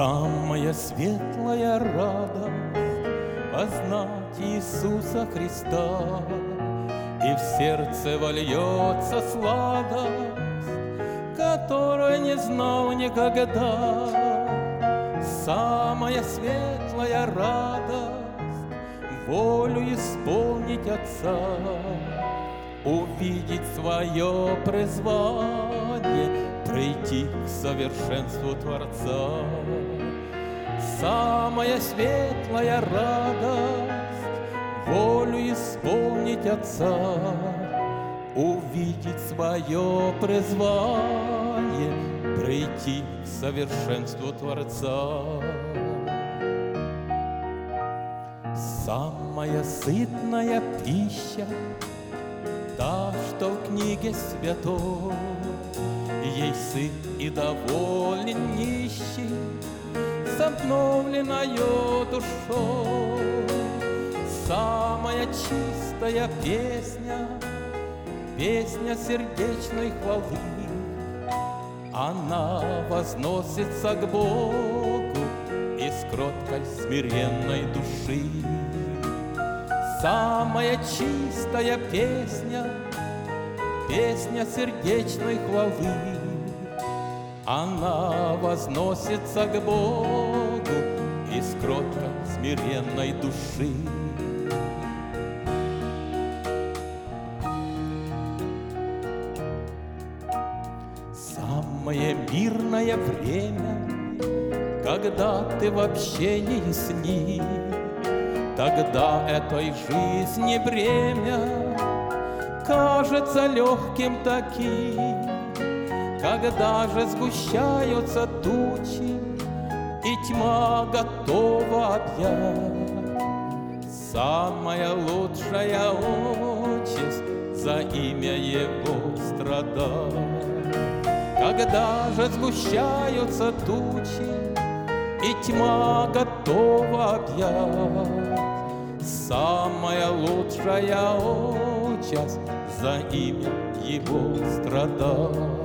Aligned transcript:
Самая 0.00 0.72
светлая 0.72 1.78
радость 1.78 3.52
познать 3.52 4.38
Иисуса 4.38 5.26
Христа, 5.26 6.22
И 7.22 7.34
в 7.34 7.38
сердце 7.58 8.16
вольется 8.16 9.20
сладость, 9.30 10.08
которую 11.36 12.22
не 12.22 12.34
знал 12.38 12.92
никогда. 12.92 14.08
Самая 15.44 16.22
светлая 16.22 17.26
радость 17.26 19.28
волю 19.28 19.84
исполнить 19.92 20.88
Отца, 20.88 21.36
увидеть 22.86 23.66
свое 23.74 24.56
призвание, 24.64 26.59
прийти 26.70 27.26
к 27.26 27.48
совершенству 27.48 28.54
Творца. 28.54 29.44
Самая 31.00 31.80
светлая 31.80 32.80
радость 32.80 34.00
волю 34.86 35.52
исполнить 35.52 36.46
Отца, 36.46 37.16
увидеть 38.34 39.20
свое 39.28 40.14
призвание, 40.20 41.92
прийти 42.36 43.02
к 43.22 43.26
совершенству 43.26 44.32
Творца. 44.32 45.22
Самая 48.84 49.62
сытная 49.62 50.62
пища, 50.84 51.46
та, 52.76 53.12
что 53.28 53.50
в 53.50 53.68
книге 53.68 54.12
святой, 54.12 55.14
Ей 56.40 56.54
сыт 56.54 56.90
и 57.18 57.28
доволен 57.28 58.56
нищий, 58.56 59.28
с 60.24 60.40
обновленною 60.40 62.06
душой. 62.10 63.44
Самая 64.46 65.26
чистая 65.26 66.30
песня, 66.42 67.28
песня 68.38 68.96
сердечной 68.96 69.92
хвалы, 70.02 70.38
Она 71.92 72.62
возносится 72.88 73.94
к 73.96 74.06
Богу 74.10 75.12
из 75.78 76.06
кроткой 76.10 76.64
смиренной 76.64 77.64
души. 77.74 78.24
самая 80.00 80.76
чистая 80.76 81.76
песня, 81.92 82.64
песня 83.90 84.46
сердечной 84.46 85.36
хвалы. 85.46 86.09
Она 87.52 88.36
возносится 88.40 89.44
к 89.44 89.60
Богу 89.64 90.60
из 91.34 91.52
кротко 91.60 92.08
смиренной 92.24 93.12
души. 93.14 93.74
Самое 101.12 102.14
мирное 102.30 102.96
время, 102.96 104.14
когда 104.84 105.42
ты 105.58 105.72
в 105.72 105.80
общении 105.80 106.70
с 106.70 106.92
Тогда 108.56 109.28
этой 109.28 109.74
жизни 109.88 110.56
бремя 110.64 111.76
кажется 112.64 113.48
легким 113.48 114.22
таким, 114.22 115.19
Когда 116.22 116.86
же 116.88 117.06
сгущаются 117.06 118.26
тучи, 118.42 119.18
и 120.04 120.16
тьма 120.28 120.86
готова 120.92 121.96
объять. 121.96 123.00
Самая 124.12 124.92
лучшая 124.92 125.90
участь 125.90 127.24
за 127.54 127.80
имя 127.80 128.36
Его 128.36 129.16
страдать. 129.16 130.12
Когда 131.38 132.10
же 132.14 132.26
сгущаются 132.26 133.52
тучи, 133.64 134.30
и 135.24 135.34
тьма 135.42 136.10
готова 136.12 137.14
объять, 137.14 138.50
Самая 139.02 140.10
лучшая 140.10 141.14
участь 141.14 142.40
за 142.80 142.98
имя 143.10 143.52
Его 143.82 144.36
страдать. 144.46 145.59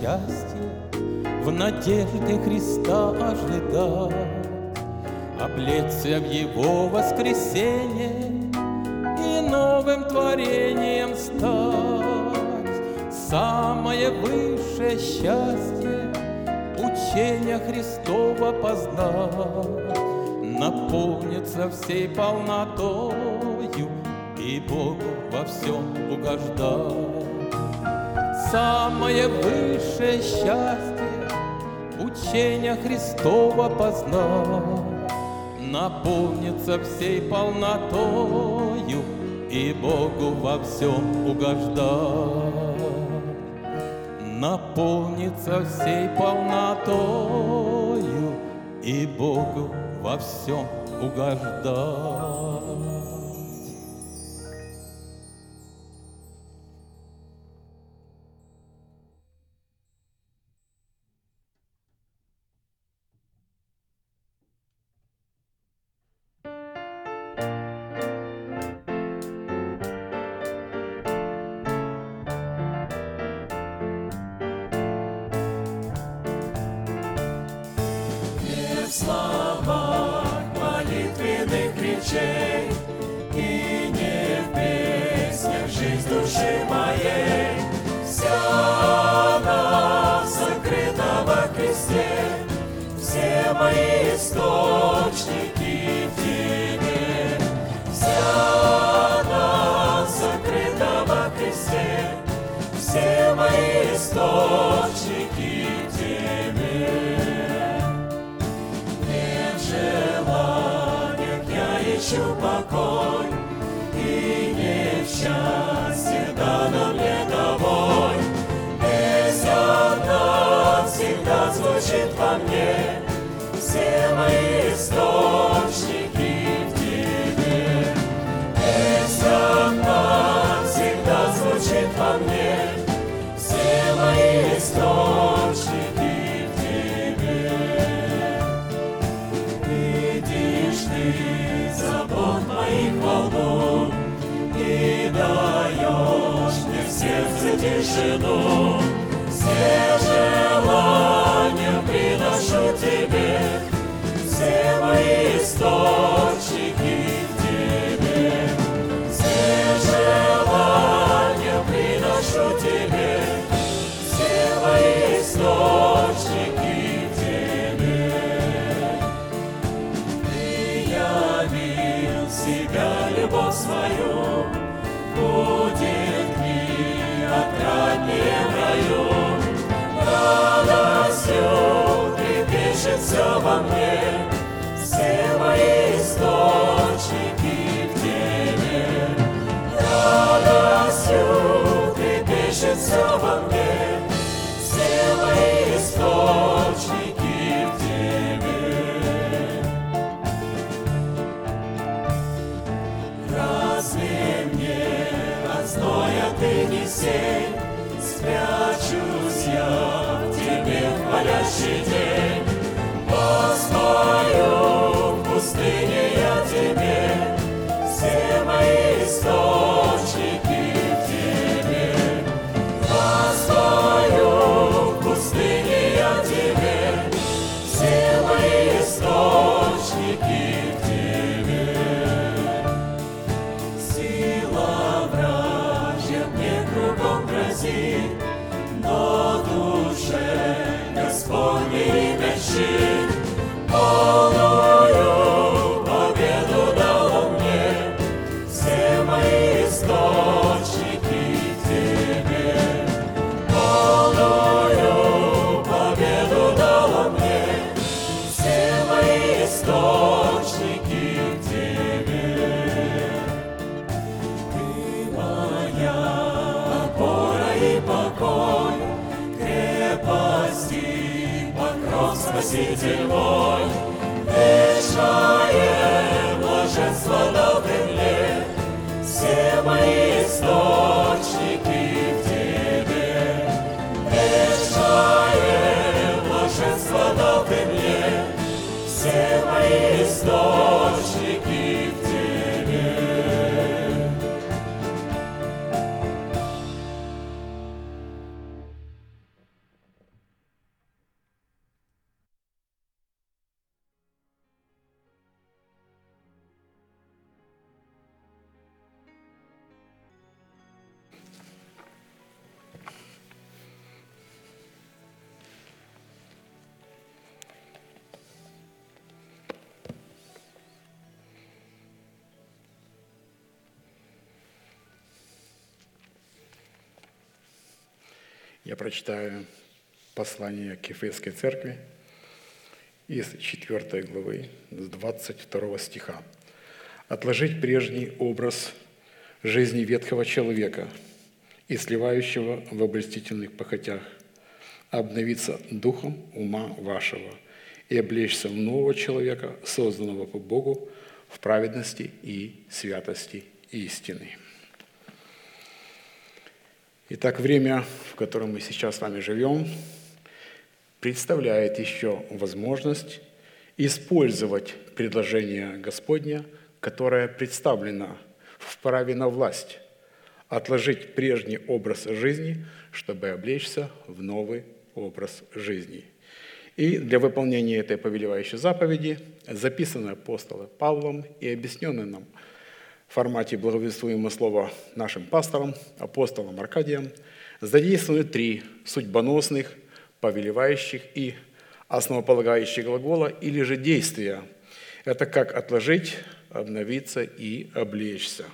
Счастье 0.00 0.70
в 1.44 1.50
надежде 1.50 2.38
Христа 2.44 3.10
ожидать, 3.10 4.14
облечься 5.40 6.20
в 6.20 6.30
Его 6.30 6.88
воскресенье 6.88 8.50
и 9.18 9.40
новым 9.48 10.04
творением 10.04 11.14
стать. 11.14 12.04
Самое 13.12 14.10
высшее 14.10 14.98
счастье 14.98 16.12
учения 16.78 17.58
Христова 17.58 18.52
познать, 18.52 19.98
наполниться 20.42 21.70
всей 21.70 22.08
полнотою 22.08 23.14
и 24.38 24.60
Богу 24.60 24.96
во 25.30 25.44
всем 25.44 26.12
угождать. 26.12 27.19
Самое 28.50 29.28
высшее 29.28 30.20
счастье 30.20 31.06
учения 32.00 32.74
Христова 32.74 33.68
познать, 33.68 34.64
наполниться 35.60 36.82
всей 36.82 37.22
полнотою 37.22 39.04
и 39.48 39.72
Богу 39.72 40.32
во 40.40 40.58
всем 40.64 41.28
угождать. 41.28 42.54
Наполниться 44.40 45.64
всей 45.64 46.08
полнотою 46.18 47.30
и 48.82 49.06
Богу 49.06 49.70
во 50.02 50.18
всем 50.18 50.66
угождать. 51.00 52.29
Словах 79.00 80.26
молитвенных 80.60 81.74
речей 81.80 82.70
И 83.32 83.88
не 83.94 84.42
в 84.42 84.52
песнях 84.54 85.68
жизнь 85.68 86.06
души 86.06 86.66
моей. 86.68 87.62
Вся 88.04 89.36
она 89.36 90.22
сокрыта 90.26 91.24
во 91.24 91.48
Христе 91.54 92.44
Все 93.00 93.54
мои 93.54 94.14
источники 94.14 96.10
в 96.10 96.16
Тебе 96.20 97.38
Вся 97.90 99.20
она 99.20 100.06
сокрыта 100.08 101.04
во 101.06 101.30
Христе 101.38 102.10
Все 102.78 103.34
мои 103.34 103.94
источники 103.96 104.69
ищу 112.10 112.36
покой, 112.40 113.26
И 113.94 114.54
не 114.56 115.04
в 115.04 115.08
счастье 115.08 116.28
данном 116.36 116.94
мне 116.94 117.26
тобой. 117.30 118.16
Песня 118.80 119.54
всегда 120.86 121.52
звучит 121.52 122.12
во 122.18 122.38
мне, 122.38 123.02
Все 123.58 124.14
мои 124.16 124.72
источники 124.74 125.29
сердце 147.40 147.56
тишину 147.56 148.78
Все 149.30 149.99
все 183.10 183.40
во 183.40 183.56
мне, 183.62 184.30
все 184.80 185.36
мои 185.36 185.79
Спаситель 272.60 273.06
мой, 273.06 273.62
вечное 274.26 275.46
блаженство 276.36 277.62
ты 277.62 277.76
мне, 277.90 278.44
все 279.02 279.62
мои 279.64 279.99
Я 328.70 328.76
прочитаю 328.76 329.46
послание 330.14 330.76
к 330.76 330.86
Ефесской 330.86 331.32
церкви 331.32 331.76
из 333.08 333.36
4 333.36 334.02
главы, 334.04 334.48
с 334.70 334.88
22 334.90 335.78
стиха. 335.78 336.22
«Отложить 337.08 337.60
прежний 337.60 338.12
образ 338.20 338.72
жизни 339.42 339.80
ветхого 339.80 340.24
человека 340.24 340.88
и 341.66 341.76
сливающего 341.76 342.64
в 342.70 342.80
обольстительных 342.80 343.56
похотях, 343.56 344.02
обновиться 344.90 345.60
духом 345.72 346.24
ума 346.32 346.68
вашего 346.78 347.34
и 347.88 347.98
облечься 347.98 348.46
в 348.46 348.54
нового 348.54 348.94
человека, 348.94 349.56
созданного 349.64 350.26
по 350.26 350.38
Богу 350.38 350.88
в 351.28 351.40
праведности 351.40 352.12
и 352.22 352.62
святости 352.70 353.42
истины». 353.72 354.28
Итак, 357.12 357.40
время, 357.40 357.82
в 358.12 358.14
котором 358.14 358.52
мы 358.52 358.60
сейчас 358.60 358.94
с 358.94 359.00
вами 359.00 359.18
живем, 359.18 359.66
представляет 361.00 361.80
еще 361.80 362.22
возможность 362.30 363.20
использовать 363.76 364.76
предложение 364.94 365.76
Господня, 365.78 366.44
которое 366.78 367.26
представлено 367.26 368.16
в 368.60 368.78
праве 368.78 369.16
на 369.16 369.28
власть, 369.28 369.80
отложить 370.48 371.16
прежний 371.16 371.58
образ 371.66 372.04
жизни, 372.04 372.64
чтобы 372.92 373.30
облечься 373.30 373.90
в 374.06 374.22
новый 374.22 374.62
образ 374.94 375.42
жизни. 375.52 376.04
И 376.76 376.96
для 376.98 377.18
выполнения 377.18 377.78
этой 377.78 377.96
повелевающей 377.96 378.56
заповеди, 378.56 379.18
записанной 379.48 380.12
апостолом 380.12 380.68
Павлом 380.78 381.24
и 381.40 381.48
объясненной 381.48 382.04
нам– 382.04 382.24
формате 383.10 383.56
благовествуемого 383.56 384.30
слова 384.30 384.70
нашим 384.94 385.24
пастором, 385.24 385.74
апостолом 385.98 386.60
Аркадием, 386.60 387.10
задействованы 387.60 388.22
три 388.22 388.62
судьбоносных, 388.84 389.74
повелевающих 390.20 391.02
и 391.16 391.34
основополагающих 391.88 392.84
глагола 392.84 393.26
или 393.26 393.62
же 393.62 393.76
действия. 393.76 394.42
Это 395.04 395.26
как 395.26 395.54
отложить, 395.54 396.18
обновиться 396.50 397.22
и 397.22 397.68
облечься. 397.74 398.44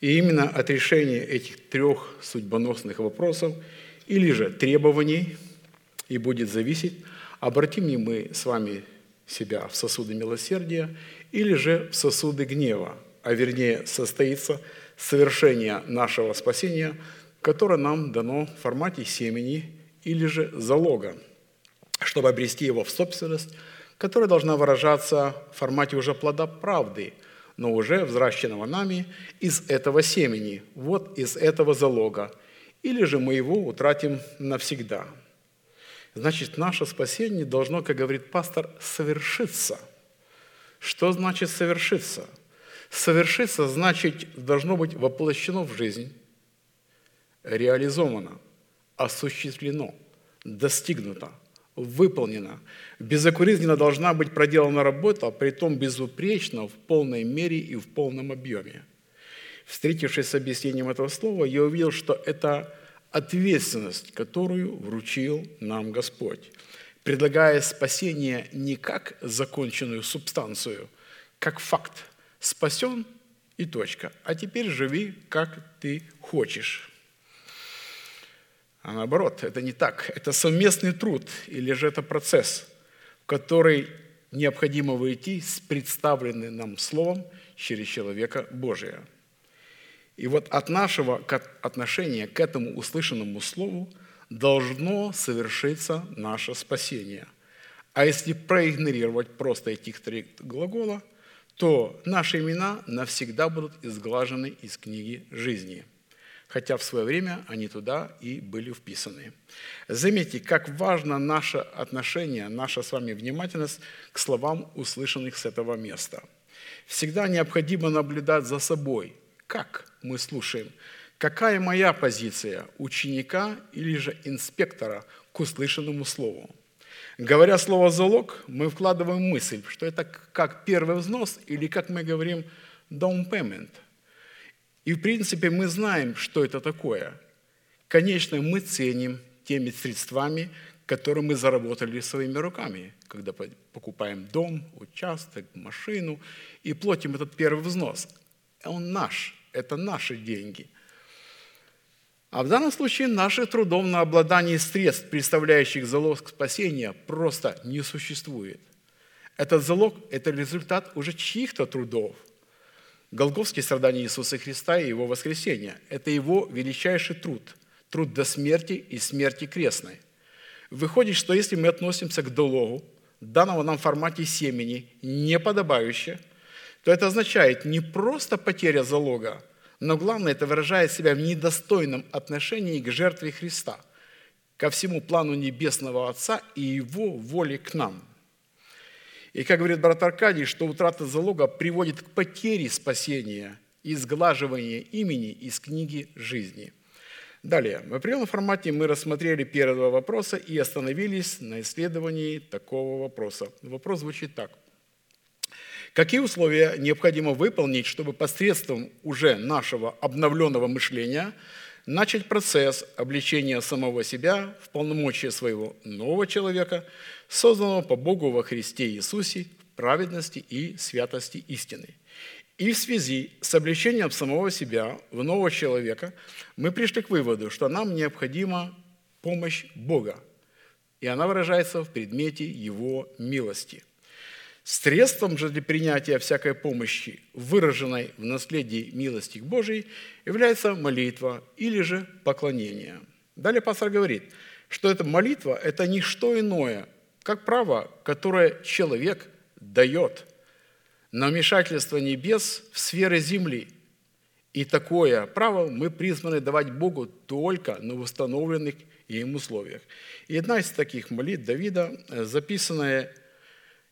И 0.00 0.16
именно 0.16 0.48
от 0.48 0.70
решения 0.70 1.18
этих 1.18 1.68
трех 1.70 2.18
судьбоносных 2.22 3.00
вопросов 3.00 3.52
или 4.06 4.30
же 4.30 4.48
требований 4.48 5.36
и 6.08 6.18
будет 6.18 6.48
зависеть, 6.50 6.94
обратим 7.40 7.88
ли 7.88 7.96
мы 7.96 8.30
с 8.32 8.46
вами 8.46 8.84
себя 9.26 9.66
в 9.66 9.74
сосуды 9.74 10.14
милосердия 10.14 10.96
или 11.32 11.54
же 11.54 11.88
в 11.90 11.96
сосуды 11.96 12.44
гнева, 12.44 12.96
а 13.28 13.34
вернее 13.34 13.86
состоится 13.86 14.58
совершение 14.96 15.82
нашего 15.86 16.32
спасения, 16.32 16.94
которое 17.42 17.76
нам 17.76 18.10
дано 18.10 18.46
в 18.46 18.62
формате 18.62 19.04
семени 19.04 19.70
или 20.02 20.24
же 20.24 20.50
залога, 20.54 21.14
чтобы 22.00 22.30
обрести 22.30 22.64
его 22.64 22.84
в 22.84 22.90
собственность, 22.90 23.54
которая 23.98 24.30
должна 24.30 24.56
выражаться 24.56 25.34
в 25.52 25.58
формате 25.58 25.96
уже 25.96 26.14
плода 26.14 26.46
правды, 26.46 27.12
но 27.58 27.70
уже 27.74 28.06
взращенного 28.06 28.64
нами 28.64 29.04
из 29.40 29.62
этого 29.68 30.00
семени, 30.00 30.62
вот 30.74 31.18
из 31.18 31.36
этого 31.36 31.74
залога, 31.74 32.34
или 32.82 33.04
же 33.04 33.18
мы 33.18 33.34
его 33.34 33.58
утратим 33.58 34.20
навсегда. 34.38 35.06
Значит, 36.14 36.56
наше 36.56 36.86
спасение 36.86 37.44
должно, 37.44 37.82
как 37.82 37.94
говорит 37.94 38.30
пастор, 38.30 38.70
совершиться. 38.80 39.78
Что 40.78 41.12
значит 41.12 41.50
совершиться? 41.50 42.24
Совершиться 42.90 43.68
значит 43.68 44.26
должно 44.36 44.76
быть 44.76 44.94
воплощено 44.94 45.62
в 45.64 45.76
жизнь, 45.76 46.12
реализовано, 47.42 48.38
осуществлено, 48.96 49.94
достигнуто, 50.44 51.32
выполнено. 51.76 52.60
Безокуризненно 52.98 53.76
должна 53.76 54.14
быть 54.14 54.32
проделана 54.32 54.82
работа, 54.82 55.30
при 55.30 55.50
том 55.50 55.76
безупречно, 55.76 56.66
в 56.66 56.72
полной 56.72 57.24
мере 57.24 57.58
и 57.58 57.76
в 57.76 57.86
полном 57.88 58.32
объеме. 58.32 58.84
Встретившись 59.66 60.28
с 60.28 60.34
объяснением 60.34 60.88
этого 60.88 61.08
слова, 61.08 61.44
я 61.44 61.62
увидел, 61.62 61.90
что 61.90 62.20
это 62.24 62.74
ответственность, 63.10 64.12
которую 64.12 64.76
вручил 64.76 65.46
нам 65.60 65.92
Господь, 65.92 66.50
предлагая 67.04 67.60
спасение 67.60 68.48
не 68.52 68.76
как 68.76 69.16
законченную 69.20 70.02
субстанцию, 70.02 70.88
как 71.38 71.60
факт, 71.60 72.04
спасен 72.40 73.06
и 73.56 73.64
точка. 73.64 74.12
А 74.24 74.34
теперь 74.34 74.68
живи, 74.68 75.14
как 75.28 75.58
ты 75.80 76.02
хочешь. 76.20 76.90
А 78.82 78.92
наоборот, 78.92 79.42
это 79.44 79.60
не 79.60 79.72
так. 79.72 80.10
Это 80.14 80.32
совместный 80.32 80.92
труд 80.92 81.28
или 81.48 81.72
же 81.72 81.88
это 81.88 82.02
процесс, 82.02 82.66
в 83.22 83.26
который 83.26 83.88
необходимо 84.30 84.94
войти 84.94 85.40
с 85.40 85.60
представленным 85.60 86.56
нам 86.56 86.78
словом 86.78 87.26
через 87.56 87.88
человека 87.88 88.46
Божия. 88.50 89.02
И 90.16 90.26
вот 90.26 90.48
от 90.48 90.68
нашего 90.68 91.16
отношения 91.62 92.26
к 92.26 92.40
этому 92.40 92.76
услышанному 92.76 93.40
слову 93.40 93.92
должно 94.30 95.12
совершиться 95.12 96.06
наше 96.16 96.54
спасение. 96.54 97.26
А 97.94 98.04
если 98.04 98.32
проигнорировать 98.32 99.28
просто 99.36 99.72
этих 99.72 100.00
три 100.00 100.26
глагола– 100.38 101.02
то 101.58 102.00
наши 102.04 102.38
имена 102.38 102.82
навсегда 102.86 103.48
будут 103.48 103.72
изглажены 103.82 104.54
из 104.62 104.78
книги 104.78 105.26
жизни, 105.32 105.84
хотя 106.46 106.76
в 106.76 106.84
свое 106.84 107.04
время 107.04 107.44
они 107.48 107.66
туда 107.66 108.12
и 108.20 108.40
были 108.40 108.72
вписаны. 108.72 109.32
Заметьте, 109.88 110.38
как 110.38 110.68
важно 110.78 111.18
наше 111.18 111.58
отношение, 111.58 112.48
наша 112.48 112.82
с 112.82 112.92
вами 112.92 113.12
внимательность 113.12 113.80
к 114.12 114.18
словам, 114.20 114.70
услышанных 114.76 115.36
с 115.36 115.46
этого 115.46 115.74
места. 115.74 116.22
Всегда 116.86 117.26
необходимо 117.26 117.90
наблюдать 117.90 118.46
за 118.46 118.60
собой, 118.60 119.16
как 119.48 119.92
мы 120.00 120.16
слушаем, 120.16 120.70
какая 121.18 121.58
моя 121.58 121.92
позиция 121.92 122.66
ученика 122.78 123.56
или 123.72 123.96
же 123.96 124.16
инспектора 124.22 125.04
к 125.32 125.40
услышанному 125.40 126.04
слову. 126.04 126.48
Говоря 127.18 127.58
слово 127.58 127.90
«залог», 127.90 128.44
мы 128.46 128.70
вкладываем 128.70 129.22
мысль, 129.22 129.60
что 129.66 129.86
это 129.86 130.04
как 130.04 130.64
первый 130.64 130.94
взнос 130.94 131.40
или, 131.48 131.66
как 131.66 131.88
мы 131.88 132.04
говорим, 132.04 132.44
down 132.90 133.28
payment. 133.28 133.70
И, 134.84 134.92
в 134.94 135.00
принципе, 135.00 135.50
мы 135.50 135.66
знаем, 135.66 136.14
что 136.14 136.44
это 136.44 136.60
такое. 136.60 137.20
Конечно, 137.88 138.40
мы 138.40 138.60
ценим 138.60 139.18
теми 139.44 139.70
средствами, 139.70 140.50
которые 140.86 141.24
мы 141.24 141.34
заработали 141.34 141.98
своими 141.98 142.38
руками, 142.38 142.94
когда 143.08 143.32
покупаем 143.72 144.28
дом, 144.32 144.62
участок, 144.76 145.44
машину 145.54 146.20
и 146.62 146.72
платим 146.72 147.16
этот 147.16 147.34
первый 147.34 147.64
взнос. 147.64 148.06
Он 148.64 148.92
наш, 148.92 149.34
это 149.52 149.76
наши 149.76 150.16
деньги– 150.16 150.68
а 152.30 152.42
в 152.42 152.48
данном 152.48 152.70
случае 152.70 153.08
наших 153.08 153.50
трудов 153.50 153.84
на 153.86 154.00
обладание 154.00 154.58
средств, 154.58 155.08
представляющих 155.08 155.86
залог 155.86 156.28
спасения, 156.28 156.92
просто 156.92 157.58
не 157.64 157.82
существует. 157.82 158.60
Этот 159.36 159.64
залог– 159.64 159.94
это 160.10 160.30
результат 160.30 160.90
уже 160.94 161.12
чьих-то 161.12 161.64
трудов. 161.64 162.16
Голговские 163.12 163.62
страдания 163.62 164.02
Иисуса 164.02 164.36
Христа 164.36 164.78
и 164.78 164.88
Его 164.88 165.06
воскресения– 165.06 165.78
это 165.88 166.10
Его 166.10 166.46
величайший 166.52 167.16
труд, 167.16 167.56
труд 167.88 168.12
до 168.12 168.24
смерти 168.24 168.72
и 168.72 168.98
смерти 168.98 169.46
крестной. 169.46 170.00
Выходит, 170.70 171.16
что 171.16 171.32
если 171.32 171.56
мы 171.56 171.68
относимся 171.68 172.22
к 172.22 172.34
дологу, 172.34 172.84
данного 173.20 173.62
нам 173.62 173.78
формате 173.78 174.26
семени, 174.26 174.92
неподобающе, 175.00 176.18
то 176.84 176.92
это 176.92 177.06
означает 177.06 177.64
не 177.64 177.80
просто 177.80 178.36
потеря 178.36 178.82
залога, 178.82 179.42
но 179.80 179.96
главное, 179.96 180.32
это 180.32 180.46
выражает 180.46 180.90
себя 180.90 181.14
в 181.14 181.18
недостойном 181.18 182.04
отношении 182.10 182.80
к 182.80 182.90
жертве 182.90 183.30
Христа, 183.30 183.80
ко 184.56 184.70
всему 184.70 185.00
плану 185.00 185.34
Небесного 185.34 186.08
Отца 186.08 186.42
и 186.56 186.62
Его 186.62 187.12
воле 187.12 187.58
к 187.58 187.74
нам. 187.74 188.02
И 189.32 189.44
как 189.44 189.58
говорит 189.58 189.80
брат 189.80 190.02
Аркадий, 190.02 190.46
что 190.46 190.66
утрата 190.66 191.06
залога 191.06 191.46
приводит 191.46 192.02
к 192.02 192.10
потере 192.10 192.68
спасения 192.68 193.60
и 193.84 193.94
сглаживания 193.94 194.80
имени 194.80 195.30
из 195.30 195.60
книги 195.60 196.08
жизни. 196.16 196.72
Далее, 197.44 197.82
в 197.86 197.94
определенном 197.94 198.26
формате 198.26 198.72
мы 198.72 198.88
рассмотрели 198.88 199.44
первого 199.44 199.90
вопроса 199.90 200.36
и 200.36 200.58
остановились 200.58 201.40
на 201.40 201.60
исследовании 201.60 202.40
такого 202.40 203.02
вопроса. 203.02 203.46
Вопрос 203.62 204.00
звучит 204.00 204.34
так– 204.34 204.50
Какие 205.98 206.20
условия 206.20 206.76
необходимо 206.78 207.32
выполнить, 207.32 207.84
чтобы 207.84 208.12
посредством 208.12 208.88
уже 209.02 209.34
нашего 209.34 209.96
обновленного 210.00 210.68
мышления 210.68 211.32
начать 211.86 212.26
процесс 212.26 212.84
обличения 212.96 213.60
самого 213.60 214.04
себя 214.04 214.54
в 214.62 214.68
полномочия 214.68 215.32
своего 215.32 215.74
нового 215.82 216.28
человека, 216.28 216.84
созданного 217.26 217.82
по 217.82 217.96
Богу 217.96 218.30
во 218.30 218.44
Христе 218.44 218.88
Иисусе 218.90 219.46
в 219.72 219.74
праведности 219.74 220.38
и 220.38 220.76
святости 220.76 221.38
истины. 221.48 221.96
И 222.58 222.72
в 222.72 222.78
связи 222.78 223.32
с 223.40 223.52
обличением 223.56 224.12
самого 224.12 224.52
себя 224.52 225.00
в 225.10 225.24
нового 225.24 225.50
человека 225.50 226.14
мы 226.56 226.70
пришли 226.70 227.02
к 227.02 227.10
выводу, 227.10 227.50
что 227.50 227.68
нам 227.68 227.96
необходима 227.96 228.72
помощь 229.20 229.64
Бога, 229.74 230.22
и 231.00 231.08
она 231.08 231.26
выражается 231.26 231.82
в 231.82 231.90
предмете 231.90 232.48
Его 232.48 233.12
милости. 233.18 233.82
Средством 234.70 235.38
же 235.38 235.48
для 235.48 235.62
принятия 235.62 236.18
всякой 236.18 236.52
помощи, 236.52 237.20
выраженной 237.32 238.10
в 238.18 238.22
наследии 238.22 238.90
милости 238.92 239.38
Божией, 239.38 239.86
является 240.26 240.74
молитва 240.74 241.42
или 241.56 241.80
же 241.80 242.06
поклонение. 242.22 243.00
Далее 243.34 243.62
пастор 243.62 243.88
говорит, 243.88 244.24
что 244.68 244.90
эта 244.90 245.04
молитва– 245.04 245.58
это 245.64 245.86
не 245.86 246.02
что 246.02 246.38
иное, 246.38 246.86
как 247.22 247.46
право, 247.46 247.90
которое 248.04 248.62
человек 248.62 249.30
дает 249.58 250.26
на 251.12 251.28
вмешательство 251.28 251.96
небес 251.96 252.62
в 252.70 252.78
сферы 252.78 253.20
земли. 253.20 253.68
И 254.52 254.66
такое 254.66 255.24
право 255.24 255.70
мы 255.70 255.90
призваны 255.90 256.42
давать 256.42 256.74
Богу 256.74 257.06
только 257.06 257.78
на 257.80 257.94
установленных 257.94 258.74
им 259.08 259.34
условиях. 259.34 259.80
И 260.26 260.36
одна 260.36 260.58
из 260.58 260.68
таких 260.72 261.10
молитв 261.10 261.46
Давида, 261.46 261.98
записанная 262.26 263.14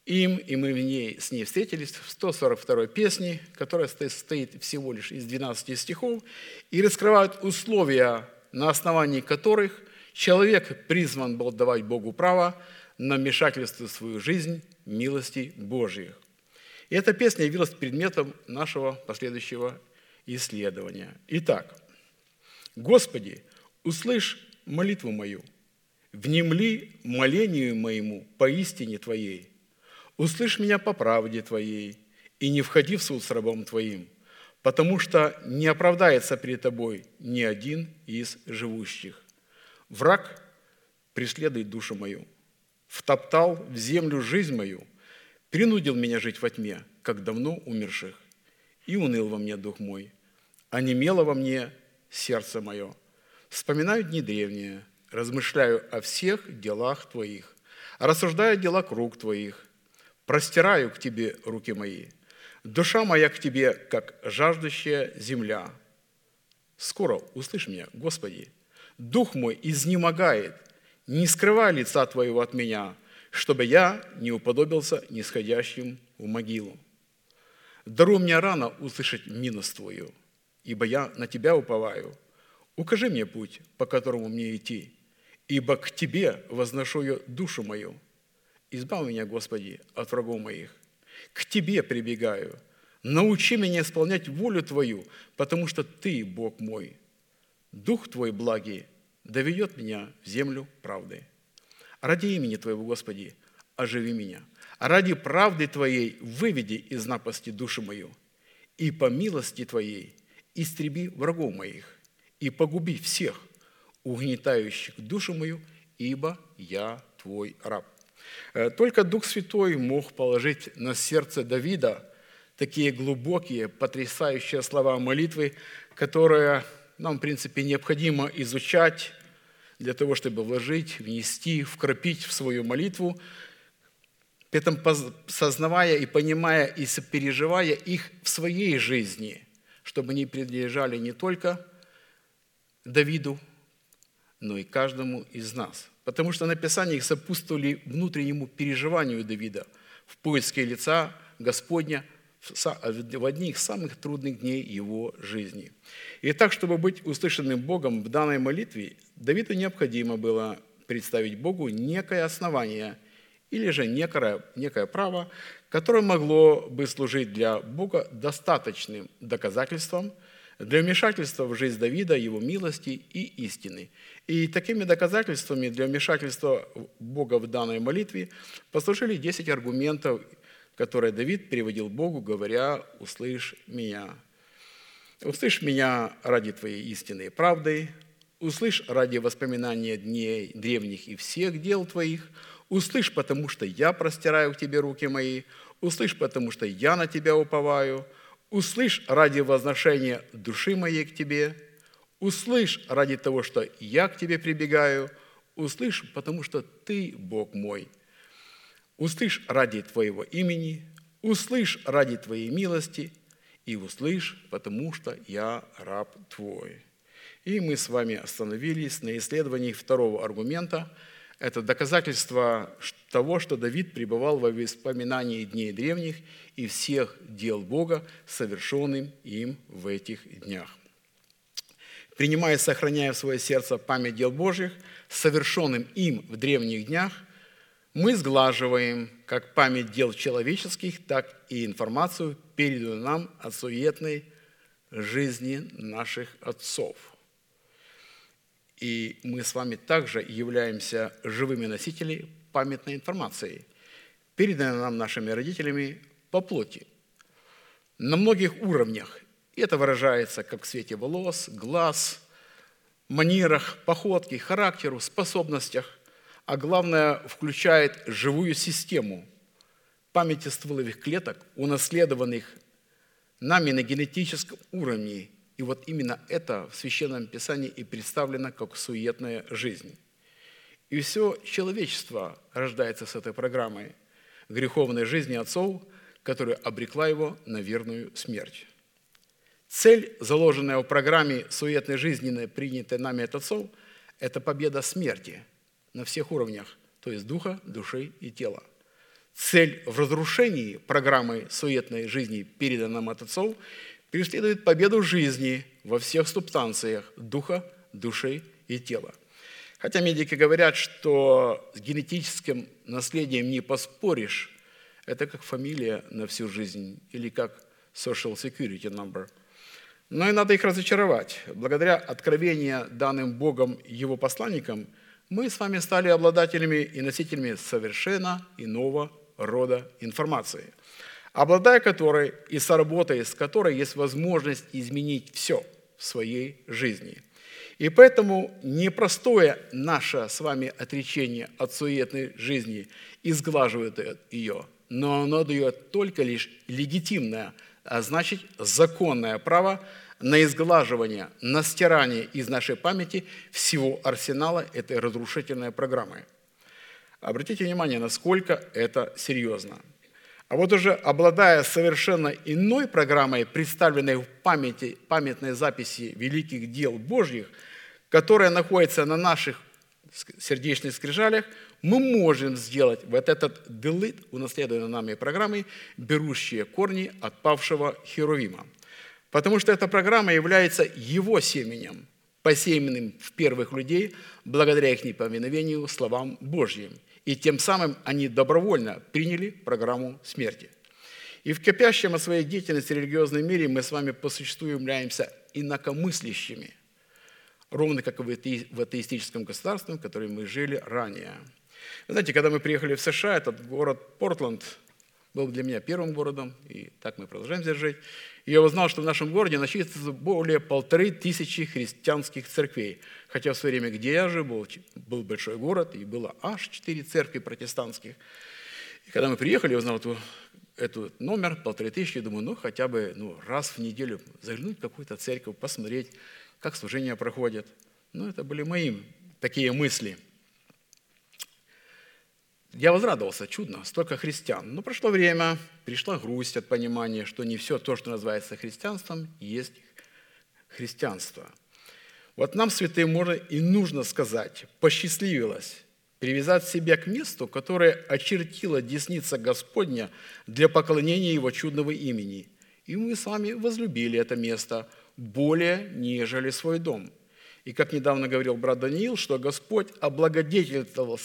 им, 0.06 0.36
и 0.36 0.54
мы 0.56 0.72
в 0.72 0.78
ней, 0.78 1.20
с 1.20 1.32
ней 1.32 1.44
встретились 1.44 1.90
в 1.90 2.08
142 2.08 2.86
песне, 2.86 3.40
которая 3.54 3.88
состоит 3.88 4.62
всего 4.62 4.92
лишь 4.92 5.12
из 5.12 5.24
12 5.24 5.78
стихов, 5.78 6.22
и 6.70 6.80
раскрывают 6.80 7.42
условия, 7.42 8.28
на 8.52 8.70
основании 8.70 9.20
которых 9.20 9.82
человек 10.12 10.86
призван 10.86 11.36
был 11.36 11.52
давать 11.52 11.82
Богу 11.82 12.12
право 12.12 12.60
на 12.98 13.16
вмешательство 13.16 13.88
в 13.88 13.90
свою 13.90 14.20
жизнь 14.20 14.62
милости 14.86 15.52
Божьих. 15.56 16.18
И 16.88 16.94
эта 16.94 17.12
песня 17.12 17.44
явилась 17.44 17.70
предметом 17.70 18.32
нашего 18.46 18.92
последующего 18.92 19.80
исследования. 20.24 21.20
Итак, 21.26 21.76
«Господи, 22.76 23.42
услышь 23.82 24.38
молитву 24.66 25.10
мою, 25.10 25.42
внемли 26.12 26.92
молению 27.02 27.74
моему 27.74 28.26
по 28.38 28.48
истине 28.48 28.98
Твоей, 28.98 29.55
Услышь 30.16 30.58
меня 30.58 30.78
по 30.78 30.92
правде 30.92 31.42
Твоей, 31.42 31.98
и 32.40 32.50
не 32.50 32.62
входи 32.62 32.96
в 32.96 33.02
суд 33.02 33.22
с 33.22 33.30
рабом 33.30 33.64
Твоим, 33.64 34.08
потому 34.62 34.98
что 34.98 35.38
не 35.44 35.66
оправдается 35.66 36.36
перед 36.36 36.62
Тобой 36.62 37.04
ни 37.18 37.42
один 37.42 37.88
из 38.06 38.38
живущих. 38.46 39.22
Враг 39.88 40.42
преследует 41.12 41.68
душу 41.68 41.94
мою, 41.94 42.26
втоптал 42.86 43.56
в 43.56 43.76
землю 43.76 44.20
жизнь 44.20 44.54
мою, 44.54 44.86
принудил 45.50 45.94
меня 45.94 46.18
жить 46.18 46.40
во 46.40 46.50
тьме, 46.50 46.82
как 47.02 47.22
давно 47.22 47.56
умерших, 47.66 48.18
и 48.86 48.96
уныл 48.96 49.28
во 49.28 49.38
мне 49.38 49.56
дух 49.56 49.78
мой, 49.78 50.12
а 50.70 50.80
немело 50.80 51.24
во 51.24 51.34
мне 51.34 51.72
сердце 52.10 52.60
мое. 52.60 52.94
Вспоминаю 53.48 54.02
дни 54.02 54.22
древние, 54.22 54.84
размышляю 55.10 55.84
о 55.94 56.00
всех 56.00 56.60
делах 56.60 57.08
Твоих, 57.08 57.54
рассуждаю 57.98 58.54
о 58.54 58.56
делах 58.56 58.88
круг 58.88 59.16
Твоих, 59.16 59.66
простираю 60.26 60.90
к 60.90 60.98
Тебе 60.98 61.36
руки 61.44 61.72
мои. 61.72 62.06
Душа 62.64 63.04
моя 63.04 63.28
к 63.28 63.38
Тебе, 63.38 63.72
как 63.72 64.16
жаждущая 64.22 65.12
земля. 65.16 65.70
Скоро 66.76 67.20
услышь 67.34 67.68
меня, 67.68 67.86
Господи. 67.92 68.48
Дух 68.98 69.34
мой 69.34 69.58
изнемогает. 69.62 70.54
Не 71.06 71.26
скрывай 71.26 71.72
лица 71.72 72.04
Твоего 72.06 72.40
от 72.40 72.52
меня, 72.52 72.94
чтобы 73.30 73.64
я 73.64 74.02
не 74.16 74.32
уподобился 74.32 75.04
нисходящим 75.08 75.98
в 76.18 76.26
могилу. 76.26 76.76
Даруй 77.84 78.18
мне 78.18 78.38
рано 78.40 78.68
услышать 78.80 79.26
милость 79.26 79.76
Твою, 79.76 80.10
ибо 80.64 80.84
я 80.84 81.12
на 81.16 81.28
Тебя 81.28 81.54
уповаю. 81.54 82.16
Укажи 82.74 83.08
мне 83.08 83.24
путь, 83.24 83.60
по 83.78 83.86
которому 83.86 84.28
мне 84.28 84.56
идти, 84.56 84.92
ибо 85.46 85.76
к 85.76 85.92
Тебе 85.92 86.42
возношу 86.50 87.02
я 87.02 87.18
душу 87.28 87.62
мою– 87.62 87.94
Избавь 88.70 89.08
меня, 89.08 89.24
Господи, 89.26 89.80
от 89.94 90.10
врагов 90.10 90.40
моих. 90.40 90.74
К 91.32 91.44
Тебе 91.44 91.82
прибегаю. 91.82 92.58
Научи 93.02 93.56
меня 93.56 93.82
исполнять 93.82 94.28
волю 94.28 94.62
Твою, 94.62 95.04
потому 95.36 95.66
что 95.66 95.84
Ты, 95.84 96.24
Бог 96.24 96.60
мой. 96.60 96.96
Дух 97.72 98.08
Твой 98.08 98.32
благий 98.32 98.86
доведет 99.24 99.76
меня 99.76 100.12
в 100.22 100.28
землю 100.28 100.66
правды. 100.82 101.24
Ради 102.00 102.26
имени 102.26 102.56
Твоего, 102.56 102.84
Господи, 102.84 103.34
оживи 103.76 104.12
меня. 104.12 104.42
Ради 104.78 105.14
правды 105.14 105.66
Твоей 105.68 106.18
выведи 106.20 106.74
из 106.74 107.06
напасти 107.06 107.50
душу 107.50 107.82
мою. 107.82 108.10
И 108.76 108.90
по 108.90 109.08
милости 109.08 109.64
Твоей 109.64 110.14
истреби 110.54 111.08
врагов 111.08 111.54
моих 111.54 111.96
и 112.40 112.50
погуби 112.50 112.98
всех, 112.98 113.40
угнетающих 114.02 114.94
душу 114.98 115.34
мою, 115.34 115.60
ибо 115.98 116.38
я 116.58 117.02
Твой 117.16 117.56
раб. 117.62 117.95
Э, 118.54 118.70
только 118.70 119.04
Дух 119.04 119.24
Святой 119.24 119.76
мог 119.76 120.12
положить 120.12 120.74
на 120.76 120.94
сердце 120.94 121.44
Давида 121.44 122.10
такие 122.56 122.90
глубокие, 122.90 123.68
потрясающие 123.68 124.62
слова 124.62 124.98
молитвы, 124.98 125.54
которые 125.94 126.64
нам, 126.98 127.18
в 127.18 127.20
принципе, 127.20 127.62
необходимо 127.62 128.26
изучать 128.34 129.12
для 129.78 129.92
того, 129.92 130.14
чтобы 130.14 130.42
вложить, 130.42 130.98
внести, 130.98 131.62
вкрапить 131.62 132.24
в 132.24 132.32
свою 132.32 132.64
молитву, 132.64 133.20
при 134.50 134.60
этом 134.60 134.78
сознавая 135.26 135.96
и 135.96 136.06
понимая 136.06 136.64
и 136.64 136.86
сопереживая 136.86 137.72
их 137.72 138.10
в 138.22 138.28
своей 138.28 138.78
жизни, 138.78 139.46
чтобы 139.82 140.12
они 140.12 140.24
принадлежали 140.24 140.96
не 140.96 141.12
только 141.12 141.66
Давиду, 142.86 143.38
но 144.40 144.56
и 144.56 144.64
каждому 144.64 145.22
из 145.32 145.52
нас– 145.52 145.90
потому 146.06 146.30
что 146.30 146.46
написания 146.46 146.94
их 146.94 147.04
сопутствовали 147.04 147.82
внутреннему 147.84 148.46
переживанию 148.46 149.24
Давида 149.24 149.66
в 150.06 150.16
поиске 150.18 150.64
лица 150.64 151.12
Господня 151.40 152.04
в 152.48 153.24
одних 153.24 153.58
самых 153.58 153.96
трудных 153.96 154.38
дней 154.38 154.62
его 154.62 155.12
жизни. 155.18 155.72
И 156.22 156.32
так, 156.32 156.52
чтобы 156.52 156.78
быть 156.78 157.04
услышанным 157.04 157.60
Богом 157.60 158.04
в 158.04 158.08
данной 158.08 158.38
молитве, 158.38 158.96
Давиду 159.16 159.54
необходимо 159.54 160.16
было 160.16 160.60
представить 160.86 161.38
Богу 161.38 161.68
некое 161.70 162.22
основание 162.22 162.96
или 163.50 163.70
же 163.70 163.88
некое, 163.88 164.44
некое 164.54 164.86
право, 164.86 165.28
которое 165.70 166.02
могло 166.02 166.68
бы 166.70 166.86
служить 166.86 167.32
для 167.32 167.58
Бога 167.58 168.06
достаточным 168.12 169.10
доказательством 169.18 170.12
для 170.58 170.80
вмешательства 170.80 171.44
в 171.44 171.54
жизнь 171.54 171.78
Давида, 171.78 172.16
его 172.16 172.40
милости 172.40 173.02
и 173.12 173.24
истины. 173.44 173.90
И 174.26 174.48
такими 174.48 174.84
доказательствами 174.84 175.68
для 175.68 175.86
вмешательства 175.86 176.66
Бога 176.98 177.38
в 177.38 177.46
данной 177.46 177.78
молитве 177.78 178.30
послужили 178.72 179.16
10 179.16 179.48
аргументов, 179.48 180.22
которые 180.76 181.12
Давид 181.12 181.50
приводил 181.50 181.88
Богу, 181.88 182.20
говоря 182.20 182.82
«Услышь 183.00 183.54
меня». 183.66 184.14
«Услышь 185.22 185.62
меня 185.62 186.12
ради 186.22 186.52
Твоей 186.52 186.82
истинной 186.90 187.30
правды, 187.30 187.88
услышь 188.38 188.84
ради 188.86 189.16
воспоминания 189.16 189.96
дней 189.96 190.52
древних 190.54 191.08
и 191.08 191.16
всех 191.16 191.62
дел 191.62 191.86
Твоих, 191.86 192.28
услышь, 192.68 193.12
потому 193.12 193.48
что 193.48 193.64
я 193.64 193.92
простираю 193.92 194.52
к 194.52 194.58
Тебе 194.58 194.80
руки 194.80 195.06
мои, 195.06 195.42
услышь, 195.80 196.16
потому 196.18 196.50
что 196.50 196.66
я 196.66 196.96
на 196.96 197.06
Тебя 197.06 197.34
уповаю, 197.34 198.06
услышь 198.50 199.04
ради 199.08 199.40
возношения 199.40 200.22
души 200.32 200.76
моей 200.76 201.04
к 201.04 201.14
Тебе, 201.14 201.56
услышь 202.20 202.84
ради 202.88 203.16
того, 203.16 203.42
что 203.42 203.68
я 203.80 204.08
к 204.08 204.16
Тебе 204.16 204.38
прибегаю, 204.38 205.10
услышь, 205.54 206.04
потому 206.12 206.42
что 206.42 206.62
Ты 206.62 207.14
Бог 207.16 207.54
мой, 207.54 207.88
услышь 208.96 209.44
ради 209.48 209.82
Твоего 209.82 210.22
имени, 210.22 210.88
услышь 211.22 211.78
ради 211.84 212.16
Твоей 212.16 212.50
милости 212.50 213.12
и 213.64 213.76
услышь, 213.76 214.42
потому 214.50 214.92
что 214.92 215.18
я 215.26 215.64
раб 215.78 216.16
Твой». 216.28 216.86
И 217.46 217.60
мы 217.60 217.76
с 217.76 217.88
вами 217.88 218.16
остановились 218.16 219.02
на 219.02 219.16
исследовании 219.16 219.72
второго 219.72 220.24
аргумента. 220.24 220.92
Это 221.38 221.60
доказательство 221.60 222.74
того, 223.10 223.38
что 223.40 223.56
Давид 223.58 223.92
пребывал 223.92 224.38
во 224.38 224.50
воспоминании 224.50 225.44
дней 225.44 225.70
древних 225.70 226.16
и 226.56 226.66
всех 226.66 227.16
дел 227.20 227.60
Бога, 227.60 228.06
совершенным 228.26 229.12
им 229.22 229.58
в 229.68 229.86
этих 229.86 230.20
днях. 230.40 230.70
Принимая 232.16 232.54
и 232.54 232.58
сохраняя 232.58 233.12
в 233.12 233.18
свое 233.18 233.38
сердце 233.38 233.76
память 233.76 234.14
дел 234.14 234.30
Божьих, 234.30 234.72
совершенным 235.10 235.86
им 235.94 236.24
в 236.30 236.38
древних 236.38 236.86
днях, 236.86 237.12
мы 237.92 238.16
сглаживаем 238.16 239.10
как 239.26 239.52
память 239.52 239.92
дел 239.92 240.14
человеческих, 240.14 241.04
так 241.06 241.36
и 241.50 241.66
информацию, 241.66 242.38
переданную 242.56 243.02
нам 243.02 243.30
от 243.40 243.54
суетной 243.54 244.24
жизни 244.90 245.68
наших 245.74 246.34
отцов– 246.40 246.96
и 248.78 249.20
мы 249.22 249.42
с 249.42 249.54
вами 249.54 249.76
также 249.76 250.20
являемся 250.20 251.12
живыми 251.24 251.66
носителями 251.66 252.28
памятной 252.52 252.94
информации, 252.94 253.66
переданной 254.34 254.78
нам 254.78 254.98
нашими 254.98 255.30
родителями 255.30 256.02
по 256.30 256.40
плоти. 256.40 256.86
На 257.98 258.16
многих 258.16 258.60
уровнях. 258.62 259.20
И 259.54 259.62
это 259.62 259.78
выражается 259.78 260.42
как 260.42 260.62
в 260.62 260.66
цвете 260.66 260.96
волос, 260.96 261.48
глаз, 261.48 262.20
манерах, 263.08 263.78
походке, 263.86 264.38
характеру, 264.38 265.00
способностях, 265.00 265.98
а 266.44 266.56
главное, 266.56 267.26
включает 267.26 268.02
живую 268.06 268.54
систему 268.54 269.26
памяти 270.12 270.48
стволовых 270.48 271.00
клеток, 271.00 271.38
унаследованных 271.56 272.44
нами 273.40 273.70
на 273.72 273.82
генетическом 273.82 274.58
уровне 274.72 275.30
и 275.56 275.62
вот 275.62 275.84
именно 275.86 276.20
это 276.28 276.68
в 276.70 276.76
Священном 276.76 277.26
Писании 277.26 277.68
и 277.68 277.84
представлено 277.84 278.52
как 278.52 278.76
суетная 278.76 279.44
жизнь. 279.50 279.98
И 280.90 281.00
все 281.00 281.36
человечество 281.44 282.38
рождается 282.52 283.06
с 283.06 283.16
этой 283.16 283.32
программой 283.32 283.94
греховной 284.48 285.04
жизни 285.04 285.34
отцов, 285.34 285.82
которая 286.22 286.56
обрекла 286.56 287.08
его 287.08 287.36
на 287.46 287.60
верную 287.60 288.14
смерть. 288.14 288.66
Цель, 289.68 290.16
заложенная 290.20 290.78
в 290.78 290.84
программе 290.84 291.44
суетной 291.50 291.96
жизни, 291.96 292.46
принятой 292.46 292.98
нами 292.98 293.24
от 293.24 293.34
отцов, 293.34 293.68
это 294.20 294.40
победа 294.40 294.82
смерти 294.82 295.42
на 295.92 296.04
всех 296.04 296.30
уровнях, 296.30 296.76
то 297.00 297.10
есть 297.10 297.26
духа, 297.26 297.60
души 297.64 298.12
и 298.20 298.30
тела. 298.30 298.62
Цель 299.34 299.82
в 299.86 299.98
разрушении 299.98 300.76
программы 300.76 301.46
суетной 301.50 302.06
жизни, 302.06 302.42
переданной 302.42 302.94
нам 302.94 303.10
от 303.10 303.22
отцов, 303.22 303.54
преследует 304.10 304.64
победу 304.64 305.02
жизни 305.02 305.64
во 305.84 305.98
всех 305.98 306.28
субстанциях 306.28 307.12
духа, 307.16 307.64
души 307.92 308.42
и 308.68 308.78
тела. 308.78 309.12
Хотя 309.78 310.00
медики 310.00 310.34
говорят, 310.34 310.76
что 310.76 311.70
с 311.74 311.80
генетическим 311.80 312.68
наследием 312.86 313.50
не 313.50 313.60
поспоришь, 313.60 314.50
это 315.06 315.26
как 315.26 315.42
фамилия 315.42 316.04
на 316.10 316.26
всю 316.26 316.48
жизнь 316.48 316.98
или 317.12 317.28
как 317.28 317.62
social 317.94 318.34
security 318.34 318.90
number. 318.90 319.28
Но 320.08 320.28
и 320.28 320.32
надо 320.32 320.54
их 320.54 320.64
разочаровать. 320.64 321.40
Благодаря 321.54 321.96
откровению, 321.96 322.88
данным 322.90 323.38
Богом 323.38 323.78
Его 323.84 324.16
посланникам, 324.16 324.86
мы 325.28 325.50
с 325.50 325.58
вами 325.58 325.78
стали 325.78 326.08
обладателями 326.08 326.82
и 326.82 327.00
носителями 327.00 327.56
совершенно 327.56 328.46
иного 328.56 329.10
рода 329.36 329.90
информации– 330.00 330.72
обладая 331.36 331.80
которой 331.80 332.32
и 332.48 332.58
сработая 332.58 333.22
с 333.22 333.34
которой 333.34 333.76
есть 333.76 333.94
возможность 333.94 334.64
изменить 334.72 335.34
все 335.34 335.62
в 335.98 336.04
своей 336.04 336.64
жизни. 336.66 337.18
И 337.78 337.90
поэтому 337.90 338.58
непростое 338.62 339.58
наше 339.70 340.30
с 340.30 340.40
вами 340.40 340.72
отречение 340.78 341.50
от 341.58 341.74
суетной 341.74 342.32
жизни 342.38 342.88
изглаживает 343.22 344.18
ее, 344.30 344.64
но 344.88 345.24
оно 345.24 345.44
дает 345.44 345.90
только 345.90 346.22
лишь 346.22 346.48
легитимное, 346.68 347.52
а 347.84 348.00
значит 348.00 348.40
законное 348.58 349.38
право 349.38 349.84
на 350.20 350.42
изглаживание, 350.42 351.28
на 351.42 351.62
стирание 351.62 352.24
из 352.32 352.48
нашей 352.48 352.76
памяти 352.76 353.26
всего 353.50 354.00
арсенала 354.04 354.64
этой 354.72 354.98
разрушительной 354.98 355.70
программы. 355.70 356.24
Обратите 357.20 357.64
внимание, 357.64 357.98
насколько 357.98 358.54
это 358.72 359.12
серьезно– 359.18 359.78
а 360.48 360.56
вот 360.56 360.72
уже 360.72 360.92
обладая 360.92 361.62
совершенно 361.64 362.28
иной 362.44 362.86
программой, 362.86 363.44
представленной 363.44 364.16
в 364.16 364.26
памяти, 364.42 364.96
памятной 365.08 365.52
записи 365.52 366.14
великих 366.16 366.70
дел 366.70 366.92
Божьих, 366.92 367.50
которая 368.08 368.50
находится 368.50 369.04
на 369.04 369.16
наших 369.16 369.60
сердечных 370.38 370.94
скрижалях, 370.94 371.44
мы 371.82 371.98
можем 371.98 372.56
сделать 372.56 373.00
вот 373.04 373.28
этот 373.28 373.60
делит, 373.68 374.16
унаследованный 374.30 374.88
нами 374.88 375.14
программой, 375.14 375.66
берущие 375.96 376.64
корни 376.64 377.10
от 377.20 377.42
павшего 377.42 377.96
Херувима. 378.06 378.66
Потому 379.30 379.58
что 379.58 379.72
эта 379.72 379.88
программа 379.88 380.32
является 380.32 380.86
его 380.94 381.40
семенем, 381.40 382.06
посеянным 382.42 383.14
в 383.20 383.32
первых 383.32 383.72
людей, 383.72 384.14
благодаря 384.44 384.90
их 384.90 385.04
неповиновению 385.04 385.88
словам 385.88 386.38
Божьим– 386.40 386.92
и 387.26 387.36
тем 387.36 387.58
самым 387.58 387.98
они 388.04 388.28
добровольно 388.28 389.02
приняли 389.12 389.50
программу 389.50 390.18
смерти. 390.22 390.70
И 391.44 391.52
в 391.52 391.60
кипящем 391.60 392.14
о 392.14 392.18
своей 392.18 392.44
деятельности 392.44 392.92
религиозном 392.92 393.46
мире 393.46 393.68
мы 393.68 393.82
с 393.82 393.92
вами 393.92 394.12
по 394.12 394.28
существу 394.28 394.68
являемся 394.68 395.32
инакомыслящими, 395.52 396.72
ровно 397.70 398.02
как 398.02 398.20
и 398.20 398.66
в 398.70 398.80
атеистическом 398.80 399.44
государстве, 399.44 399.96
в 399.96 400.00
котором 400.00 400.34
мы 400.34 400.46
жили 400.46 400.82
ранее. 400.86 401.34
Вы 402.08 402.14
знаете, 402.14 402.32
когда 402.32 402.48
мы 402.48 402.60
приехали 402.60 402.94
в 402.94 403.00
США, 403.00 403.36
этот 403.36 403.66
город 403.66 404.18
Портленд 404.18 404.64
был 405.34 405.48
для 405.48 405.62
меня 405.62 405.80
первым 405.80 406.14
городом, 406.14 406.54
и 406.68 406.90
так 407.02 407.18
мы 407.18 407.26
продолжаем 407.26 407.62
здесь 407.62 407.76
жить. 407.76 407.96
И 408.46 408.52
я 408.52 408.62
узнал, 408.62 408.88
что 408.88 409.02
в 409.02 409.04
нашем 409.04 409.32
городе 409.32 409.58
насчитывается 409.58 410.12
более 410.12 410.60
полторы 410.60 411.10
тысячи 411.10 411.64
христианских 411.66 412.48
церквей. 412.48 413.00
Хотя 413.36 413.52
в 413.52 413.58
свое 413.58 413.78
время, 413.78 413.94
где 413.94 414.12
я 414.12 414.30
жил, 414.30 414.46
был, 414.46 414.66
был 414.94 415.22
большой 415.22 415.58
город, 415.58 415.94
и 415.94 416.06
было 416.06 416.34
аж 416.40 416.68
четыре 416.68 417.02
церкви 417.02 417.38
протестантских. 417.38 418.14
И 419.06 419.10
когда 419.10 419.28
мы 419.28 419.36
приехали, 419.36 419.72
я 419.72 419.76
узнал 419.76 419.96
эту, 419.96 420.16
эту 420.78 421.12
номер, 421.18 421.56
полторы 421.62 421.90
тысячи, 421.90 422.20
думаю, 422.20 422.42
ну 422.42 422.56
хотя 422.56 422.88
бы 422.88 423.12
ну, 423.14 423.38
раз 423.46 423.72
в 423.72 423.78
неделю 423.78 424.22
заглянуть 424.40 424.78
в 424.78 424.80
какую-то 424.80 425.18
церковь, 425.18 425.54
посмотреть, 425.58 426.12
как 426.60 426.76
служение 426.76 427.14
проходит. 427.14 427.66
Ну, 428.14 428.26
это 428.26 428.42
были 428.42 428.62
мои 428.62 428.96
такие 429.40 429.70
мысли– 429.70 430.16
я 432.72 432.92
возрадовался, 432.92 433.46
чудно, 433.46 433.84
столько 433.84 434.16
христиан. 434.18 434.74
Но 434.74 434.82
прошло 434.82 435.10
время, 435.10 435.58
пришла 435.86 436.18
грусть 436.18 436.56
от 436.56 436.68
понимания, 436.68 437.24
что 437.26 437.44
не 437.44 437.56
все 437.56 437.78
то, 437.78 437.96
что 437.96 438.10
называется 438.10 438.56
христианством, 438.56 439.28
есть 439.40 439.72
христианство. 440.68 441.50
Вот 442.36 442.54
нам, 442.54 442.70
святым, 442.70 443.12
можно 443.12 443.32
и 443.32 443.60
нужно 443.60 444.02
сказать, 444.02 444.66
посчастливилось 444.80 445.82
привязать 446.18 446.66
себя 446.66 446.96
к 446.96 447.06
месту, 447.06 447.46
которое 447.46 447.92
очертила 448.08 448.80
десница 448.80 449.38
Господня 449.38 450.10
для 450.46 450.68
поклонения 450.68 451.32
Его 451.32 451.50
чудного 451.50 451.90
имени. 451.90 452.48
И 452.86 452.96
мы 452.96 453.16
с 453.16 453.26
вами 453.26 453.52
возлюбили 453.52 454.18
это 454.18 454.36
место 454.36 454.88
более, 455.16 455.90
нежели 455.94 456.50
свой 456.50 456.78
дом. 456.78 457.10
И 457.64 457.72
как 457.72 457.92
недавно 457.92 458.28
говорил 458.28 458.56
брат 458.56 458.78
Даниил, 458.78 459.16
что 459.16 459.38
Господь 459.38 459.88
облагодетельствовал 460.00 461.18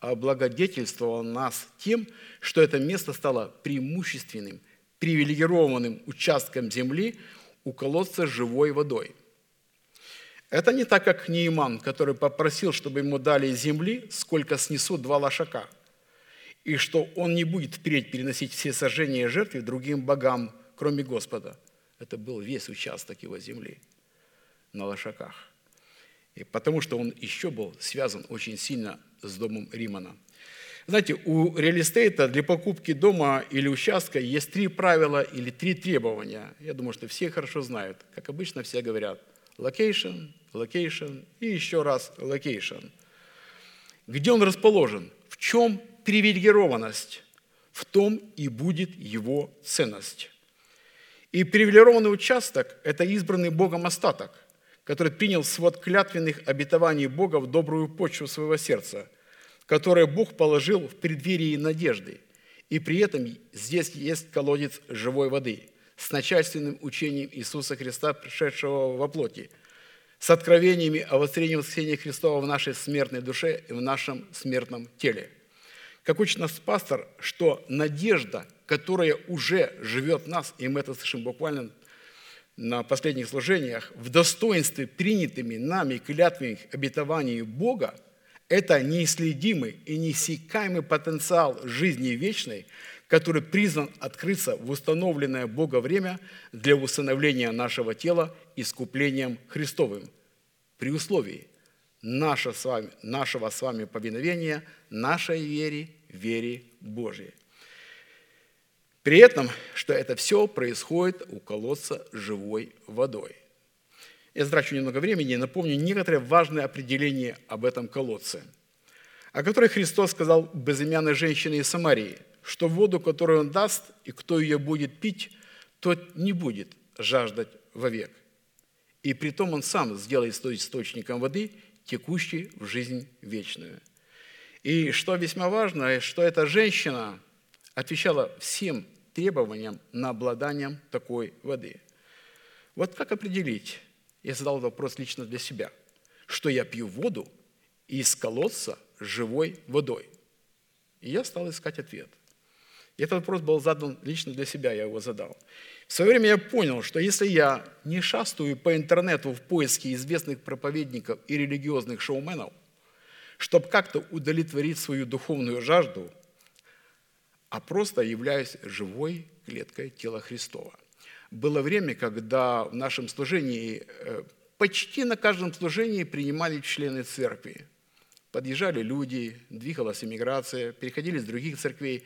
облагодетельствовал 0.00 1.24
нас 1.24 1.68
тем, 1.78 2.06
что 2.40 2.60
это 2.60 2.78
место 2.78 3.12
стало 3.12 3.52
преимущественным, 3.62 4.60
привилегированным 4.98 6.02
участком 6.06 6.70
земли 6.70 7.16
у 7.64 7.72
колодца 7.72 8.26
живой 8.26 8.72
водой. 8.72 9.14
Это 10.50 10.72
не 10.72 10.84
так, 10.84 11.04
как 11.04 11.28
Нейман, 11.28 11.78
который 11.78 12.14
попросил, 12.14 12.72
чтобы 12.72 13.00
ему 13.00 13.18
дали 13.18 13.52
земли, 13.52 14.06
сколько 14.10 14.56
снесут 14.58 15.02
два 15.02 15.18
лошака, 15.18 15.68
и 16.64 16.76
что 16.76 17.08
он 17.16 17.34
не 17.34 17.44
будет 17.44 17.76
впредь 17.76 18.10
переносить 18.10 18.52
все 18.52 18.72
сожжения 18.72 19.24
и 19.24 19.26
жертвы 19.26 19.60
другим 19.60 20.04
богам, 20.04 20.52
кроме 20.76 21.02
Господа. 21.02 21.58
Это 21.98 22.16
был 22.16 22.40
весь 22.40 22.68
участок 22.68 23.22
его 23.22 23.38
земли 23.38 23.78
на 24.72 24.86
лошаках. 24.86 25.34
И 26.34 26.44
потому 26.44 26.80
что 26.80 26.98
он 26.98 27.12
еще 27.16 27.50
был 27.50 27.74
связан 27.80 28.24
очень 28.28 28.58
сильно 28.58 29.00
с 29.22 29.36
домом 29.36 29.68
Римана. 29.72 30.14
Знаете, 30.86 31.14
у 31.24 31.56
реалистейта 31.56 32.28
для 32.28 32.44
покупки 32.44 32.92
дома 32.92 33.42
или 33.50 33.66
участка 33.66 34.20
есть 34.20 34.52
три 34.52 34.68
правила 34.68 35.22
или 35.22 35.50
три 35.50 35.74
требования. 35.74 36.54
Я 36.60 36.74
думаю, 36.74 36.92
что 36.92 37.08
все 37.08 37.30
хорошо 37.30 37.62
знают. 37.62 38.04
Как 38.14 38.28
обычно 38.28 38.62
все 38.62 38.82
говорят, 38.82 39.20
location, 39.58 40.32
location 40.52 41.24
и 41.40 41.46
еще 41.46 41.82
раз 41.82 42.12
location. 42.18 42.90
Где 44.06 44.32
он 44.32 44.42
расположен? 44.42 45.10
В 45.28 45.36
чем 45.36 45.80
привилегированность? 46.04 47.22
В 47.72 47.84
том 47.84 48.16
и 48.36 48.48
будет 48.48 48.94
его 48.96 49.52
ценность. 49.64 50.30
И 51.32 51.44
привилегированный 51.44 52.12
участок– 52.12 52.78
это 52.84 53.04
избранный 53.04 53.50
Богом 53.50 53.84
остаток, 53.84 54.32
который 54.84 55.12
принял 55.12 55.44
свод 55.44 55.78
клятвенных 55.78 56.40
обетований 56.46 57.06
Бога 57.06 57.40
в 57.40 57.50
добрую 57.50 57.88
почву 57.88 58.26
своего 58.26 58.56
сердца– 58.56 59.10
которое 59.66 60.06
Бог 60.06 60.36
положил 60.36 60.88
в 60.88 60.94
преддверии 60.96 61.56
надежды. 61.56 62.20
И 62.70 62.78
при 62.78 62.98
этом 62.98 63.36
здесь 63.52 63.90
есть 63.90 64.30
колодец 64.30 64.80
живой 64.88 65.28
воды 65.28 65.68
с 65.96 66.10
начальственным 66.10 66.78
учением 66.82 67.28
Иисуса 67.32 67.76
Христа, 67.76 68.12
пришедшего 68.12 68.96
во 68.96 69.08
плоти, 69.08 69.50
с 70.18 70.30
откровениями 70.30 71.06
о 71.08 71.18
воскресении 71.18 71.56
воскресения 71.56 71.96
Христова 71.96 72.40
в 72.40 72.46
нашей 72.46 72.74
смертной 72.74 73.20
душе 73.20 73.62
и 73.68 73.72
в 73.72 73.80
нашем 73.80 74.26
смертном 74.32 74.88
теле. 74.98 75.30
Как 76.02 76.20
учит 76.20 76.38
нас 76.38 76.52
пастор, 76.52 77.06
что 77.18 77.64
надежда, 77.68 78.46
которая 78.66 79.16
уже 79.28 79.74
живет 79.80 80.22
в 80.22 80.28
нас, 80.28 80.54
и 80.58 80.68
мы 80.68 80.80
это 80.80 80.94
слышим 80.94 81.22
буквально 81.22 81.70
на 82.56 82.82
последних 82.82 83.28
служениях, 83.28 83.92
в 83.96 84.08
достоинстве 84.08 84.86
принятыми 84.86 85.56
нами 85.56 85.98
клятвенных 85.98 86.60
обетований 86.72 87.42
Бога– 87.42 87.94
это 88.48 88.80
неисследимый 88.80 89.80
и 89.86 89.96
неиссякаемый 89.98 90.82
потенциал 90.82 91.58
жизни 91.64 92.10
вечной, 92.10 92.66
который 93.06 93.42
призван 93.42 93.90
открыться 94.00 94.56
в 94.56 94.70
установленное 94.70 95.46
Бога 95.46 95.80
время 95.80 96.18
для 96.52 96.76
установления 96.76 97.50
нашего 97.52 97.94
тела 97.94 98.34
искуплением 98.56 99.38
Христовым, 99.48 100.08
при 100.78 100.90
условии 100.90 101.48
нашего 102.02 102.52
с 102.52 102.64
вами, 102.64 102.90
нашего 103.02 103.50
с 103.50 103.62
вами 103.62 103.84
повиновения 103.84 104.64
нашей 104.90 105.44
вере, 105.44 105.88
вере 106.08 106.62
Божьей. 106.80 107.32
При 109.02 109.18
этом, 109.18 109.48
что 109.74 109.92
это 109.92 110.16
все 110.16 110.46
происходит 110.46 111.22
у 111.30 111.38
колодца 111.38 112.06
живой 112.12 112.74
водой– 112.86 113.36
я 114.36 114.44
затрачу 114.44 114.74
немного 114.74 114.98
времени 114.98 115.32
и 115.32 115.36
напомню 115.38 115.76
некоторые 115.76 116.20
важные 116.20 116.66
определения 116.66 117.38
об 117.48 117.64
этом 117.64 117.88
колодце, 117.88 118.42
о 119.32 119.42
которых 119.42 119.72
Христос 119.72 120.10
сказал 120.10 120.50
безымянной 120.52 121.14
женщине 121.14 121.60
из 121.60 121.68
Самарии, 121.68 122.18
что 122.46 122.68
воду, 122.68 123.00
которую 123.00 123.40
Он 123.40 123.50
даст, 123.50 123.90
и 124.04 124.12
кто 124.12 124.38
ее 124.38 124.58
будет 124.58 125.00
пить, 125.00 125.32
тот 125.80 126.14
не 126.14 126.32
будет 126.32 126.76
жаждать 126.96 127.48
вовек. 127.74 128.12
И 129.02 129.14
при 129.14 129.30
том 129.30 129.52
Он 129.52 129.64
сам 129.64 129.96
сделает 129.96 130.34
источником 130.34 131.18
воды, 131.18 131.50
текущей 131.84 132.52
в 132.54 132.66
жизнь 132.66 133.08
вечную. 133.20 133.80
И 134.62 134.92
что 134.92 135.16
весьма 135.16 135.48
важно, 135.48 136.00
что 136.00 136.22
эта 136.22 136.46
женщина 136.46 137.18
отвечала 137.74 138.32
всем 138.38 138.86
требованиям 139.12 139.80
на 139.90 140.10
обладанием 140.10 140.78
такой 140.92 141.34
воды. 141.42 141.80
Вот 142.76 142.94
как 142.94 143.10
определить, 143.10 143.80
я 144.22 144.34
задал 144.36 144.60
вопрос 144.60 145.00
лично 145.00 145.24
для 145.24 145.40
себя, 145.40 145.72
что 146.26 146.48
я 146.48 146.64
пью 146.64 146.86
воду 146.86 147.26
из 147.88 148.14
колодца 148.14 148.78
живой 149.00 149.58
водой. 149.66 150.08
И 151.00 151.10
я 151.10 151.24
стал 151.24 151.50
искать 151.50 151.80
ответ. 151.80 152.08
И 152.96 153.02
этот 153.02 153.18
вопрос 153.18 153.42
был 153.42 153.60
задан 153.60 153.98
лично 154.02 154.32
для 154.32 154.46
себя, 154.46 154.72
я 154.72 154.84
его 154.84 155.00
задал. 155.00 155.36
В 155.86 155.92
свое 155.92 156.12
время 156.12 156.28
я 156.28 156.38
понял, 156.38 156.82
что 156.82 156.98
если 156.98 157.26
я 157.26 157.64
не 157.84 158.00
шастаю 158.00 158.56
по 158.56 158.74
интернету 158.74 159.32
в 159.32 159.40
поиске 159.42 159.92
известных 159.92 160.40
проповедников 160.40 161.18
и 161.28 161.36
религиозных 161.36 162.00
шоуменов, 162.00 162.52
чтобы 163.38 163.68
как-то 163.68 164.02
удовлетворить 164.10 164.78
свою 164.78 165.04
духовную 165.04 165.60
жажду, 165.60 166.10
а 167.50 167.60
просто 167.60 168.00
являюсь 168.00 168.56
живой 168.62 169.26
клеткой 169.44 169.90
тела 169.90 170.20
Христова– 170.20 170.72
было 171.30 171.60
время, 171.62 171.94
когда 171.94 172.64
в 172.64 172.74
нашем 172.74 173.08
служении 173.08 173.86
э, 173.86 174.22
почти 174.58 175.04
на 175.04 175.16
каждом 175.16 175.52
служении 175.52 176.04
принимали 176.04 176.60
члены 176.60 177.02
церкви. 177.02 177.66
Подъезжали 178.30 178.82
люди, 178.82 179.40
двигалась 179.50 180.04
иммиграция, 180.04 180.72
переходили 180.72 181.18
с 181.18 181.24
других 181.24 181.58
церквей. 181.58 182.04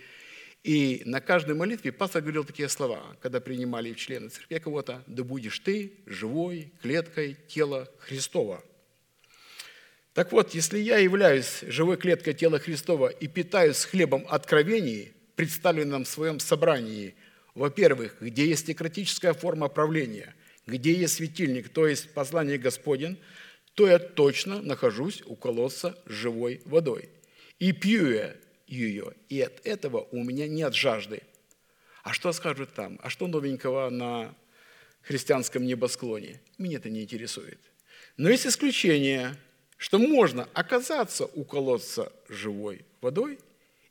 И 0.62 1.02
на 1.06 1.20
каждой 1.20 1.54
молитве 1.54 1.90
пастор 1.90 2.22
говорил 2.22 2.44
такие 2.44 2.68
слова, 2.68 3.16
когда 3.22 3.40
принимали 3.40 3.94
члены 3.94 4.28
церкви 4.28 4.58
кого-то, 4.58 5.02
«Да 5.06 5.24
будешь 5.24 5.58
ты 5.60 5.92
живой 6.06 6.72
клеткой 6.82 7.36
тела 7.48 7.88
Христова». 7.98 8.62
Так 10.12 10.32
вот, 10.32 10.54
если 10.54 10.78
я 10.78 10.98
являюсь 10.98 11.60
живой 11.62 11.96
клеткой 11.96 12.34
тела 12.34 12.58
Христова 12.58 13.08
и 13.08 13.26
питаюсь 13.26 13.84
хлебом 13.84 14.26
откровений, 14.28 15.12
представленным 15.36 16.04
в 16.04 16.08
своем 16.08 16.40
собрании– 16.40 17.14
во-первых, 17.54 18.16
где 18.20 18.46
есть 18.46 18.66
теократическая 18.66 19.32
форма 19.32 19.68
правления, 19.68 20.34
где 20.66 20.92
есть 20.92 21.14
светильник, 21.14 21.68
то 21.68 21.86
есть 21.86 22.12
послание 22.14 22.58
Господень, 22.58 23.18
то 23.74 23.86
я 23.86 23.98
точно 23.98 24.62
нахожусь 24.62 25.22
у 25.26 25.36
колодца 25.36 25.98
живой 26.06 26.60
водой. 26.64 27.08
И 27.58 27.72
пью 27.72 28.10
я 28.10 28.36
ее, 28.70 29.12
и 29.28 29.40
от 29.40 29.66
этого 29.66 30.08
у 30.10 30.22
меня 30.22 30.48
нет 30.48 30.74
жажды. 30.74 31.22
А 32.02 32.12
что 32.12 32.32
скажут 32.32 32.72
там? 32.74 32.98
А 33.02 33.10
что 33.10 33.26
новенького 33.26 33.90
на 33.90 34.34
христианском 35.02 35.64
небосклоне? 35.64 36.40
Меня 36.56 36.78
это 36.78 36.88
не 36.88 37.02
интересует. 37.02 37.60
Но 38.16 38.30
есть 38.30 38.46
исключение, 38.46 39.36
что 39.76 39.98
можно 39.98 40.48
оказаться 40.54 41.26
у 41.26 41.44
колодца 41.44 42.12
живой 42.28 42.84
водой 43.00 43.38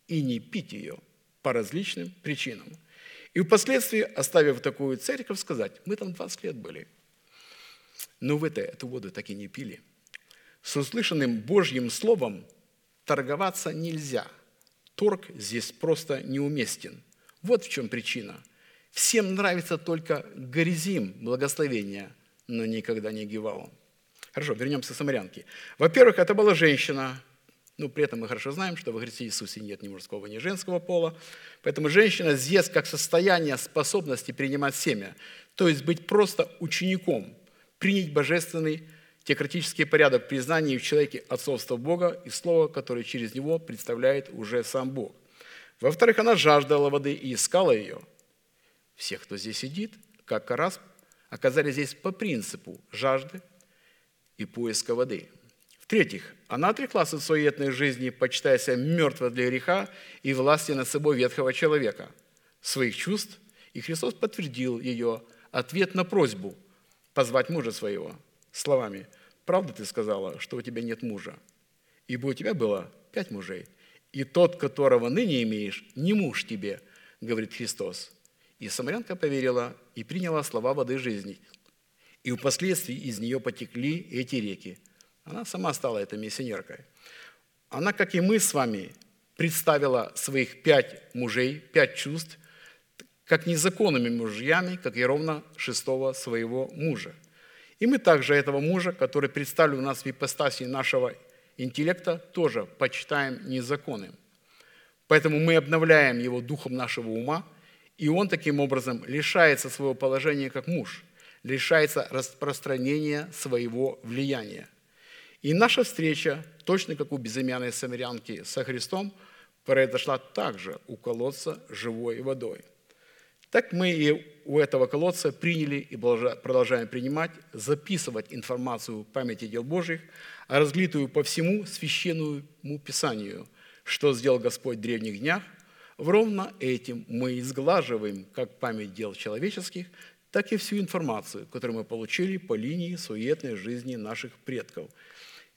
и 0.07 0.21
не 0.21 0.39
пить 0.39 0.73
ее 0.73 0.97
по 1.41 1.53
различным 1.53 2.11
причинам– 2.23 2.67
и 3.33 3.41
впоследствии, 3.41 4.01
оставив 4.01 4.59
такую 4.59 4.97
церковь, 4.97 5.39
сказать, 5.39 5.81
мы 5.85 5.95
там 5.95 6.13
20 6.13 6.43
лет 6.43 6.55
были, 6.55 6.87
но 8.19 8.37
в 8.37 8.43
это 8.43 8.61
эту 8.61 8.87
воду 8.87 9.11
так 9.11 9.29
и 9.29 9.35
не 9.35 9.47
пили. 9.47 9.81
С 10.61 10.75
услышанным 10.75 11.39
Божьим 11.39 11.89
словом 11.89 12.45
торговаться 13.05 13.71
нельзя. 13.71 14.27
Торг 14.99 15.27
здесь 15.33 15.71
просто 15.71 16.21
неуместен. 16.23 17.01
Вот 17.41 17.63
в 17.63 17.69
чем 17.69 17.87
причина. 17.87 18.35
Всем 18.91 19.33
нравится 19.33 19.77
только 19.77 20.25
горизим 20.35 21.13
благословения, 21.21 22.11
но 22.47 22.65
никогда 22.65 23.09
не 23.09 23.25
гивал. 23.25 23.71
Хорошо, 24.33 24.51
вернемся 24.55 24.93
к 24.93 24.97
самарянке. 24.97 25.45
Во-первых, 25.77 26.19
это 26.19 26.33
была 26.33 26.53
женщина, 26.53 27.17
ну, 27.77 27.87
при 27.87 28.03
этом 28.03 28.19
мы 28.19 28.27
хорошо 28.27 28.51
знаем, 28.51 28.75
что 28.75 28.91
во 28.91 28.99
Христе 28.99 29.23
Иисусе 29.23 29.61
нет 29.61 29.81
ни 29.83 29.87
мужского, 29.87 30.25
ни 30.25 30.37
женского 30.37 30.79
пола. 30.79 31.17
Поэтому 31.63 31.87
женщина 31.87 32.33
здесь 32.33 32.67
как 32.67 32.85
состояние 32.85 33.55
способности 33.55 34.33
принимать 34.33 34.75
семя, 34.75 35.15
то 35.55 35.69
есть 35.69 35.85
быть 35.85 36.07
просто 36.07 36.51
учеником, 36.59 37.33
принять 37.77 38.11
божественный 38.11 38.83
теократический 39.23 39.85
порядок 39.85 40.27
признания 40.27 40.77
в 40.77 40.83
человеке 40.83 41.23
отцовства 41.29 41.77
Бога 41.77 42.21
и 42.25 42.29
слова, 42.29 42.67
которое 42.67 43.03
через 43.03 43.33
него 43.35 43.59
представляет 43.59 44.29
уже 44.31 44.63
сам 44.63 44.91
Бог. 44.91 45.15
Во-вторых, 45.81 46.19
она 46.19 46.35
жаждала 46.35 46.89
воды 46.89 47.13
и 47.13 47.33
искала 47.33 47.71
ее. 47.71 47.99
Все, 48.95 49.17
кто 49.17 49.37
здесь 49.37 49.57
сидит, 49.57 49.93
как 50.25 50.51
раз 50.51 50.79
оказались 51.29 51.73
здесь 51.73 51.93
по 51.93 52.11
принципу 52.11 52.81
жажды 52.91 53.41
и 54.37 54.45
поиска 54.45 54.95
воды– 54.95 55.29
в-третьих, 55.89 56.35
она 56.47 56.69
отреклась 56.69 57.15
от 57.15 57.23
суетной 57.23 57.71
жизни, 57.71 58.11
почитая 58.11 58.59
себя 58.59 58.75
мертвой 58.75 59.31
для 59.31 59.47
греха 59.47 59.89
и 60.21 60.35
власти 60.35 60.71
над 60.71 60.87
собой 60.87 61.17
ветхого 61.17 61.51
человека, 61.51 62.11
своих 62.61 62.95
чувств, 62.95 63.39
и 63.73 63.81
Христос 63.81 64.13
подтвердил 64.13 64.79
ее 64.79 65.23
ответ 65.49 65.95
на 65.95 66.05
просьбу 66.05 66.55
позвать 67.15 67.49
мужа 67.49 67.71
своего 67.71 68.15
словами 68.59 69.07
«Правда 69.45 69.73
ты 69.73 69.85
сказала, 69.85 70.39
что 70.39 70.57
у 70.57 70.61
тебя 70.61 70.81
нет 70.81 71.01
мужа, 71.01 71.39
ибо 72.07 72.27
у 72.27 72.33
тебя 72.33 72.53
было 72.53 72.91
пять 73.11 73.31
мужей, 73.31 73.65
и 74.11 74.23
тот, 74.23 74.57
которого 74.57 75.09
ныне 75.09 75.43
имеешь, 75.43 75.85
не 75.95 76.13
муж 76.13 76.45
тебе, 76.45 76.81
говорит 77.21 77.53
Христос. 77.53 78.11
И 78.59 78.67
самарянка 78.69 79.15
поверила 79.15 79.75
и 79.95 80.03
приняла 80.03 80.43
слова 80.43 80.73
воды 80.73 80.97
жизни. 80.97 81.39
И 82.23 82.31
впоследствии 82.31 82.95
из 82.95 83.19
нее 83.19 83.39
потекли 83.39 83.97
эти 84.11 84.35
реки. 84.35 84.79
Она 85.23 85.45
сама 85.45 85.73
стала 85.73 85.99
этой 85.99 86.19
миссионеркой. 86.19 86.79
Она, 87.69 87.93
как 87.93 88.15
и 88.15 88.21
мы 88.21 88.39
с 88.39 88.53
вами, 88.53 88.93
представила 89.35 90.11
своих 90.15 90.63
пять 90.63 91.15
мужей, 91.15 91.59
пять 91.59 91.95
чувств, 91.95 92.37
как 93.25 93.45
незаконными 93.45 94.09
мужьями, 94.09 94.75
как 94.75 94.97
и 94.97 95.05
ровно 95.05 95.43
шестого 95.55 96.13
своего 96.13 96.67
мужа. 96.73 97.15
И 97.79 97.87
мы 97.87 97.97
также 97.97 98.35
этого 98.35 98.59
мужа, 98.59 98.91
который 98.91 99.29
представлен 99.29 99.79
у 99.79 99.81
нас 99.81 100.03
в 100.03 100.09
ипостаси 100.09 100.63
нашего 100.63 101.13
интеллекта, 101.57 102.17
тоже 102.17 102.65
почитаем 102.65 103.49
незаконным. 103.49 104.15
Поэтому 105.07 105.39
мы 105.39 105.55
обновляем 105.55 106.19
его 106.19 106.41
духом 106.41 106.75
нашего 106.75 107.09
ума, 107.09 107.45
и 107.97 108.09
он 108.09 108.27
таким 108.27 108.59
образом 108.59 109.03
лишается 109.05 109.69
своего 109.69 109.93
положения 109.93 110.49
как 110.49 110.67
муж, 110.67 111.03
лишается 111.43 112.07
распространения 112.11 113.29
своего 113.33 113.99
влияния. 114.03 114.67
И 115.41 115.53
наша 115.53 115.83
встреча, 115.83 116.45
точно 116.65 116.95
как 116.95 117.11
у 117.11 117.17
безымянной 117.17 117.71
самарянки 117.71 118.43
со 118.43 118.63
Христом– 118.63 119.13
произошла 119.69 120.17
также 120.17 120.79
у 120.87 120.97
колодца 120.97 121.63
живой 121.69 122.21
водой. 122.21 122.61
Так 123.51 123.71
мы 123.71 123.91
и 123.91 124.38
у 124.49 124.57
этого 124.57 124.87
колодца 124.87 125.31
приняли 125.31 125.75
и 125.75 125.95
продолжаем 125.95 126.87
принимать, 126.87 127.29
записывать 127.53 128.33
информацию 128.33 129.03
памяти 129.03 129.45
дел 129.45 129.63
Божьих, 129.63 130.01
разлитую 130.47 131.07
по 131.07 131.21
всему 131.21 131.65
священному 131.65 132.79
Писанию, 132.83 133.45
что 133.83 134.11
сделал 134.11 134.39
Господь 134.39 134.77
в 134.77 134.81
древних 134.81 135.19
днях, 135.19 135.43
ровно 135.97 136.51
этим 136.59 137.05
мы 137.07 137.37
изглаживаем 137.37 138.25
как 138.33 138.57
память 138.57 138.95
дел 138.95 139.13
человеческих, 139.13 139.85
так 140.31 140.51
и 140.51 140.57
всю 140.57 140.79
информацию, 140.79 141.45
которую 141.45 141.77
мы 141.77 141.83
получили 141.83 142.37
по 142.37 142.55
линии 142.55 142.95
суетной 142.95 143.53
жизни 143.55 143.97
наших 143.97 144.31
предков. 144.45 144.89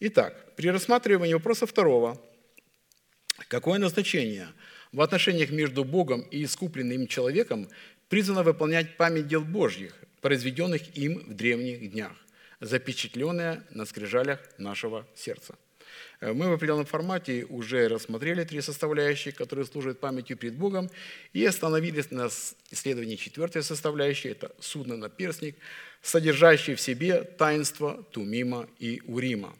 Итак, 0.00 0.54
при 0.54 0.68
рассматривании 0.68 1.32
вопроса 1.32 1.64
второго– 1.66 2.20
Какое 3.48 3.78
назначение 3.78 4.48
в 4.92 5.00
отношениях 5.00 5.50
между 5.50 5.84
Богом 5.84 6.22
и 6.30 6.44
искупленным 6.44 7.06
человеком 7.06 7.68
призвано 8.12 8.42
выполнять 8.42 8.98
память 8.98 9.26
дел 9.26 9.40
Божьих, 9.40 9.94
произведенных 10.20 10.94
им 10.98 11.20
в 11.20 11.32
древних 11.32 11.92
днях, 11.92 12.12
запечатленная 12.60 13.64
на 13.70 13.86
скрижалях 13.86 14.38
нашего 14.58 15.06
сердца? 15.14 15.54
Э, 16.20 16.34
мы 16.34 16.50
в 16.50 16.52
определенном 16.52 16.84
формате 16.84 17.46
уже 17.48 17.88
рассмотрели 17.88 18.44
три 18.44 18.60
составляющие, 18.60 19.32
которые 19.32 19.64
служат 19.64 19.98
памятью 19.98 20.36
перед 20.36 20.56
Богом, 20.56 20.90
и 21.32 21.42
остановились 21.42 22.10
на 22.10 22.28
исследовании 22.70 23.16
четвертой 23.16 23.62
составляющей– 23.62 24.28
это 24.32 24.54
судно-наперстник, 24.60 25.56
содержащий 26.02 26.74
в 26.74 26.82
себе 26.82 27.22
таинство 27.22 28.02
Тумима 28.10 28.68
и 28.78 29.00
Урима, 29.06 29.56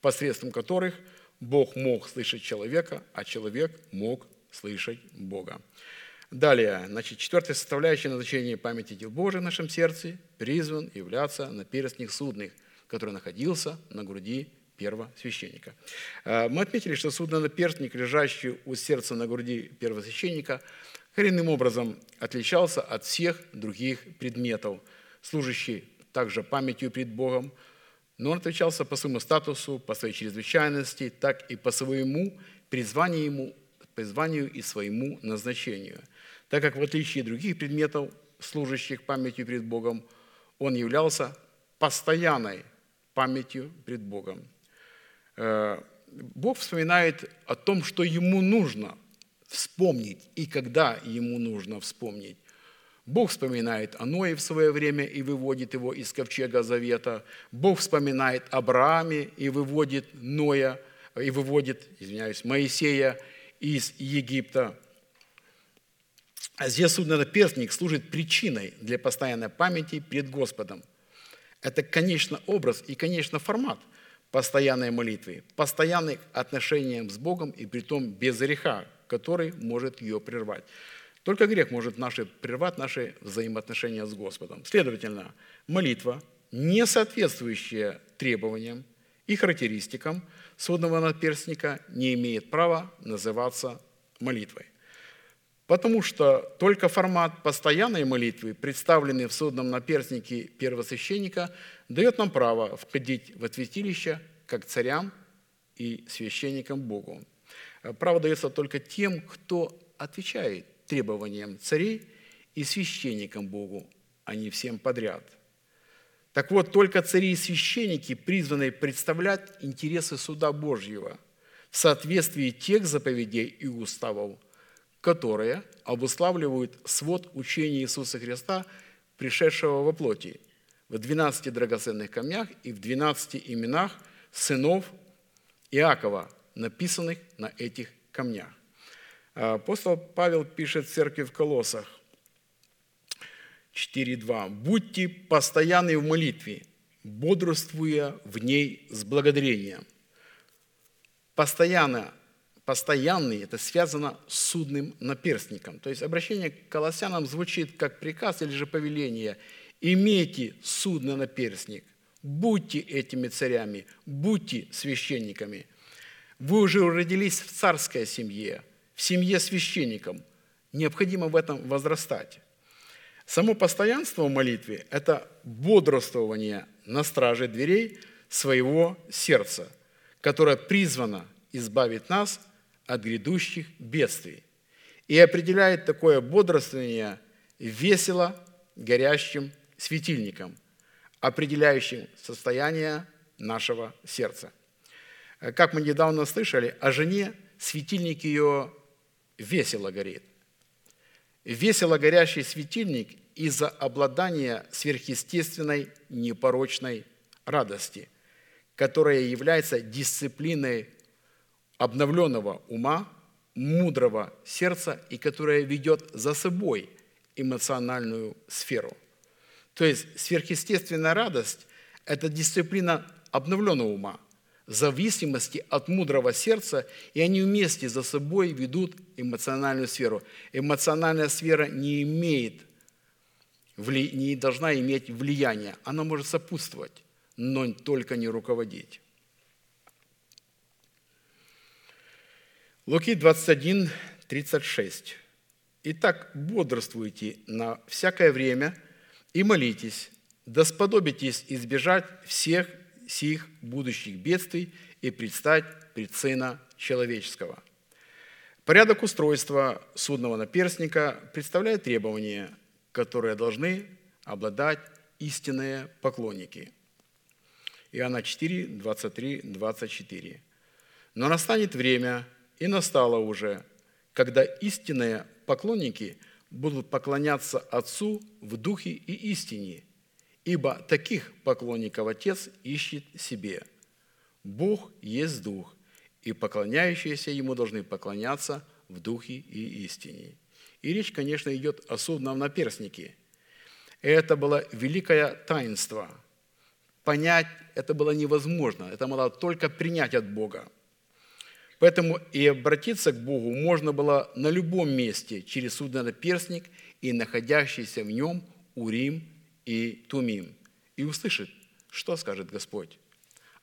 посредством 0.00 0.50
которых– 0.50 0.94
Бог 1.42 1.74
мог 1.74 2.08
слышать 2.08 2.40
человека, 2.40 3.02
а 3.12 3.24
человек 3.24 3.78
мог 3.90 4.28
слышать 4.52 5.00
Бога. 5.12 5.60
Далее, 6.32 6.86
значит, 6.88 7.18
четвертая 7.18 7.54
составляющая 7.54 8.08
назначения 8.08 8.56
памяти 8.56 8.94
дел 8.94 9.10
Божий 9.10 9.40
в 9.40 9.44
нашем 9.44 9.68
сердце 9.68 10.16
призван 10.38 10.90
являться 10.94 11.50
на 11.50 11.66
перстник 11.66 12.10
судных, 12.10 12.54
который 12.86 13.10
находился 13.10 13.78
на 13.90 14.02
груди 14.02 14.48
первосвященника. 14.78 15.74
Э, 16.24 16.48
мы 16.48 16.62
отметили, 16.62 16.94
что 16.94 17.10
судно-наперстник, 17.10 17.94
лежащий 17.94 18.58
у 18.64 18.74
сердца 18.74 19.14
на 19.14 19.26
груди 19.26 19.70
первосвященника, 19.78 20.62
коренным 21.14 21.50
образом 21.50 22.00
отличался 22.18 22.80
от 22.80 23.04
всех 23.04 23.38
других 23.52 23.98
предметов, 24.18 24.80
служащий 25.20 25.84
также 26.14 26.42
памятью 26.42 26.90
пред 26.90 27.08
Богом, 27.08 27.52
но 28.16 28.30
он 28.30 28.38
отличался 28.38 28.86
по 28.86 28.96
своему 28.96 29.20
статусу, 29.20 29.78
по 29.78 29.92
своей 29.92 30.14
чрезвычайности, 30.14 31.10
так 31.10 31.50
и 31.50 31.56
по 31.56 31.70
своему 31.70 32.40
призванию, 32.70 33.24
ему, 33.26 33.56
призванию 33.94 34.50
и 34.50 34.62
своему 34.62 35.18
назначению. 35.20 36.00
Так 36.52 36.60
как 36.60 36.76
в 36.76 36.82
отличие 36.82 37.22
от 37.22 37.28
других 37.28 37.56
предметов, 37.58 38.10
служащих 38.38 39.04
памятью 39.04 39.46
перед 39.46 39.64
Богом, 39.64 40.04
он 40.58 40.74
являлся 40.74 41.34
постоянной 41.78 42.62
памятью 43.14 43.72
пред 43.86 44.02
Богом. 44.02 44.46
Э, 45.38 45.80
Бог 46.08 46.58
вспоминает 46.58 47.30
о 47.46 47.54
том, 47.54 47.82
что 47.82 48.02
ему 48.02 48.42
нужно 48.42 48.98
вспомнить 49.46 50.28
и 50.34 50.44
когда 50.44 51.00
ему 51.06 51.38
нужно 51.38 51.80
вспомнить. 51.80 52.36
Бог 53.06 53.30
вспоминает 53.30 53.96
о 53.98 54.04
Ное 54.04 54.36
в 54.36 54.42
свое 54.42 54.72
время 54.72 55.06
и 55.06 55.22
выводит 55.22 55.72
его 55.72 55.94
из 55.94 56.12
ковчега 56.12 56.62
Завета. 56.62 57.24
Бог 57.50 57.78
вспоминает 57.78 58.42
Аврааме 58.50 59.30
и 59.38 59.48
выводит 59.48 60.04
Ноя, 60.12 60.78
и 61.18 61.30
выводит, 61.30 61.88
извиняюсь, 61.98 62.44
Моисея 62.44 63.18
из 63.58 63.94
Египта. 63.96 64.78
А 66.56 66.68
здесь 66.68 66.92
судно-наперстник 66.92 67.72
служит 67.72 68.10
причиной 68.10 68.74
для 68.80 68.98
постоянной 68.98 69.48
памяти 69.48 70.00
пред 70.00 70.30
Господом. 70.30 70.82
Это, 71.62 71.82
конечно, 71.82 72.40
образ 72.46 72.84
и, 72.86 72.94
конечно, 72.94 73.38
формат 73.38 73.78
постоянной 74.32 74.90
молитвы, 74.90 75.44
постоянных 75.54 76.18
отношений 76.32 77.08
с 77.08 77.18
Богом 77.18 77.50
и 77.50 77.66
при 77.66 77.80
том 77.80 78.10
без 78.10 78.38
греха, 78.38 78.86
который 79.06 79.52
может 79.52 80.00
ее 80.00 80.20
прервать. 80.20 80.64
Только 81.22 81.46
грех 81.46 81.70
может 81.70 81.98
наши, 81.98 82.24
прервать 82.24 82.78
наши 82.78 83.14
взаимоотношения 83.20 84.06
с 84.06 84.14
Господом. 84.14 84.64
Следовательно, 84.64 85.32
молитва, 85.68 86.20
не 86.50 86.84
соответствующая 86.86 88.00
требованиям 88.16 88.84
и 89.26 89.36
характеристикам 89.36 90.22
судного 90.56 90.98
наперстника, 91.00 91.80
не 91.88 92.14
имеет 92.14 92.50
права 92.50 92.92
называться 93.00 93.80
молитвой. 94.18 94.71
Потому 95.66 96.02
что 96.02 96.40
только 96.58 96.88
формат 96.88 97.42
постоянной 97.42 98.04
молитвы, 98.04 98.54
представленный 98.54 99.26
в 99.26 99.32
судном 99.32 99.70
наперстнике 99.70 100.44
первосвященника, 100.44 101.54
дает 101.88 102.18
нам 102.18 102.30
право 102.30 102.76
входить 102.76 103.34
в 103.36 103.48
святилище 103.52 104.20
как 104.46 104.64
царям 104.64 105.12
и 105.76 106.04
священникам 106.08 106.80
Богу. 106.80 107.22
Право 107.98 108.20
дается 108.20 108.50
только 108.50 108.80
тем, 108.80 109.20
кто 109.20 109.78
отвечает 109.98 110.66
требованиям 110.86 111.58
царей 111.58 112.02
и 112.54 112.64
священникам 112.64 113.48
Богу, 113.48 113.88
а 114.24 114.34
не 114.34 114.50
всем 114.50 114.78
подряд. 114.78 115.24
Так 116.32 116.50
вот, 116.50 116.72
только 116.72 117.02
цари 117.02 117.32
и 117.32 117.36
священники 117.36 118.14
призваны 118.14 118.72
представлять 118.72 119.52
интересы 119.60 120.16
суда 120.16 120.52
Божьего 120.52 121.18
в 121.70 121.76
соответствии 121.76 122.50
тех 122.50 122.86
заповедей 122.86 123.44
и 123.44 123.66
уставов, 123.66 124.38
которые 125.02 125.64
обуславливают 125.84 126.78
свод 126.86 127.28
учения 127.34 127.80
Иисуса 127.80 128.18
Христа, 128.18 128.64
пришедшего 129.18 129.82
во 129.82 129.92
плоти, 129.92 130.40
в 130.88 130.96
12 130.96 131.52
драгоценных 131.52 132.10
камнях 132.10 132.48
и 132.62 132.72
в 132.72 132.80
12 132.80 133.42
именах 133.50 133.92
сынов 134.30 134.86
Иакова, 135.70 136.30
написанных 136.54 137.18
на 137.36 137.52
этих 137.58 137.90
камнях. 138.12 138.48
Апостол 139.34 139.96
Павел 139.96 140.44
пишет 140.44 140.86
в 140.86 140.92
церкви 140.92 141.24
в 141.24 141.32
Колоссах 141.32 141.88
4.2. 143.74 144.50
«Будьте 144.50 145.08
постоянны 145.08 145.98
в 145.98 146.06
молитве, 146.06 146.64
бодрствуя 147.02 148.14
в 148.24 148.38
ней 148.38 148.86
с 148.90 149.02
благодарением». 149.02 149.84
Постоянно, 151.34 152.12
постоянный– 152.64 153.42
это 153.44 153.58
связано 153.58 154.18
с 154.28 154.38
судным 154.38 154.94
наперстником. 155.00 155.78
То 155.80 155.90
есть 155.90 156.02
обращение 156.02 156.50
к 156.50 156.68
колоссянам 156.68 157.26
звучит 157.26 157.76
как 157.76 158.00
приказ 158.00 158.42
или 158.42 158.50
же 158.50 158.66
повеление. 158.66 159.38
«Имейте 159.80 160.54
судный 160.62 161.16
наперстник, 161.16 161.84
будьте 162.22 162.78
этими 162.78 163.28
царями, 163.28 163.86
будьте 164.06 164.68
священниками». 164.70 165.66
Вы 166.38 166.60
уже 166.60 166.88
родились 166.88 167.40
в 167.40 167.52
царской 167.52 168.06
семье– 168.06 168.62
в 168.94 169.02
семье 169.02 169.40
священником. 169.40 170.22
Необходимо 170.72 171.28
в 171.28 171.36
этом 171.36 171.68
возрастать. 171.68 172.40
Само 173.26 173.54
постоянство 173.54 174.24
в 174.24 174.30
молитве– 174.30 174.86
это 174.90 175.28
бодрствование 175.44 176.66
на 176.84 177.02
страже 177.02 177.48
дверей 177.48 177.98
своего 178.28 178.96
сердца, 179.10 179.68
которое 180.20 180.56
призвано 180.56 181.26
избавить 181.52 182.08
нас 182.08 182.40
от 182.86 183.02
грядущих 183.02 183.66
бедствий 183.78 184.42
и 185.08 185.18
определяет 185.18 185.84
такое 185.84 186.20
бодрствование 186.20 187.18
весело 187.58 188.42
горящим 188.76 189.52
светильником, 189.76 190.56
определяющим 191.20 192.08
состояние 192.20 193.06
нашего 193.38 193.94
сердца. 194.04 194.52
Как 195.38 195.74
мы 195.74 195.82
недавно 195.82 196.24
слышали, 196.24 196.76
о 196.80 196.92
жене 196.92 197.34
светильник 197.58 198.24
ее 198.24 198.72
весело 199.38 199.90
горит. 199.90 200.22
Весело 201.44 201.98
горящий 201.98 202.42
светильник 202.42 203.18
из-за 203.34 203.68
обладания 203.68 204.66
сверхъестественной 204.70 205.88
непорочной 206.08 207.04
радости, 207.44 208.08
которая 208.76 209.20
является 209.20 209.80
дисциплиной 209.80 210.88
обновленного 211.82 212.62
ума, 212.68 213.08
мудрого 213.56 214.32
сердца 214.44 215.00
и 215.10 215.18
которая 215.18 215.62
ведет 215.62 216.10
за 216.14 216.32
собой 216.32 216.88
эмоциональную 217.34 218.36
сферу. 218.46 218.96
То 219.74 219.84
есть 219.84 220.06
сверхъестественная 220.16 221.12
радость– 221.12 221.66
это 222.04 222.28
дисциплина 222.28 223.04
обновленного 223.32 223.88
ума, 223.88 224.20
зависимости 224.68 225.64
от 225.70 225.88
мудрого 225.88 226.32
сердца, 226.32 226.86
и 227.14 227.20
они 227.20 227.40
вместе 227.40 227.88
за 227.88 228.04
собой 228.04 228.52
ведут 228.52 228.94
эмоциональную 229.16 229.88
сферу. 229.88 230.22
Эмоциональная 230.52 231.28
сфера 231.28 231.66
не 231.66 232.04
имеет, 232.04 232.62
не 233.76 234.36
должна 234.36 234.72
иметь 234.74 235.10
влияния, 235.10 235.74
она 235.82 236.04
может 236.04 236.28
сопутствовать, 236.28 237.02
но 237.36 237.72
только 237.72 238.16
не 238.16 238.28
руководить. 238.28 239.00
Луки 242.84 243.14
21, 243.14 243.90
36. 244.26 245.16
«Итак, 245.84 246.32
бодрствуйте 246.34 247.36
на 247.46 247.80
всякое 247.86 248.32
время 248.32 248.76
и 249.32 249.44
молитесь, 249.44 250.10
да 250.46 250.64
сподобитесь 250.64 251.44
избежать 251.48 252.04
всех 252.24 252.68
сих 253.06 253.46
будущих 253.60 254.16
бедствий 254.16 254.74
и 255.00 255.12
предстать 255.12 255.64
пред 255.94 256.12
Сына 256.16 256.60
Человеческого». 256.76 257.62
Порядок 258.64 259.04
устройства 259.04 259.80
судного 259.94 260.34
наперстника 260.36 261.20
представляет 261.32 261.84
требования, 261.84 262.50
которые 262.90 263.36
должны 263.36 263.86
обладать 264.24 264.80
истинные 265.20 265.88
поклонники. 266.00 266.72
Иоанна 267.92 268.24
4, 268.24 268.66
23, 268.66 269.40
24. 269.44 270.42
«Но 271.14 271.28
настанет 271.28 271.76
время, 271.76 272.26
и 272.62 272.68
настало 272.68 273.16
уже, 273.16 273.64
когда 274.12 274.44
истинные 274.44 275.26
поклонники 275.46 276.16
будут 276.48 276.90
поклоняться 276.90 277.58
Отцу 277.58 278.22
в 278.40 278.56
духе 278.56 278.90
и 278.90 279.32
истине, 279.32 279.82
ибо 280.44 280.74
таких 280.88 281.32
поклонников 281.42 282.06
Отец 282.06 282.50
ищет 282.62 283.02
себе. 283.18 283.64
Бог 284.44 284.92
есть 285.02 285.42
Дух, 285.42 285.74
и 286.22 286.32
поклоняющиеся 286.32 287.32
Ему 287.32 287.56
должны 287.56 287.82
поклоняться 287.82 288.64
в 288.88 289.00
духе 289.00 289.34
и 289.38 289.84
истине. 289.84 290.36
И 290.82 290.92
речь, 290.92 291.10
конечно, 291.10 291.52
идет 291.52 291.84
о 291.88 291.98
судном 291.98 292.38
наперстнике. 292.38 293.16
Это 294.02 294.36
было 294.36 294.64
великое 294.70 295.34
таинство. 295.34 296.08
Понять 297.02 297.48
это 297.74 297.92
было 297.92 298.12
невозможно. 298.12 298.84
Это 298.84 299.08
было 299.08 299.30
только 299.30 299.68
принять 299.68 300.14
от 300.14 300.32
Бога. 300.32 300.70
Поэтому 301.82 302.20
и 302.30 302.46
обратиться 302.46 303.10
к 303.10 303.24
Богу 303.24 303.52
можно 303.52 303.92
было 303.92 304.30
на 304.36 304.50
любом 304.50 304.88
месте 304.88 305.42
через 305.42 305.74
судно-наперстник 305.74 306.66
и 307.00 307.12
находящийся 307.12 308.04
в 308.04 308.06
нем 308.06 308.44
Урим 308.76 309.24
и 309.66 310.04
Тумим, 310.06 310.54
и 310.96 311.02
услышать, 311.02 311.50
что 311.90 312.16
скажет 312.16 312.52
Господь. 312.52 312.98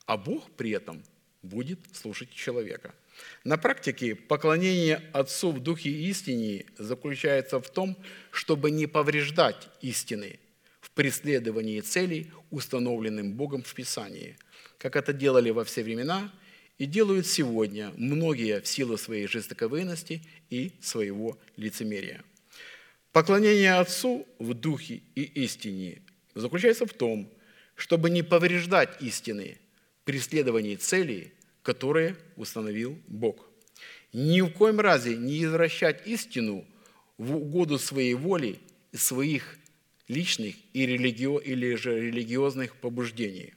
А 0.05 0.17
Бог 0.17 0.51
при 0.57 0.71
этом 0.71 1.01
будет 1.43 1.79
слушать 1.93 2.29
человека. 2.33 2.93
На 3.45 3.57
практике 3.57 4.15
поклонение 4.15 5.01
Отцу 5.13 5.53
в 5.53 5.63
Духе 5.63 5.89
истине 5.89 6.65
заключается 6.77 7.61
в 7.61 7.69
том, 7.69 7.95
чтобы 8.31 8.69
не 8.69 8.85
повреждать 8.85 9.69
истины 9.79 10.41
в 10.81 10.91
преследовании 10.91 11.79
целей, 11.79 12.33
установленным 12.51 13.31
Богом 13.31 13.63
в 13.63 13.73
Писании, 13.73 14.35
как 14.77 14.97
это 14.97 15.13
делали 15.13 15.51
во 15.51 15.63
все 15.63 15.83
времена– 15.83 16.29
и 16.79 16.85
делают 16.85 17.27
сегодня 17.27 17.91
многие 17.97 18.61
в 18.61 18.67
силу 18.67 18.97
своей 18.97 19.27
жестоковыности 19.27 20.23
и 20.49 20.71
своего 20.81 21.37
лицемерия. 21.57 22.23
Поклонение 23.11 23.75
Отцу 23.75 24.25
в 24.39 24.53
духе 24.53 25.01
и 25.13 25.23
истине 25.43 26.01
заключается 26.33 26.85
в 26.85 26.93
том, 26.93 27.31
чтобы 27.75 28.09
не 28.09 28.23
повреждать 28.23 29.01
истины 29.01 29.57
при 30.05 30.19
следовании 30.19 30.75
целей, 30.75 31.33
которые 31.63 32.15
установил 32.37 32.97
Бог. 33.07 33.49
Ни 34.13 34.41
в 34.41 34.49
коем 34.51 34.79
разе 34.79 35.17
не 35.17 35.43
извращать 35.43 36.07
истину 36.07 36.65
в 37.17 37.35
угоду 37.35 37.77
своей 37.77 38.13
воли 38.13 38.59
своих 38.93 39.59
личных 40.07 40.55
и 40.73 40.85
религио, 40.85 41.39
или 41.39 41.75
же 41.75 41.99
религиозных 41.99 42.75
побуждений. 42.77 43.53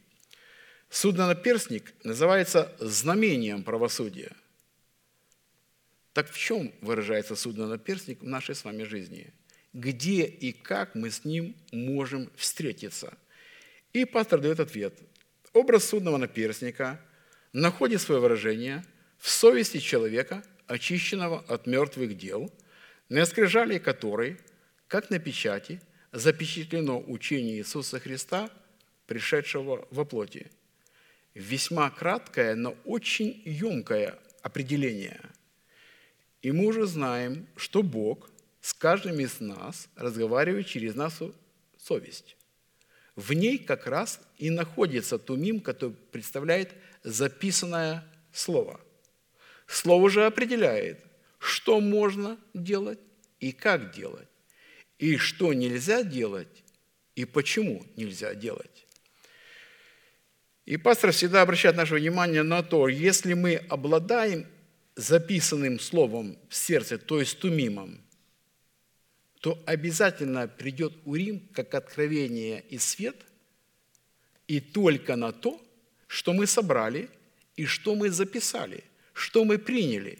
Судно-наперстник 0.92 1.94
называется 2.04 2.70
знамением 2.78 3.64
правосудия. 3.64 4.30
Так 6.12 6.28
в 6.28 6.36
чем 6.36 6.70
выражается 6.82 7.34
судно-наперстник 7.34 8.20
в 8.20 8.26
нашей 8.26 8.54
с 8.54 8.62
вами 8.62 8.82
жизни? 8.82 9.32
Где 9.72 10.26
и 10.26 10.52
как 10.52 10.94
мы 10.94 11.10
с 11.10 11.24
ним 11.24 11.56
можем 11.72 12.30
встретиться? 12.36 13.16
И 13.94 14.04
пастор 14.04 14.42
дает 14.42 14.60
ответ. 14.60 14.92
Образ 15.54 15.86
судного 15.86 16.18
наперстника 16.18 17.00
находит 17.54 18.02
свое 18.02 18.20
выражение 18.20 18.84
в 19.16 19.30
совести 19.30 19.78
человека, 19.78 20.44
очищенного 20.66 21.40
от 21.48 21.66
мертвых 21.66 22.18
дел, 22.18 22.52
на 23.08 23.24
скрижале 23.24 23.80
которой, 23.80 24.36
как 24.88 25.08
на 25.08 25.18
печати, 25.18 25.80
запечатлено 26.12 27.00
учение 27.00 27.56
Иисуса 27.56 27.98
Христа, 27.98 28.50
пришедшего 29.06 29.88
во 29.90 30.04
плоти– 30.04 30.50
весьма 31.34 31.90
краткое, 31.90 32.54
но 32.54 32.76
очень 32.84 33.42
емкое 33.44 34.18
определение. 34.42 35.20
И 36.42 36.50
мы 36.50 36.66
уже 36.66 36.86
знаем, 36.86 37.46
что 37.56 37.82
Бог 37.82 38.30
с 38.60 38.74
каждым 38.74 39.20
из 39.20 39.40
нас 39.40 39.88
разговаривает 39.96 40.66
через 40.66 40.94
нашу 40.94 41.34
совесть. 41.76 42.36
В 43.16 43.32
ней 43.32 43.58
как 43.58 43.86
раз 43.86 44.20
и 44.38 44.50
находится 44.50 45.18
тумим, 45.18 45.60
который 45.60 45.94
представляет 46.10 46.72
записанное 47.02 48.04
слово. 48.32 48.80
Слово 49.66 50.10
же 50.10 50.24
определяет, 50.24 51.04
что 51.38 51.80
можно 51.80 52.38
делать 52.54 53.00
и 53.40 53.52
как 53.52 53.92
делать, 53.94 54.28
и 54.98 55.16
что 55.16 55.52
нельзя 55.52 56.02
делать, 56.02 56.62
и 57.14 57.24
почему 57.24 57.84
нельзя 57.96 58.34
делать. 58.34 58.81
И 60.64 60.76
пастор 60.76 61.10
всегда 61.10 61.42
обращает 61.42 61.76
наше 61.76 61.96
внимание 61.96 62.42
на 62.42 62.62
то, 62.62 62.88
если 62.88 63.34
мы 63.34 63.56
обладаем 63.68 64.46
записанным 64.94 65.80
словом 65.80 66.38
в 66.48 66.54
сердце, 66.54 66.98
то 66.98 67.18
есть 67.18 67.38
тумимом, 67.40 68.00
то 69.40 69.60
обязательно 69.66 70.46
придет 70.46 70.92
Урим 71.04 71.48
как 71.52 71.74
откровение 71.74 72.62
и 72.68 72.78
свет, 72.78 73.16
и 74.46 74.60
только 74.60 75.16
на 75.16 75.32
то, 75.32 75.60
что 76.06 76.32
мы 76.32 76.46
собрали 76.46 77.08
и 77.56 77.66
что 77.66 77.96
мы 77.96 78.10
записали, 78.10 78.84
что 79.14 79.44
мы 79.44 79.58
приняли. 79.58 80.18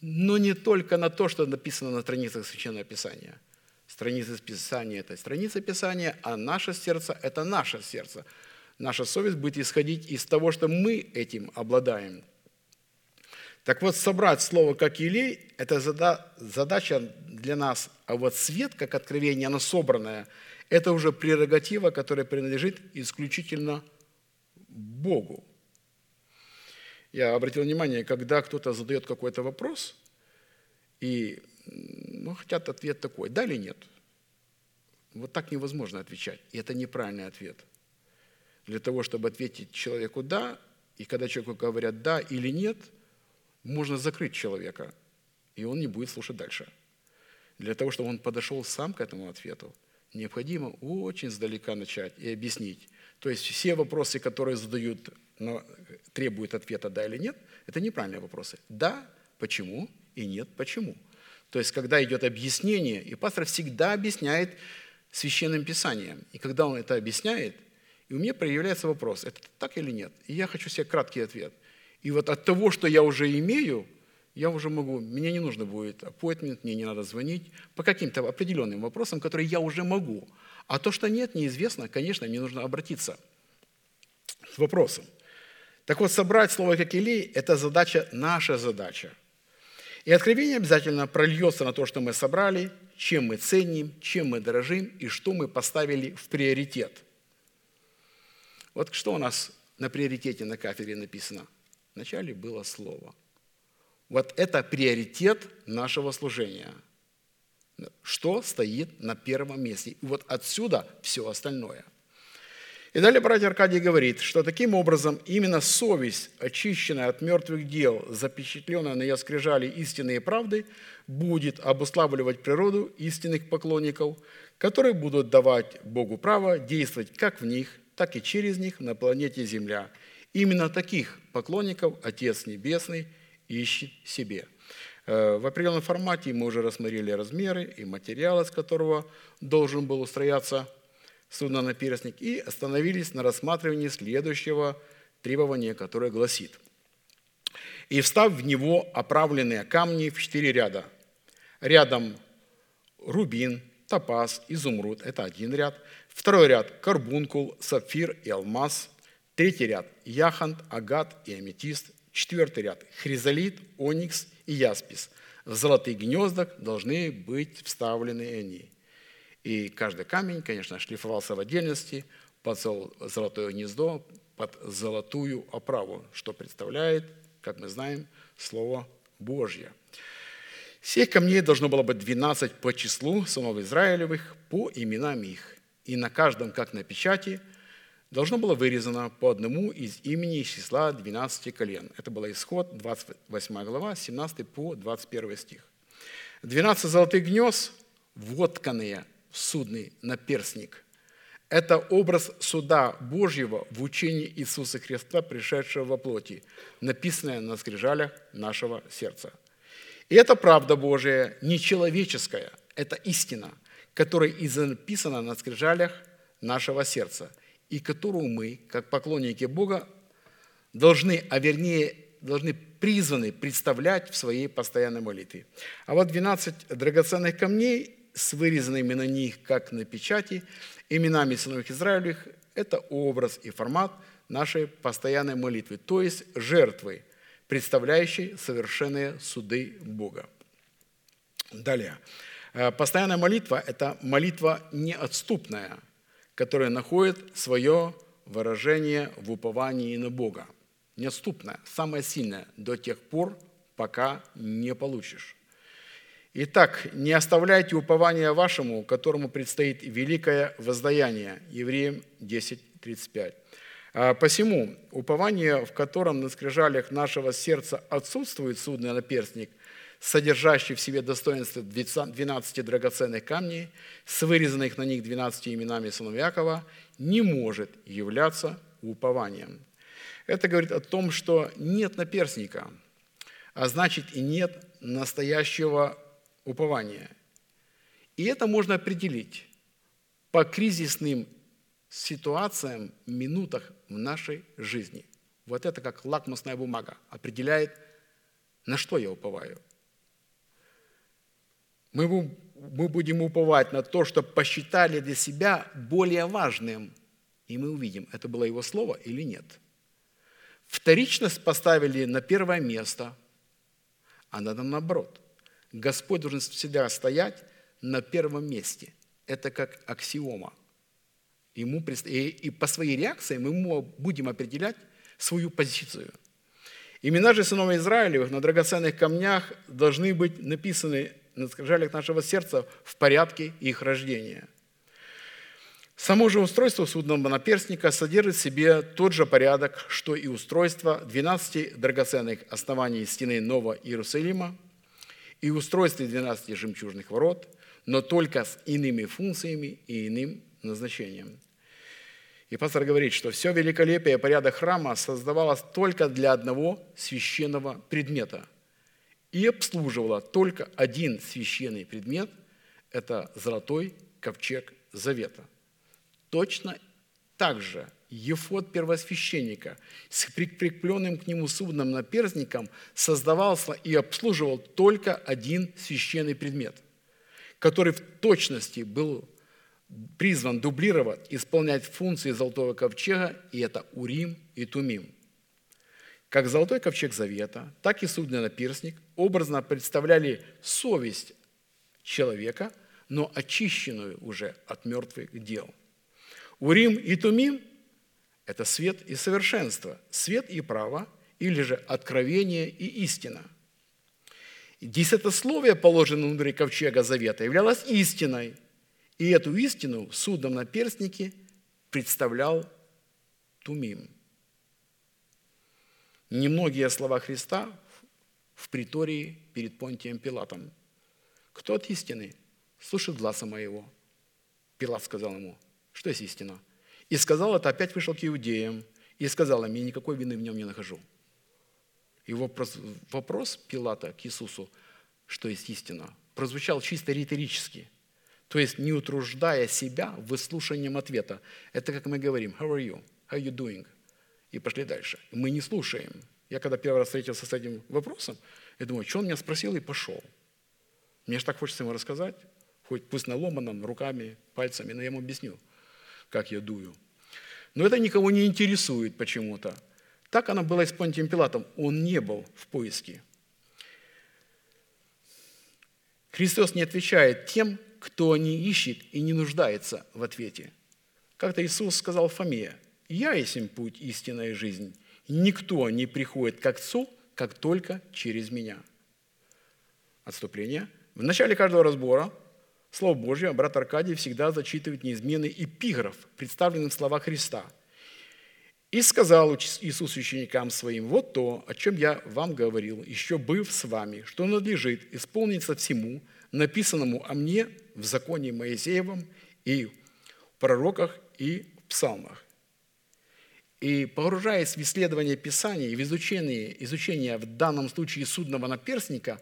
Но 0.00 0.38
не 0.38 0.54
только 0.54 0.96
на 0.96 1.10
то, 1.10 1.28
что 1.28 1.44
написано 1.44 1.90
на 1.90 2.00
страницах 2.00 2.46
Священного 2.46 2.84
Писания. 2.84 3.38
Страница 3.86 4.38
Писания– 4.38 5.00
это 5.00 5.16
страница 5.16 5.60
Писания, 5.60 6.16
а 6.22 6.36
наше 6.36 6.72
сердце– 6.72 7.18
это 7.22 7.44
наше 7.44 7.82
сердце– 7.82 8.24
наша 8.82 9.04
совесть 9.04 9.36
будет 9.36 9.58
исходить 9.58 10.10
из 10.10 10.26
того, 10.26 10.50
что 10.52 10.68
мы 10.68 10.96
этим 11.14 11.50
обладаем. 11.54 12.24
Так 13.64 13.80
вот, 13.80 13.94
собрать 13.94 14.42
слово 14.42 14.74
как 14.74 14.98
елей– 14.98 15.38
это 15.56 15.78
задача 16.38 16.98
для 17.28 17.54
нас, 17.54 17.90
а 18.06 18.16
вот 18.16 18.34
свет, 18.34 18.74
как 18.74 18.94
откровение, 18.94 19.46
оно 19.46 19.60
собранное– 19.60 20.26
это 20.68 20.92
уже 20.92 21.12
прерогатива, 21.12 21.90
которая 21.90 22.24
принадлежит 22.24 22.80
исключительно 22.94 23.84
Богу. 24.68 25.44
Я 27.12 27.34
обратил 27.34 27.62
внимание, 27.62 28.04
когда 28.04 28.42
кто-то 28.42 28.72
задает 28.72 29.06
какой-то 29.06 29.42
вопрос, 29.42 29.94
и 31.00 31.40
ну, 31.66 32.34
хотят 32.34 32.68
ответ 32.68 33.00
такой, 33.00 33.28
да 33.28 33.44
или 33.44 33.56
нет. 33.56 33.76
Вот 35.14 35.32
так 35.32 35.52
невозможно 35.52 36.00
отвечать, 36.00 36.40
и 36.50 36.58
это 36.58 36.74
неправильный 36.74 37.26
ответ– 37.26 37.58
для 38.66 38.78
того, 38.78 39.02
чтобы 39.02 39.28
ответить 39.28 39.72
человеку 39.72 40.22
«да», 40.22 40.58
и 40.98 41.04
когда 41.04 41.28
человеку 41.28 41.54
говорят 41.54 42.02
«да» 42.02 42.20
или 42.20 42.48
«нет», 42.48 42.76
можно 43.64 43.96
закрыть 43.96 44.32
человека, 44.32 44.92
и 45.56 45.64
он 45.64 45.80
не 45.80 45.86
будет 45.86 46.10
слушать 46.10 46.36
дальше. 46.36 46.66
Для 47.58 47.74
того, 47.74 47.90
чтобы 47.90 48.08
он 48.08 48.18
подошел 48.18 48.64
сам 48.64 48.92
к 48.92 49.00
этому 49.00 49.28
ответу, 49.28 49.74
необходимо 50.14 50.68
очень 50.80 51.30
сдалека 51.30 51.74
начать 51.74 52.12
и 52.18 52.32
объяснить. 52.32 52.88
То 53.20 53.30
есть 53.30 53.44
все 53.44 53.74
вопросы, 53.74 54.18
которые 54.18 54.56
задают, 54.56 55.10
но 55.38 55.64
требуют 56.12 56.54
ответа 56.54 56.90
«да» 56.90 57.06
или 57.06 57.18
«нет», 57.18 57.36
это 57.66 57.80
неправильные 57.80 58.20
вопросы. 58.20 58.58
«Да», 58.68 59.08
«почему» 59.38 59.88
и 60.14 60.26
«нет», 60.26 60.48
«почему». 60.56 60.96
То 61.50 61.58
есть, 61.58 61.72
когда 61.72 62.02
идет 62.02 62.24
объяснение, 62.24 63.02
и 63.02 63.14
пастор 63.14 63.44
всегда 63.44 63.92
объясняет 63.92 64.56
священным 65.10 65.66
писанием. 65.66 66.24
И 66.32 66.38
когда 66.38 66.66
он 66.66 66.78
это 66.78 66.94
объясняет, 66.94 67.54
и 68.12 68.14
у 68.14 68.18
меня 68.18 68.34
проявляется 68.34 68.88
вопрос, 68.88 69.24
это 69.24 69.40
так 69.58 69.78
или 69.78 69.90
нет? 69.90 70.12
И 70.26 70.34
я 70.34 70.46
хочу 70.46 70.68
себе 70.68 70.84
краткий 70.84 71.22
ответ. 71.22 71.54
И 72.02 72.10
вот 72.10 72.28
от 72.28 72.44
того, 72.44 72.70
что 72.70 72.86
я 72.86 73.02
уже 73.02 73.26
имею, 73.38 73.86
я 74.34 74.50
уже 74.50 74.68
могу, 74.68 75.00
мне 75.00 75.32
не 75.32 75.40
нужно 75.40 75.64
будет 75.64 76.02
appointment, 76.02 76.58
мне 76.62 76.74
не 76.74 76.84
надо 76.84 77.04
звонить 77.04 77.50
по 77.74 77.82
каким-то 77.82 78.28
определенным 78.28 78.82
вопросам, 78.82 79.18
которые 79.18 79.46
я 79.46 79.60
уже 79.60 79.82
могу. 79.82 80.28
А 80.66 80.78
то, 80.78 80.92
что 80.92 81.08
нет, 81.08 81.34
неизвестно, 81.34 81.88
конечно, 81.88 82.28
мне 82.28 82.38
нужно 82.38 82.60
обратиться 82.60 83.18
с 84.52 84.58
вопросом. 84.58 85.06
Так 85.86 85.98
вот, 85.98 86.12
собрать 86.12 86.52
слово 86.52 86.76
как 86.76 86.94
Илей– 86.94 87.22
это 87.34 87.56
задача, 87.56 88.06
наша 88.12 88.58
задача. 88.58 89.10
И 90.04 90.12
откровение 90.12 90.58
обязательно 90.58 91.06
прольется 91.06 91.64
на 91.64 91.72
то, 91.72 91.86
что 91.86 92.02
мы 92.02 92.12
собрали, 92.12 92.70
чем 92.94 93.28
мы 93.28 93.36
ценим, 93.38 93.98
чем 94.02 94.26
мы 94.26 94.40
дорожим 94.40 94.92
и 94.98 95.08
что 95.08 95.32
мы 95.32 95.48
поставили 95.48 96.10
в 96.10 96.28
приоритет. 96.28 96.92
Вот 98.74 98.94
что 98.94 99.14
у 99.14 99.18
нас 99.18 99.52
на 99.78 99.90
приоритете 99.90 100.44
на 100.44 100.56
кафедре 100.56 100.96
написано? 100.96 101.46
Вначале 101.94 102.34
было 102.34 102.62
слово– 102.62 103.14
вот 104.12 104.34
это 104.36 104.62
приоритет 104.62 105.48
нашего 105.64 106.10
служения. 106.10 106.68
Что 108.02 108.42
стоит 108.42 109.00
на 109.00 109.16
первом 109.16 109.62
месте. 109.62 109.92
И 109.92 109.96
вот 110.06 110.22
отсюда 110.28 110.86
все 111.00 111.26
остальное. 111.26 111.86
И 112.92 113.00
далее 113.00 113.22
братья 113.22 113.46
Аркадий 113.46 113.80
говорит, 113.80 114.20
что 114.20 114.42
таким 114.42 114.74
образом 114.74 115.18
именно 115.24 115.62
совесть, 115.62 116.28
очищенная 116.40 117.08
от 117.08 117.22
мертвых 117.22 117.66
дел, 117.66 118.04
запечатленная 118.10 118.96
на 118.96 119.02
яскрижале 119.02 119.66
истинные 119.66 120.20
правды, 120.20 120.66
будет 121.06 121.58
обуславливать 121.60 122.42
природу 122.42 122.92
истинных 122.98 123.48
поклонников, 123.48 124.18
которые 124.58 124.92
будут 124.92 125.30
давать 125.30 125.80
Богу 125.84 126.18
право 126.18 126.58
действовать 126.58 127.16
как 127.16 127.40
в 127.40 127.46
них, 127.46 127.78
так 127.96 128.16
и 128.16 128.22
через 128.22 128.58
них 128.58 128.80
на 128.80 128.94
планете 128.94 129.44
Земля. 129.44 129.90
Именно 130.32 130.68
таких 130.68 131.20
поклонников 131.32 131.94
Отец 132.02 132.46
Небесный– 132.46 133.06
ищет 133.52 133.90
себе. 134.04 134.46
Э, 135.06 135.36
в 135.36 135.46
определенном 135.46 135.82
формате 135.82 136.32
мы 136.32 136.46
уже 136.46 136.62
рассмотрели 136.62 137.10
размеры 137.10 137.64
и 137.76 137.84
материал, 137.84 138.40
из 138.40 138.50
которого 138.50 139.06
должен 139.40 139.86
был 139.86 140.00
устрояться 140.00 140.68
судно-наперстник, 141.28 142.20
и 142.20 142.38
остановились 142.38 143.14
на 143.14 143.22
рассматривании 143.22 143.88
следующего 143.88 144.80
требования, 145.22 145.74
которое 145.74 146.10
гласит 146.10 146.58
«И 147.88 148.00
встав 148.00 148.32
в 148.32 148.44
него 148.44 148.86
оправленные 148.94 149.64
камни 149.64 150.08
в 150.08 150.20
четыре 150.20 150.52
ряда. 150.52 150.84
Рядом 151.60 152.16
рубин, 152.98 153.60
топаз, 153.88 154.42
изумруд– 154.48 155.02
это 155.04 155.24
один 155.24 155.54
ряд. 155.54 155.78
Второй 156.14 156.48
ряд– 156.48 156.70
карбункул, 156.82 157.56
сапфир 157.60 158.16
и 158.24 158.30
алмаз. 158.30 158.90
Третий 159.34 159.66
ряд– 159.66 159.86
яхонт, 160.04 160.58
агат 160.68 161.16
и 161.26 161.34
аметист. 161.34 161.90
Четвертый 162.12 162.64
ряд– 162.64 162.84
хризолит, 163.02 163.58
оникс 163.78 164.28
и 164.46 164.52
яспис. 164.52 165.10
В 165.44 165.54
золотых 165.54 165.98
гнездах 165.98 166.48
должны 166.58 167.10
быть 167.10 167.62
вставлены 167.64 168.22
они. 168.22 168.70
И 169.42 169.68
каждый 169.68 170.04
камень, 170.04 170.42
конечно, 170.42 170.78
шлифовался 170.78 171.34
в 171.34 171.40
отдельности 171.40 172.04
под 172.42 172.60
золотое 172.60 173.50
гнездо, 173.50 174.06
под 174.36 174.56
золотую 174.62 175.46
оправу, 175.50 176.06
что 176.12 176.32
представляет, 176.32 177.04
как 177.40 177.58
мы 177.58 177.68
знаем, 177.68 178.06
Слово 178.36 178.86
Божье. 179.18 179.72
Всех 180.80 181.10
камней 181.10 181.40
должно 181.40 181.68
было 181.68 181.82
быть 181.82 181.98
12 181.98 182.52
по 182.54 182.72
числу 182.72 183.24
сынов 183.24 183.56
Израилевых, 183.58 184.36
по 184.50 184.70
именам 184.74 185.22
их. 185.22 185.56
И 185.84 185.96
на 185.96 186.10
каждом, 186.10 186.52
как 186.52 186.72
на 186.72 186.82
печати– 186.82 187.40
должно 188.12 188.36
было 188.36 188.54
вырезано 188.54 189.10
по 189.10 189.30
одному 189.30 189.72
из 189.72 190.00
имени 190.04 190.40
из 190.40 190.46
числа 190.46 190.92
12 190.92 191.54
колен. 191.54 191.90
Это 191.96 192.10
был 192.10 192.30
исход, 192.30 192.76
28 192.76 193.64
глава, 193.64 193.94
17 193.96 194.46
по 194.46 194.76
21 194.76 195.36
стих. 195.36 195.66
12 196.42 196.90
золотых 196.90 197.24
гнезд, 197.24 197.72
вотканные 198.14 199.06
в 199.30 199.38
судный 199.38 199.92
наперстник. 200.02 200.84
Это 201.48 201.78
образ 201.78 202.30
суда 202.38 202.96
Божьего 203.00 203.66
в 203.70 203.82
учении 203.82 204.30
Иисуса 204.36 204.78
Христа, 204.78 205.22
пришедшего 205.22 205.84
во 205.84 205.96
плоти, 205.96 206.42
написанное 206.80 207.40
на 207.40 207.56
скрижалях 207.56 208.12
нашего 208.32 208.82
сердца. 208.90 209.32
И 210.08 210.14
это 210.14 210.34
правда 210.34 210.76
Божия, 210.76 211.38
не 211.40 211.58
человеческая, 211.58 212.52
это 212.74 212.96
истина, 212.96 213.50
которая 213.94 214.30
и 214.30 214.48
записана 214.48 215.22
на 215.22 215.34
скрижалях 215.34 215.92
нашего 216.40 216.84
сердца– 216.84 217.30
и 217.72 217.80
которую 217.80 218.28
мы, 218.28 218.60
как 218.68 218.90
поклонники 218.90 219.46
Бога, 219.46 219.88
должны, 220.74 221.24
а 221.30 221.38
вернее, 221.38 221.96
должны 222.20 222.52
призваны 222.52 223.32
представлять 223.32 224.10
в 224.10 224.14
своей 224.14 224.46
постоянной 224.46 225.00
молитве. 225.00 225.46
А 225.86 225.94
вот 225.94 226.08
12 226.08 226.68
драгоценных 226.68 227.38
камней 227.38 227.96
с 228.12 228.34
вырезанными 228.34 228.92
на 228.92 229.06
них, 229.06 229.42
как 229.42 229.72
на 229.72 229.86
печати, 229.86 230.42
именами 230.90 231.34
сыновей 231.34 231.64
Израилевых– 231.66 232.28
это 232.54 232.76
образ 232.90 233.40
и 233.42 233.48
формат 233.48 233.90
нашей 234.28 234.66
постоянной 234.66 235.36
молитвы, 235.36 235.78
то 235.78 236.02
есть 236.02 236.24
жертвы, 236.34 237.02
представляющей 237.48 238.36
совершенные 238.36 239.18
суды 239.18 239.78
Бога. 239.80 240.28
Далее. 241.50 241.96
Э, 242.52 242.70
постоянная 242.70 243.16
молитва– 243.16 243.62
это 243.66 243.96
молитва 244.02 244.60
неотступная– 244.72 245.78
которое 246.34 246.70
находит 246.70 247.18
свое 247.34 247.94
выражение 248.26 249.10
в 249.16 249.30
уповании 249.30 249.96
на 249.96 250.10
Бога. 250.10 250.46
Неотступное, 250.96 251.60
самое 251.64 252.02
сильное 252.02 252.46
до 252.56 252.76
тех 252.76 252.98
пор, 252.98 253.38
пока 253.76 254.22
не 254.34 254.74
получишь. 254.74 255.36
Итак, 256.34 256.88
не 256.94 257.12
оставляйте 257.12 257.76
упования 257.76 258.32
вашему, 258.32 258.84
которому 258.84 259.28
предстоит 259.28 259.82
великое 259.82 260.54
воздаяние. 260.58 261.42
Евреям 261.50 262.02
10.35. 262.20 263.34
А 263.94 264.14
посему 264.14 264.74
упование, 264.92 265.66
в 265.66 265.72
котором 265.72 266.20
на 266.20 266.30
скрижалях 266.30 266.90
нашего 266.90 267.34
сердца 267.34 267.84
отсутствует 267.90 268.58
судный 268.58 268.92
наперстник– 268.92 269.50
содержащий 270.02 270.74
в 270.74 270.80
себе 270.80 271.00
достоинство 271.00 271.62
12 271.62 272.64
драгоценных 272.64 273.24
камней, 273.24 273.68
с 274.04 274.22
вырезанных 274.22 274.76
на 274.76 274.82
них 274.82 275.04
12 275.04 275.48
именами 275.48 275.90
сынов 275.90 276.14
Якова, 276.14 276.66
не 276.98 277.22
может 277.22 277.70
являться 277.86 278.58
упованием. 278.82 279.60
Это 280.26 280.48
говорит 280.48 280.72
о 280.72 280.80
том, 280.80 281.12
что 281.12 281.52
нет 281.56 281.96
наперстника, 281.96 282.68
а 283.54 283.68
значит 283.68 284.06
и 284.12 284.20
нет 284.20 284.66
настоящего 284.80 285.96
упования. 286.44 287.08
И 288.16 288.24
это 288.24 288.48
можно 288.48 288.74
определить 288.74 289.46
по 290.32 290.44
кризисным 290.44 291.28
ситуациям, 291.88 292.92
минутах 293.06 293.70
в 293.88 293.96
нашей 293.96 294.44
жизни. 294.56 295.04
Вот 295.46 295.64
это 295.64 295.80
как 295.80 296.04
лакмусная 296.04 296.56
бумага 296.56 296.96
определяет, 297.08 297.78
на 298.66 298.76
что 298.76 298.98
я 298.98 299.08
уповаю– 299.08 299.62
мы, 301.92 302.08
мы 302.08 302.88
будем 302.88 303.22
уповать 303.22 303.72
на 303.72 303.82
то, 303.82 304.04
что 304.04 304.22
посчитали 304.22 305.00
для 305.00 305.14
себя 305.14 305.66
более 305.74 306.26
важным. 306.26 306.92
И 307.48 307.58
мы 307.58 307.70
увидим, 307.70 308.08
это 308.12 308.28
было 308.28 308.44
его 308.44 308.62
слово 308.62 308.94
или 308.94 309.22
нет. 309.22 309.44
Вторичность 310.66 311.44
поставили 311.44 312.04
на 312.06 312.22
первое 312.22 312.60
место, 312.60 313.14
а 314.30 314.40
надо 314.40 314.62
наоборот. 314.62 315.20
Господь 315.72 316.22
должен 316.22 316.40
всегда 316.40 316.88
стоять 316.88 317.42
на 317.82 318.00
первом 318.00 318.48
месте. 318.48 318.94
Это 319.26 319.50
как 319.50 319.80
аксиома. 319.86 320.52
Ему, 321.54 321.84
и 322.06 322.50
по 322.50 322.66
своей 322.66 322.96
реакции 322.96 323.36
мы 323.36 323.82
будем 323.82 324.28
определять 324.28 324.76
свою 325.18 325.50
позицию. 325.50 326.10
Имена 327.02 327.34
же 327.34 327.44
сынов 327.44 327.70
Израилевых 327.72 328.30
на 328.30 328.40
драгоценных 328.40 328.96
камнях 328.96 329.52
должны 329.68 330.14
быть 330.14 330.42
написаны 330.42 331.12
на 331.34 331.48
скрижалях 331.48 331.92
нашего 331.92 332.22
сердца 332.22 332.66
в 332.84 332.96
порядке 332.96 333.52
их 333.60 333.82
рождения. 333.82 334.48
Само 335.96 336.28
же 336.28 336.40
устройство 336.40 336.84
судного 336.84 337.28
наперстника 337.28 337.90
содержит 337.90 338.34
в 338.34 338.40
себе 338.40 338.82
тот 338.82 339.12
же 339.12 339.24
порядок, 339.24 339.84
что 339.88 340.16
и 340.16 340.26
устройство 340.26 341.00
12 341.00 341.78
драгоценных 341.78 342.40
оснований 342.50 343.04
стены 343.06 343.40
Нового 343.40 343.74
Иерусалима. 343.74 344.56
и 345.40 345.50
устройстве 345.50 346.06
12 346.06 346.56
жемчужных 346.56 347.10
ворот, 347.10 347.48
но 347.84 348.00
только 348.00 348.44
с 348.44 348.58
иными 348.64 349.06
функциями 349.06 349.80
и 349.88 350.06
иным 350.06 350.40
назначением. 350.62 351.40
И 352.48 352.56
пастор 352.56 352.84
говорит, 352.84 353.12
что 353.12 353.32
все 353.32 353.52
великолепие 353.52 354.14
и 354.14 354.18
порядок 354.18 354.54
храма 354.54 354.94
создавалось 354.94 355.62
только 355.74 356.08
для 356.08 356.32
одного 356.32 356.80
священного 356.94 357.80
предмета 357.90 358.46
и 359.32 359.46
обслуживало 359.46 360.20
только 360.20 360.70
один 360.76 361.18
священный 361.20 361.84
предмет– 361.84 362.30
это 362.90 363.32
золотой 363.34 363.94
ковчег 364.20 364.72
завета. 364.92 365.44
Точно 366.30 366.78
так 367.38 367.60
же 367.62 367.90
ефод 368.10 368.72
первосвященника 368.72 369.78
с 370.10 370.30
прикрепленным 370.30 371.16
к 371.18 371.26
нему 371.26 371.48
судным 371.48 371.90
наперстником 371.90 372.68
создавался 372.94 373.72
и 373.72 373.94
обслуживал 373.94 374.58
только 374.58 375.14
один 375.14 375.72
священный 375.76 376.34
предмет, 376.34 376.76
который 377.58 377.94
в 377.94 378.00
точности 378.20 378.80
был 378.80 379.28
призван 380.18 380.60
дублировать, 380.60 381.26
исполнять 381.30 381.84
функции 381.84 382.30
золотого 382.30 382.74
ковчега, 382.74 383.36
и 383.50 383.60
это 383.60 383.86
Урим 383.92 384.36
и 384.54 384.66
Тумим. 384.66 385.14
Как 386.28 386.48
золотой 386.48 386.80
ковчег 386.80 387.12
завета, 387.12 387.74
так 387.82 388.02
и 388.02 388.06
судный 388.06 388.40
наперстник 388.40 389.01
образно 389.16 389.62
представляли 389.62 390.44
совесть 390.60 391.32
человека, 392.02 392.72
но 393.08 393.30
очищенную 393.34 394.18
уже 394.20 394.56
от 394.66 394.84
мертвых 394.84 395.30
дел. 395.42 395.72
Урим 396.60 396.94
и 396.94 397.16
Тумим– 397.16 397.60
это 398.46 398.64
свет 398.64 399.02
и 399.02 399.14
совершенство, 399.14 400.00
свет 400.10 400.48
и 400.50 400.60
право, 400.60 401.08
или 401.38 401.62
же 401.62 401.74
откровение 401.88 402.68
и 402.68 403.02
истина. 403.04 403.42
Десятословие, 404.80 405.76
положенное 405.76 406.28
внутри 406.28 406.52
ковчега 406.52 407.02
завета, 407.02 407.44
являлось 407.44 407.84
истиной– 407.86 408.56
и 409.22 409.30
эту 409.30 409.54
истину 409.54 410.08
в 410.08 410.16
судном 410.16 410.54
наперстнике 410.54 411.32
представлял 411.90 412.68
Тумим. 413.60 414.10
Немногие 416.28 416.90
слова 416.90 417.20
Христа 417.20 417.70
в 418.62 418.68
притории 418.68 419.38
перед 419.54 419.78
Понтием 419.78 420.18
Пилатом. 420.18 420.70
«Кто 421.52 421.74
от 421.74 421.90
истины? 421.90 422.34
Слушает 422.78 423.18
глаза 423.18 423.46
моего». 423.46 423.84
Пилат 424.78 425.02
сказал 425.02 425.34
ему, 425.34 425.58
что 425.92 426.08
есть 426.10 426.22
истина. 426.22 426.58
И 427.08 427.16
сказал 427.16 427.54
это, 427.56 427.68
опять 427.68 427.94
вышел 427.94 428.14
к 428.14 428.24
иудеям, 428.24 428.84
и 429.18 429.28
сказал 429.28 429.64
им, 429.64 429.74
я 429.74 429.84
никакой 429.84 430.16
вины 430.16 430.36
в 430.36 430.40
нем 430.40 430.56
не 430.56 430.64
нахожу. 430.64 430.98
И 432.26 432.32
вопрос, 432.32 432.78
вопрос 433.10 433.56
Пилата 433.56 434.12
к 434.12 434.26
Иисусу, 434.26 434.70
что 435.26 435.48
есть 435.48 435.68
истина, 435.68 436.14
прозвучал 436.34 436.80
чисто 436.80 437.12
риторически– 437.12 437.88
то 438.52 438.58
есть 438.58 438.78
не 438.78 438.92
утруждая 438.92 439.66
себя 439.66 440.10
выслушанием 440.18 440.98
ответа. 440.98 441.40
Это 441.72 441.90
как 441.90 442.04
мы 442.04 442.18
говорим, 442.18 442.54
how 442.60 442.68
are 442.68 442.86
you? 442.86 443.02
How 443.30 443.38
are 443.38 443.42
you 443.42 443.50
doing? 443.50 443.86
И 444.50 444.58
пошли 444.58 444.84
дальше. 444.84 445.18
Мы 445.30 445.50
не 445.50 445.62
слушаем. 445.62 446.12
Я 446.52 446.60
когда 446.60 446.76
первый 446.76 446.98
раз 446.98 447.08
встретился 447.08 447.46
с 447.46 447.52
этим 447.54 447.82
вопросом, 447.88 448.36
я 448.78 448.84
думаю, 448.84 449.06
что 449.08 449.20
он 449.20 449.24
меня 449.24 449.38
спросил 449.38 449.74
и 449.74 449.80
пошел. 449.80 450.22
Мне 451.26 451.38
же 451.38 451.46
так 451.46 451.56
хочется 451.56 451.82
ему 451.82 451.94
рассказать, 451.94 452.34
хоть 452.88 453.08
пусть 453.08 453.26
на 453.26 453.36
руками, 453.86 454.36
пальцами, 454.54 454.92
но 454.92 455.00
я 455.00 455.06
ему 455.06 455.20
объясню, 455.20 455.58
как 456.28 456.52
я 456.52 456.60
дую. 456.60 456.94
Но 457.74 457.86
это 457.86 457.98
никого 457.98 458.30
не 458.30 458.44
интересует 458.44 459.16
почему-то. 459.16 459.74
Так 460.28 460.50
оно 460.50 460.62
было 460.62 460.82
и 460.82 460.86
с 460.86 460.92
Понтием 460.92 461.26
Пилатом. 461.26 461.66
Он 461.78 462.04
не 462.04 462.20
был 462.20 462.44
в 462.54 462.66
поиске. 462.66 463.22
Христос 466.32 466.74
не 466.74 466.82
отвечает 466.82 467.46
тем, 467.46 467.78
кто 467.98 468.36
не 468.36 468.58
ищет 468.68 468.98
и 469.12 469.22
не 469.22 469.32
нуждается 469.32 470.06
в 470.12 470.22
ответе. 470.22 470.70
Как-то 471.38 471.64
Иисус 471.64 471.96
сказал 471.96 472.28
Фоме, 472.28 472.76
«Я 473.08 473.32
есть 473.32 473.56
им 473.56 473.68
путь, 473.68 474.02
истинная 474.02 474.54
жизнь. 474.54 474.94
Никто 475.34 475.88
не 475.88 476.04
приходит 476.04 476.60
к 476.60 476.66
Отцу, 476.66 477.08
как 477.34 477.54
только 477.54 478.02
через 478.12 478.50
Меня». 478.50 478.76
Отступление. 480.24 480.88
В 481.14 481.22
начале 481.22 481.56
каждого 481.56 481.82
разбора 481.82 482.30
Слово 482.90 483.14
Божье 483.14 483.50
брат 483.54 483.74
Аркадий 483.78 484.14
всегда 484.14 484.52
зачитывает 484.52 485.04
неизменный 485.04 485.48
эпиграф, 485.56 486.14
представленный 486.36 486.90
в 486.90 486.92
словах 486.92 487.22
Христа. 487.22 487.64
«И 488.90 489.00
сказал 489.00 489.54
Иисус 489.54 490.18
ученикам 490.18 490.68
своим, 490.68 491.08
вот 491.08 491.32
то, 491.32 491.64
о 491.66 491.74
чем 491.74 491.96
я 491.96 492.20
вам 492.26 492.54
говорил, 492.54 493.02
еще 493.02 493.38
быв 493.38 493.72
с 493.72 493.84
вами, 493.84 494.24
что 494.26 494.44
надлежит 494.44 495.14
исполниться 495.14 495.74
всему, 495.74 496.20
написанному 496.52 497.24
о 497.26 497.32
мне 497.32 497.68
в 497.94 498.04
законе 498.04 498.52
Моисеевом 498.52 499.24
и 499.64 499.86
в 499.86 500.60
пророках 500.60 501.18
и 501.38 501.72
в 501.78 501.88
псалмах. 501.88 502.44
И 503.82 504.06
погружаясь 504.06 504.76
в 504.76 504.80
исследование 504.80 505.34
Писания 505.34 505.88
и 505.88 505.96
в 505.96 506.02
изучение, 506.02 506.76
изучение 506.84 507.36
в 507.36 507.56
данном 507.56 507.88
случае 507.88 508.26
судного 508.26 508.68
наперстника, 508.68 509.40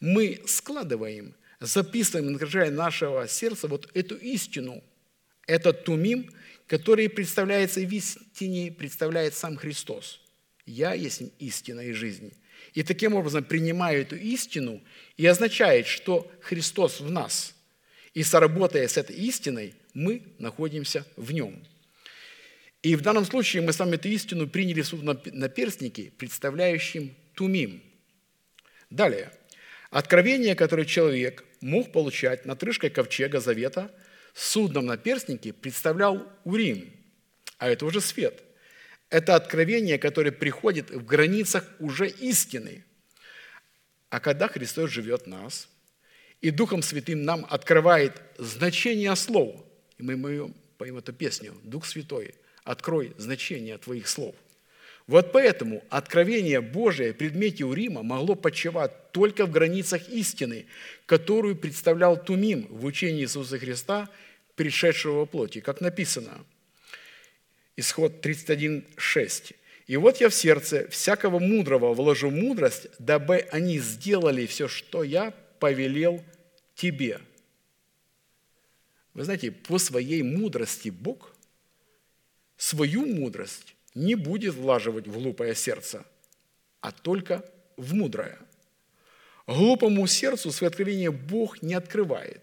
мы 0.00 0.40
складываем, 0.46 1.34
записываем, 1.60 2.32
накрывая 2.32 2.70
нашего 2.70 3.28
сердца 3.28 3.68
вот 3.68 3.90
эту 3.92 4.16
истину, 4.16 4.82
этот 5.46 5.84
тумим, 5.84 6.32
который 6.66 7.10
представляется 7.10 7.80
в 7.80 7.92
истине, 7.92 8.72
представляет 8.72 9.34
сам 9.34 9.58
Христос. 9.58 10.22
«Я 10.64 10.94
есть 10.94 11.20
истина 11.38 11.80
и 11.82 11.92
жизнь». 11.92 12.32
И 12.72 12.82
таким 12.82 13.12
образом 13.12 13.44
принимаю 13.44 14.00
эту 14.00 14.16
истину 14.16 14.80
и 15.18 15.26
означает, 15.26 15.86
что 15.86 16.32
Христос 16.40 17.00
в 17.00 17.10
нас. 17.10 17.54
И 18.14 18.22
соработая 18.22 18.88
с 18.88 18.96
этой 18.96 19.16
истиной, 19.16 19.74
мы 19.92 20.22
находимся 20.38 21.04
в 21.16 21.32
нем. 21.32 21.62
И 22.82 22.96
в 22.96 23.00
данном 23.00 23.24
случае 23.24 23.62
мы 23.62 23.72
с 23.72 23.78
вами 23.78 23.94
эту 23.94 24.08
истину 24.08 24.48
приняли 24.48 24.82
в 24.82 24.86
суд 24.86 25.02
на 25.02 25.48
перстнике, 25.48 26.12
представляющим 26.18 27.14
Тумим. 27.34 27.82
Далее. 28.90 29.30
Откровение, 29.90 30.54
которое 30.54 30.84
человек 30.84 31.44
мог 31.60 31.92
получать 31.92 32.44
над 32.44 32.58
крышкой 32.58 32.90
ковчега 32.90 33.40
завета, 33.40 33.94
судном 34.34 34.86
на 34.86 34.96
перстнике 34.96 35.52
представлял 35.52 36.26
Урим, 36.44 36.90
а 37.58 37.68
это 37.68 37.86
уже 37.86 38.00
свет– 38.00 38.42
это 39.12 39.34
откровение, 39.34 39.98
которое 39.98 40.32
приходит 40.32 40.90
в 40.90 41.04
границах 41.04 41.68
уже 41.78 42.08
истины. 42.08 42.82
А 44.08 44.20
когда 44.20 44.48
Христос 44.48 44.90
живет 44.90 45.24
в 45.24 45.26
нас, 45.26 45.68
и 46.40 46.50
Духом 46.50 46.82
Святым 46.82 47.22
нам 47.24 47.46
открывает 47.50 48.22
значение 48.38 49.14
слов, 49.14 49.62
и 49.98 50.02
мы 50.02 50.54
поем 50.78 50.96
эту 50.96 51.12
песню, 51.12 51.54
Дух 51.62 51.84
Святой, 51.84 52.34
открой 52.64 53.12
значение 53.18 53.78
Твоих 53.78 54.08
слов. 54.08 54.34
Вот 55.06 55.32
поэтому 55.32 55.82
откровение 55.90 56.60
Божие 56.60 57.12
в 57.12 57.16
предмете 57.16 57.64
Урима 57.64 58.02
могло 58.02 58.34
почивать 58.34 59.10
только 59.12 59.46
в 59.46 59.50
границах 59.50 60.08
истины, 60.08 60.66
которую 61.06 61.56
представлял 61.56 62.22
Тумим 62.22 62.66
в 62.70 62.84
учении 62.84 63.22
Иисуса 63.22 63.58
Христа, 63.58 64.08
пришедшего 64.54 65.20
во 65.20 65.26
плоти. 65.26 65.60
Как 65.60 65.80
написано– 65.80 66.44
Исход 67.76 68.24
31.6. 68.24 69.54
«И 69.86 69.96
вот 69.96 70.18
я 70.18 70.28
в 70.28 70.34
сердце 70.34 70.88
всякого 70.88 71.38
мудрого 71.38 71.94
вложу 71.94 72.30
мудрость, 72.30 72.88
дабы 72.98 73.38
они 73.50 73.78
сделали 73.78 74.46
все, 74.46 74.68
что 74.68 75.02
я 75.02 75.32
повелел 75.58 76.22
тебе». 76.74 77.20
Вы 79.14 79.24
знаете, 79.24 79.50
по 79.50 79.78
своей 79.78 80.22
мудрости 80.22 80.88
Бог 80.90 81.31
свою 82.62 83.06
мудрость 83.06 83.74
не 83.94 84.14
будет 84.14 84.54
влаживать 84.54 85.08
в 85.08 85.12
глупое 85.12 85.54
сердце, 85.54 86.04
а 86.80 86.92
только 86.92 87.44
в 87.76 87.92
мудрое. 87.92 88.38
Глупому 89.48 90.06
сердцу 90.06 90.52
свое 90.52 90.68
откровение 90.68 91.10
Бог 91.10 91.60
не 91.60 91.74
открывает. 91.74 92.40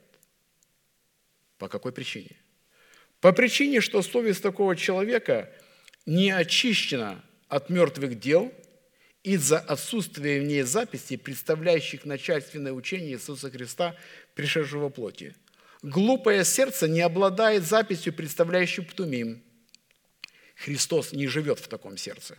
По 1.57 1.69
какой 1.69 1.93
причине? 1.93 2.35
По 3.21 3.31
причине, 3.31 3.79
что 3.79 4.01
совесть 4.01 4.43
такого 4.43 4.75
человека 4.75 5.49
не 6.05 6.31
очищена 6.31 7.23
от 7.47 7.69
мертвых 7.69 8.19
дел 8.19 8.51
из-за 9.23 9.59
отсутствия 9.59 10.41
в 10.41 10.43
ней 10.43 10.63
записей, 10.63 11.17
представляющих 11.17 12.03
начальственное 12.03 12.73
учение 12.73 13.13
Иисуса 13.13 13.49
Христа, 13.49 13.95
пришедшего 14.35 14.89
плоти. 14.89 15.33
Глупое 15.81 16.43
сердце 16.43 16.89
не 16.89 16.99
обладает 16.99 17.63
записью, 17.63 18.11
представляющей 18.11 18.81
Птумим. 18.81 19.43
Христос 20.59 21.13
не 21.13 21.27
живет 21.27 21.59
в 21.59 21.67
таком 21.67 21.97
сердце. 21.97 22.37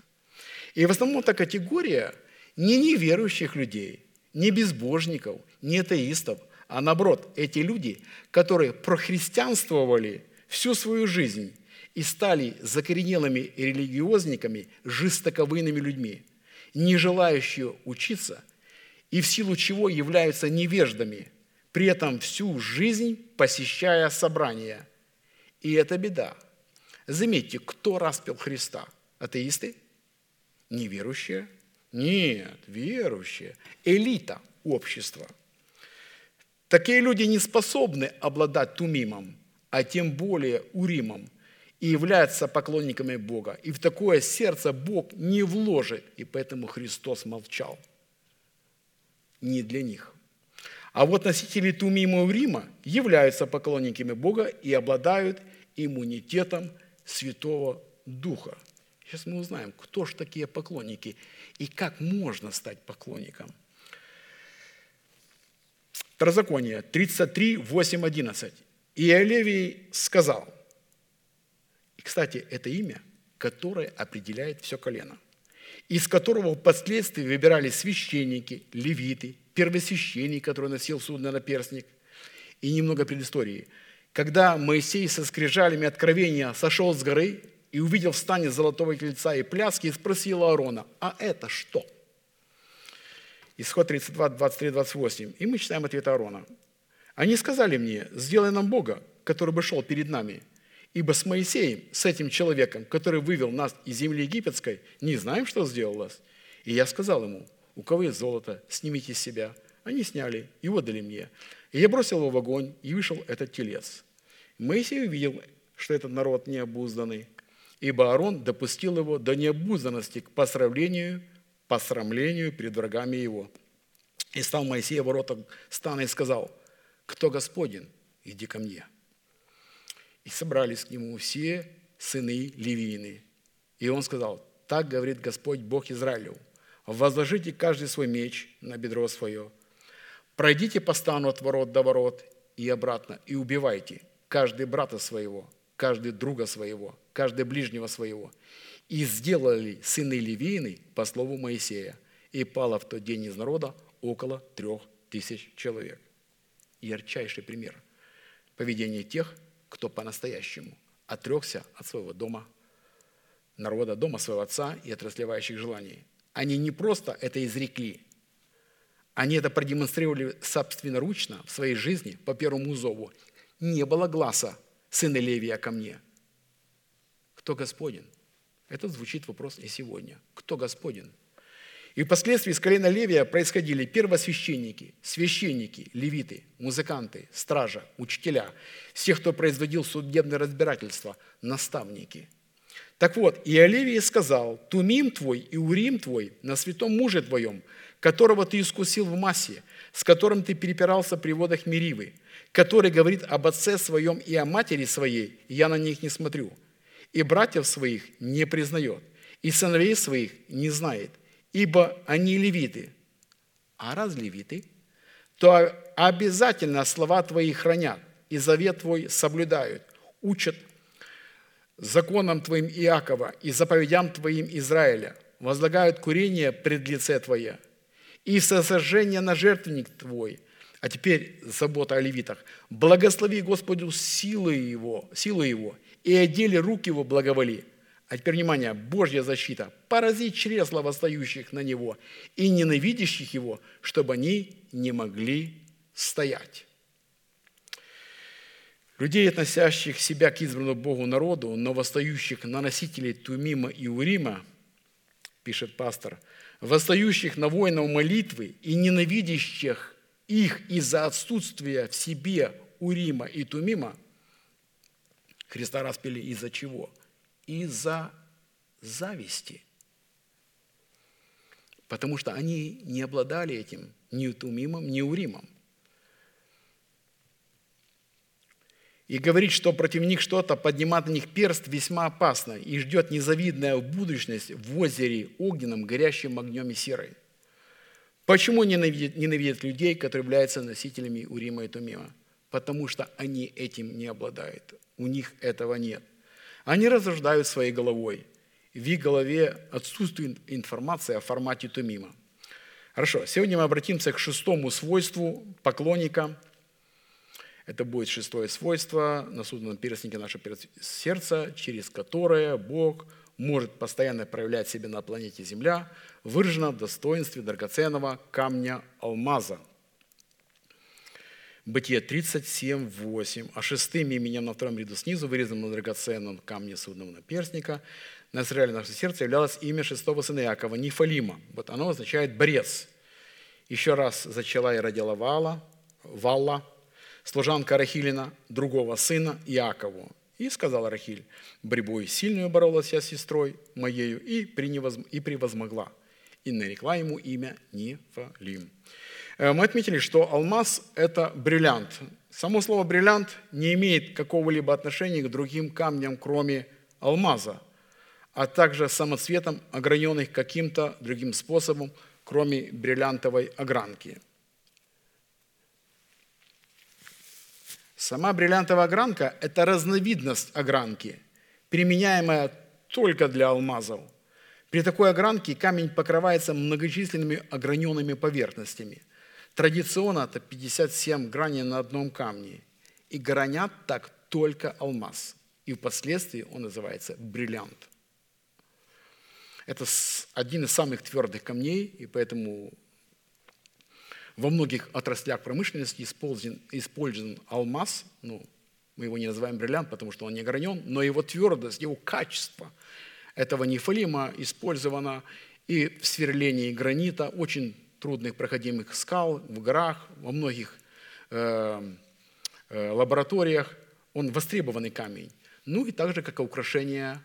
И 0.74 0.84
в 0.86 0.90
основном 0.90 1.20
эта 1.20 1.34
категория 1.34 2.14
не 2.56 2.76
неверующих 2.76 3.56
людей, 3.56 4.06
не 4.34 4.50
безбожников, 4.50 5.40
не 5.62 5.78
атеистов, 5.78 6.38
а 6.68 6.80
наоборот, 6.80 7.32
эти 7.36 7.60
люди, 7.60 8.02
которые 8.30 8.72
прохристианствовали 8.72 10.26
всю 10.48 10.74
свою 10.74 11.06
жизнь 11.06 11.56
и 11.94 12.02
стали 12.02 12.56
закоренелыми 12.60 13.52
религиозниками, 13.56 14.68
жестоковыйными 14.84 15.80
людьми, 15.80 16.22
не 16.74 16.96
желающие 16.96 17.74
учиться 17.84 18.44
и 19.10 19.20
в 19.20 19.26
силу 19.26 19.56
чего 19.56 19.88
являются 19.88 20.48
невеждами, 20.48 21.32
при 21.72 21.86
этом 21.86 22.20
всю 22.20 22.58
жизнь 22.60 23.16
посещая 23.36 24.08
собрания. 24.10 24.88
И 25.62 25.72
это 25.72 25.98
беда. 25.98 26.36
Заметьте, 27.10 27.58
кто 27.58 27.98
распил 27.98 28.36
Христа? 28.36 28.86
Атеисты? 29.18 29.74
Неверующие? 30.70 31.48
Нет, 31.90 32.60
верующие. 32.68 33.56
Элита 33.84 34.40
общества. 34.62 35.26
Такие 36.68 37.00
люди 37.00 37.24
не 37.24 37.40
способны 37.40 38.12
обладать 38.20 38.76
тумимом, 38.76 39.36
а 39.70 39.82
тем 39.82 40.12
более 40.12 40.62
уримом, 40.72 41.28
и 41.80 41.88
являются 41.88 42.46
поклонниками 42.46 43.16
Бога. 43.16 43.58
И 43.64 43.72
в 43.72 43.80
такое 43.80 44.20
сердце 44.20 44.72
Бог 44.72 45.12
не 45.14 45.42
вложит, 45.42 46.04
и 46.16 46.22
поэтому 46.22 46.68
Христос 46.68 47.24
молчал. 47.24 47.76
Не 49.40 49.64
для 49.64 49.82
них. 49.82 50.14
А 50.92 51.06
вот 51.06 51.24
носители 51.24 51.72
Тумима 51.72 52.20
и 52.20 52.26
Урима 52.26 52.68
являются 52.84 53.48
поклонниками 53.48 54.12
Бога 54.12 54.44
и 54.44 54.72
обладают 54.72 55.42
иммунитетом 55.74 56.70
Святого 57.10 57.82
Духа. 58.06 58.56
Сейчас 59.04 59.26
мы 59.26 59.38
узнаем, 59.38 59.72
кто 59.72 60.04
же 60.04 60.14
такие 60.14 60.46
поклонники 60.46 61.16
и 61.58 61.66
как 61.66 62.00
можно 62.00 62.52
стать 62.52 62.80
поклонником. 62.82 63.52
Второзаконие 65.92 66.82
33, 66.82 67.56
8, 67.56 68.06
11. 68.06 68.54
И 68.94 69.06
Левий 69.06 69.88
сказал, 69.90 70.52
и, 71.96 72.02
кстати, 72.02 72.46
это 72.50 72.70
имя, 72.70 73.02
которое 73.38 73.88
определяет 73.88 74.60
все 74.60 74.78
колено, 74.78 75.18
из 75.88 76.06
которого 76.06 76.54
впоследствии 76.54 77.24
выбирались 77.24 77.76
священники, 77.76 78.62
левиты, 78.72 79.36
первосвященник, 79.54 80.44
который 80.44 80.70
носил 80.70 81.00
судно 81.00 81.32
на 81.32 81.40
перстник. 81.40 81.86
И 82.60 82.72
немного 82.72 83.06
предыстории. 83.06 83.68
Когда 84.12 84.56
Моисей 84.56 85.08
со 85.08 85.24
скрижалями 85.24 85.86
откровения 85.86 86.52
сошел 86.52 86.92
с 86.94 87.02
горы 87.02 87.42
и 87.70 87.78
увидел 87.78 88.12
в 88.12 88.16
стане 88.16 88.50
золотого 88.50 88.94
кольца 88.94 89.34
и 89.34 89.42
пляски, 89.42 89.86
и 89.86 89.92
спросил 89.92 90.42
Аарона, 90.42 90.86
а 91.00 91.14
это 91.18 91.48
что? 91.48 91.86
Исход 93.56 93.88
32, 93.88 94.30
23, 94.30 94.70
28. 94.70 95.32
И 95.38 95.46
мы 95.46 95.58
читаем 95.58 95.84
ответ 95.84 96.08
Аарона. 96.08 96.44
Они 97.14 97.36
сказали 97.36 97.76
мне, 97.76 98.08
сделай 98.12 98.50
нам 98.50 98.68
Бога, 98.68 99.02
который 99.24 99.52
бы 99.52 99.62
шел 99.62 99.82
перед 99.82 100.08
нами. 100.08 100.42
Ибо 100.92 101.12
с 101.12 101.24
Моисеем, 101.24 101.84
с 101.92 102.04
этим 102.04 102.30
человеком, 102.30 102.84
который 102.84 103.20
вывел 103.20 103.52
нас 103.52 103.76
из 103.84 103.98
земли 103.98 104.22
египетской, 104.22 104.80
не 105.00 105.16
знаем, 105.16 105.46
что 105.46 105.64
сделал 105.66 105.94
нас. 105.94 106.20
И 106.64 106.72
я 106.72 106.84
сказал 106.86 107.22
ему, 107.22 107.46
у 107.76 107.82
кого 107.82 108.02
есть 108.02 108.18
золото, 108.18 108.62
снимите 108.68 109.14
с 109.14 109.18
себя. 109.18 109.54
Они 109.84 110.02
сняли 110.02 110.48
и 110.62 110.68
отдали 110.68 111.00
мне. 111.00 111.28
И 111.72 111.80
я 111.80 111.88
бросил 111.88 112.18
его 112.18 112.30
в 112.30 112.36
огонь, 112.36 112.74
и 112.82 112.94
вышел 112.94 113.22
этот 113.28 113.52
телец. 113.52 114.04
Моисей 114.58 115.06
увидел, 115.06 115.40
что 115.76 115.94
этот 115.94 116.10
народ 116.10 116.46
необузданный, 116.46 117.28
ибо 117.80 118.12
Аарон 118.12 118.44
допустил 118.44 118.98
его 118.98 119.18
до 119.18 119.34
необузданности 119.34 120.20
к 120.20 120.30
посрамлению, 120.30 121.22
посрамлению 121.68 122.52
перед 122.52 122.76
врагами 122.76 123.16
его. 123.16 123.50
И 124.32 124.42
стал 124.42 124.64
Моисей 124.64 125.00
в 125.00 125.04
воротах 125.04 125.38
стана 125.68 126.02
и 126.02 126.06
сказал, 126.06 126.50
кто 127.06 127.30
Господен, 127.30 127.88
иди 128.24 128.46
ко 128.46 128.58
мне. 128.58 128.86
И 130.24 130.28
собрались 130.28 130.84
к 130.84 130.90
нему 130.90 131.16
все 131.16 131.66
сыны 131.98 132.52
Левины. 132.56 133.24
И 133.78 133.88
он 133.88 134.02
сказал, 134.02 134.46
так 134.68 134.88
говорит 134.88 135.20
Господь 135.20 135.60
Бог 135.60 135.90
Израилев, 135.90 136.36
возложите 136.86 137.52
каждый 137.52 137.88
свой 137.88 138.06
меч 138.06 138.56
на 138.60 138.76
бедро 138.76 139.08
свое, 139.08 139.50
пройдите 140.40 140.80
по 140.80 140.94
стану 140.94 141.28
от 141.28 141.42
ворот 141.42 141.70
до 141.70 141.82
ворот 141.82 142.24
и 142.56 142.66
обратно, 142.70 143.20
и 143.26 143.34
убивайте 143.34 144.00
каждый 144.28 144.64
брата 144.64 144.98
своего, 144.98 145.46
каждый 145.76 146.12
друга 146.12 146.46
своего, 146.46 146.98
каждый 147.12 147.44
ближнего 147.44 147.88
своего. 147.88 148.32
И 148.88 149.04
сделали 149.04 149.78
сыны 149.82 150.14
Левины 150.14 150.78
по 150.94 151.04
слову 151.04 151.36
Моисея, 151.36 151.94
и 152.32 152.44
пало 152.44 152.78
в 152.78 152.88
тот 152.88 153.04
день 153.04 153.24
из 153.24 153.36
народа 153.36 153.74
около 154.00 154.38
трех 154.54 154.80
тысяч 155.10 155.52
человек. 155.56 156.00
Ярчайший 156.80 157.42
пример 157.42 157.74
поведения 158.56 159.02
тех, 159.02 159.34
кто 159.68 159.90
по-настоящему 159.90 160.74
отрекся 161.06 161.66
от 161.74 161.86
своего 161.86 162.14
дома, 162.14 162.48
народа, 163.58 163.94
дома 163.94 164.16
своего 164.16 164.40
отца 164.40 164.78
и 164.84 164.90
от 164.90 165.02
расливающих 165.02 165.58
желаний. 165.58 166.02
Они 166.32 166.56
не 166.56 166.70
просто 166.70 167.14
это 167.20 167.44
изрекли, 167.44 168.00
они 169.20 169.36
это 169.36 169.50
продемонстрировали 169.50 170.34
собственноручно 170.40 171.42
в 171.44 171.50
своей 171.50 171.74
жизни 171.74 172.16
по 172.24 172.32
первому 172.32 172.74
зову. 172.74 173.12
Не 173.60 173.84
было 173.84 174.08
глаза 174.08 174.56
сына 174.88 175.18
Левия 175.18 175.58
ко 175.58 175.70
мне. 175.70 175.98
Кто 177.34 177.54
Господен? 177.54 178.06
Это 178.70 178.88
звучит 178.88 179.28
вопрос 179.28 179.58
и 179.58 179.68
сегодня. 179.68 180.18
Кто 180.32 180.56
Господен? 180.56 181.12
И 181.96 182.02
впоследствии 182.02 182.52
из 182.52 182.60
колена 182.60 182.86
Левия 182.86 183.26
происходили 183.26 183.84
первосвященники, 183.84 184.94
священники, 185.02 185.90
левиты, 185.92 186.44
музыканты, 186.58 187.28
стража, 187.30 187.84
учителя, 187.98 188.50
все, 188.94 189.14
кто 189.14 189.34
производил 189.34 189.84
судебное 189.84 190.38
разбирательство, 190.38 191.14
наставники– 191.42 192.26
так 193.00 193.16
вот, 193.16 193.40
и 193.46 193.58
Оливий 193.58 193.98
сказал, 194.02 194.58
«Тумим 194.68 195.10
твой 195.10 195.38
и 195.38 195.56
Урим 195.56 195.98
твой 195.98 196.34
на 196.42 196.54
святом 196.54 196.98
муже 196.98 197.22
твоем, 197.22 197.62
которого 198.00 198.46
ты 198.46 198.60
искусил 198.60 199.04
в 199.04 199.16
массе, 199.16 199.62
с 199.92 200.02
которым 200.02 200.42
ты 200.42 200.54
перепирался 200.54 201.16
при 201.16 201.32
водах 201.32 201.66
Меривы, 201.66 202.14
который 202.50 202.90
говорит 202.90 203.22
об 203.24 203.46
отце 203.46 203.78
своем 203.78 204.18
и 204.18 204.34
о 204.34 204.46
матери 204.46 204.86
своей, 204.86 205.38
я 205.48 205.68
на 205.68 205.76
них 205.76 206.02
не 206.02 206.08
смотрю, 206.08 206.50
и 207.12 207.22
братьев 207.22 207.66
своих 207.66 208.02
не 208.18 208.46
признает, 208.46 209.02
и 209.42 209.50
сыновей 209.50 209.94
своих 209.94 210.32
не 210.48 210.70
знает, 210.70 211.10
ибо 211.52 211.98
они 212.06 212.38
левиты. 212.38 212.90
А 213.76 213.94
раз 213.94 214.14
левиты, 214.14 214.64
то 215.36 215.74
обязательно 215.96 216.84
слова 216.84 217.22
твои 217.22 217.52
хранят, 217.52 218.00
и 218.30 218.38
завет 218.38 218.80
твой 218.80 219.10
соблюдают, 219.10 219.82
учат 220.22 220.54
законам 221.76 222.42
Твоим 222.42 222.66
Иакова 222.66 223.34
и 223.42 223.50
заповедям 223.50 224.10
Твоим 224.10 224.46
Израиля, 224.50 225.16
возлагают 225.40 225.98
курение 225.98 226.52
пред 226.52 226.86
лице 226.88 227.18
Твое 227.18 227.58
и 228.30 228.40
сожжение 228.40 229.20
на 229.20 229.34
жертвенник 229.34 229.88
Твой. 229.90 230.40
А 230.80 230.88
теперь 230.88 231.40
забота 231.44 231.96
о 231.96 232.00
левитах. 232.00 232.44
Благослови 232.70 233.42
Господу 233.42 233.90
силу 233.90 234.50
Его, 234.50 235.10
силу 235.14 235.42
Его 235.42 235.76
и 236.04 236.14
одели 236.14 236.56
руки 236.56 236.88
Его 236.88 237.04
благоволи. 237.04 237.64
А 238.08 238.16
теперь, 238.16 238.34
внимание, 238.34 238.72
Божья 238.72 239.22
защита. 239.22 239.72
Порази 239.88 240.30
чресла 240.30 240.82
восстающих 240.82 241.52
на 241.52 241.60
Него 241.60 241.98
и 242.36 242.48
ненавидящих 242.48 243.34
Его, 243.34 243.60
чтобы 243.82 244.14
они 244.14 244.64
не 244.72 244.92
могли 244.92 245.62
стоять. 245.92 246.66
Людей, 248.98 249.28
относящих 249.28 249.98
себя 249.98 250.30
к 250.30 250.40
избранному 250.40 250.80
Богу 250.80 251.06
народу, 251.06 251.56
но 251.56 251.72
восстающих 251.72 252.44
на 252.44 252.60
носителей 252.60 253.12
Тумима 253.12 253.70
и 253.70 253.86
Урима, 253.86 254.44
пишет 255.42 255.76
пастор, 255.76 256.18
восстающих 256.60 257.36
на 257.36 257.48
воинов 257.48 257.88
молитвы 257.88 258.54
и 258.62 258.74
ненавидящих 258.74 259.96
их 260.28 260.68
из-за 260.70 261.06
отсутствия 261.06 261.88
в 261.88 261.94
себе 261.94 262.52
Урима 262.78 263.26
и 263.26 263.44
Тумима, 263.44 263.96
Христа 265.48 265.82
распили 265.82 266.20
из-за 266.20 266.50
чего? 266.50 266.90
Из-за 267.46 268.12
зависти. 268.80 269.62
Потому 271.88 272.16
что 272.16 272.32
они 272.32 272.80
не 272.84 273.02
обладали 273.02 273.54
этим 273.56 273.92
ни 274.12 274.28
Тумимом, 274.28 274.88
ни 274.88 275.00
Уримом– 275.00 275.48
и 279.10 279.18
говорить, 279.18 279.50
что 279.50 279.72
против 279.72 280.02
них 280.02 280.20
что-то, 280.20 280.54
поднимать 280.54 281.06
на 281.06 281.10
них 281.10 281.26
перст 281.26 281.66
весьма 281.66 282.06
опасно 282.06 282.52
и 282.52 282.78
ждет 282.78 283.10
незавидная 283.10 283.76
будущность 283.78 284.52
в 284.52 284.78
озере 284.78 285.30
огненном, 285.38 285.84
горящим 285.84 286.38
огнем 286.38 286.70
и 286.70 286.74
серой. 286.74 287.14
Почему 288.24 288.62
ненавидят, 288.62 289.16
ненавидят 289.16 289.64
людей, 289.64 289.96
которые 289.96 290.22
являются 290.22 290.62
носителями 290.62 291.26
Урима 291.28 291.64
и 291.64 291.68
Тумима? 291.68 292.14
Потому 292.50 292.86
что 292.86 293.10
они 293.16 293.52
этим 293.56 293.98
не 293.98 294.06
обладают. 294.06 294.74
У 294.96 295.08
них 295.08 295.32
этого 295.40 295.74
нет. 295.74 296.04
Они 296.64 296.88
рассуждают 296.88 297.48
своей 297.48 297.72
головой. 297.72 298.28
В 298.74 298.86
их 298.86 299.00
голове 299.00 299.56
отсутствует 299.72 300.38
информация 300.46 301.16
о 301.16 301.20
формате 301.20 301.68
Тумима. 301.68 302.14
Хорошо, 302.94 303.26
сегодня 303.26 303.56
мы 303.56 303.64
обратимся 303.64 304.12
к 304.12 304.20
шестому 304.20 304.70
свойству 304.70 305.44
поклонника– 305.64 306.38
это 307.66 307.84
будет 307.84 308.08
шестое 308.08 308.48
свойство 308.48 309.26
на 309.30 309.44
судном 309.44 309.76
перстнике 309.76 310.18
нашего 310.18 310.42
сердца, 310.80 311.52
через 311.56 311.90
которое 311.90 312.56
Бог 312.56 313.06
может 313.36 313.72
постоянно 313.72 314.26
проявлять 314.26 314.68
себя 314.68 314.88
на 314.88 315.02
планете 315.02 315.42
Земля, 315.44 315.90
выражено 316.24 316.70
в 316.70 316.76
достоинстве 316.76 317.42
драгоценного 317.42 318.20
камня 318.30 318.82
алмаза. 319.00 319.58
Бытие 321.64 322.00
37, 322.00 322.88
8. 322.88 323.48
А 323.54 323.62
шестым 323.62 324.10
именем 324.10 324.44
на 324.44 324.54
втором 324.54 324.78
ряду 324.78 324.96
снизу, 324.96 325.28
вырезанным 325.28 325.68
на 325.68 325.72
драгоценном 325.72 326.38
камне 326.38 326.76
судного 326.76 327.10
наперстника, 327.10 327.82
на 328.32 328.42
Израиле 328.42 328.72
наше 328.72 328.92
сердце 328.92 329.24
являлось 329.24 329.58
имя 329.60 329.82
шестого 329.82 330.22
сына 330.22 330.40
Якова, 330.40 330.74
Нифалима. 330.74 331.40
Вот 331.52 331.70
оно 331.70 331.88
означает 331.88 332.36
«борец». 332.36 332.88
Еще 333.68 333.94
раз 333.94 334.24
зачала 334.24 334.74
и 334.74 334.80
родила 334.80 335.14
Вала, 335.14 335.64
Валла, 336.02 336.64
служанка 337.24 337.76
Рахилина, 337.76 338.32
другого 338.48 338.96
сына 338.96 339.38
Иакову. 339.46 340.10
И 340.38 340.48
сказала 340.48 340.88
Рахиль, 340.88 341.24
борьбой 341.62 342.06
сильную 342.06 342.48
боролась 342.48 342.92
я 342.92 343.00
с 343.00 343.06
сестрой 343.06 343.56
моею 343.74 344.22
и, 344.22 344.42
и 344.42 345.20
превозмогла. 345.20 345.92
И 346.44 346.52
нарекла 346.52 346.96
ему 346.96 347.18
имя 347.18 347.56
Нифалим. 347.72 348.70
Э, 349.36 349.52
мы 349.52 349.64
отметили, 349.64 349.98
что 349.98 350.32
алмаз– 350.32 350.82
это 350.94 351.30
бриллиант. 351.34 352.00
Само 352.30 352.62
слово 352.62 352.84
«бриллиант» 352.84 353.36
не 353.52 353.74
имеет 353.74 354.16
какого-либо 354.16 354.72
отношения 354.72 355.22
к 355.22 355.30
другим 355.30 355.68
камням, 355.68 356.16
кроме 356.16 356.66
алмаза, 357.00 357.60
а 358.32 358.46
также 358.46 358.88
самоцветом, 358.88 359.60
ограненных 359.72 360.32
каким-то 360.32 360.96
другим 361.00 361.34
способом, 361.34 361.92
кроме 362.24 362.70
бриллиантовой 362.72 363.50
огранки– 363.56 364.18
Сама 368.00 368.32
бриллиантовая 368.32 368.84
огранка– 368.84 369.36
это 369.42 369.66
разновидность 369.66 370.56
огранки, 370.56 371.20
применяемая 371.68 372.50
только 372.88 373.28
для 373.28 373.48
алмазов. 373.48 374.00
При 374.70 374.80
такой 374.80 375.10
огранке 375.10 375.54
камень 375.54 375.90
покрывается 375.90 376.54
многочисленными 376.54 377.42
ограненными 377.50 378.14
поверхностями. 378.14 379.02
Традиционно 379.54 380.20
это 380.20 380.40
57 380.40 381.28
граней 381.28 381.62
на 381.62 381.78
одном 381.78 382.10
камне. 382.10 382.62
И 383.10 383.18
гранят 383.18 383.70
так 383.86 384.10
только 384.30 384.70
алмаз. 384.78 385.36
И 385.66 385.74
впоследствии 385.74 386.46
он 386.52 386.62
называется 386.62 387.16
бриллиант. 387.18 387.90
Это 389.66 389.84
один 390.32 390.64
из 390.64 390.72
самых 390.72 391.02
твердых 391.02 391.44
камней, 391.44 391.84
и 391.84 392.06
поэтому 392.06 392.72
во 394.40 394.48
многих 394.48 394.88
отраслях 394.94 395.42
промышленности 395.42 396.02
использован, 396.02 396.60
использован 396.72 397.38
алмаз, 397.46 398.06
ну, 398.22 398.42
мы 398.96 399.04
его 399.04 399.18
не 399.18 399.26
называем 399.26 399.58
бриллиант, 399.58 399.90
потому 399.90 400.12
что 400.12 400.24
он 400.24 400.34
не 400.34 400.40
огранен, 400.40 400.82
но 400.86 401.02
его 401.02 401.22
твердость, 401.22 401.82
его 401.82 401.94
качество 401.94 402.72
этого 403.34 403.64
нефалима 403.64 404.32
использовано 404.38 405.22
и 405.68 405.88
в 405.88 406.06
сверлении 406.06 406.72
гранита, 406.72 407.28
очень 407.28 407.76
трудных 407.98 408.34
проходимых 408.34 408.94
скал, 408.94 409.38
в 409.46 409.60
горах, 409.60 410.08
во 410.16 410.32
многих 410.32 410.74
э, 411.30 411.94
э, 412.70 412.90
лабораториях. 412.90 413.76
Он 414.14 414.32
востребованный 414.32 414.90
камень. 414.90 415.30
Ну 415.66 415.84
и 415.84 415.92
также 415.92 416.22
как 416.22 416.40
украшение, 416.40 417.20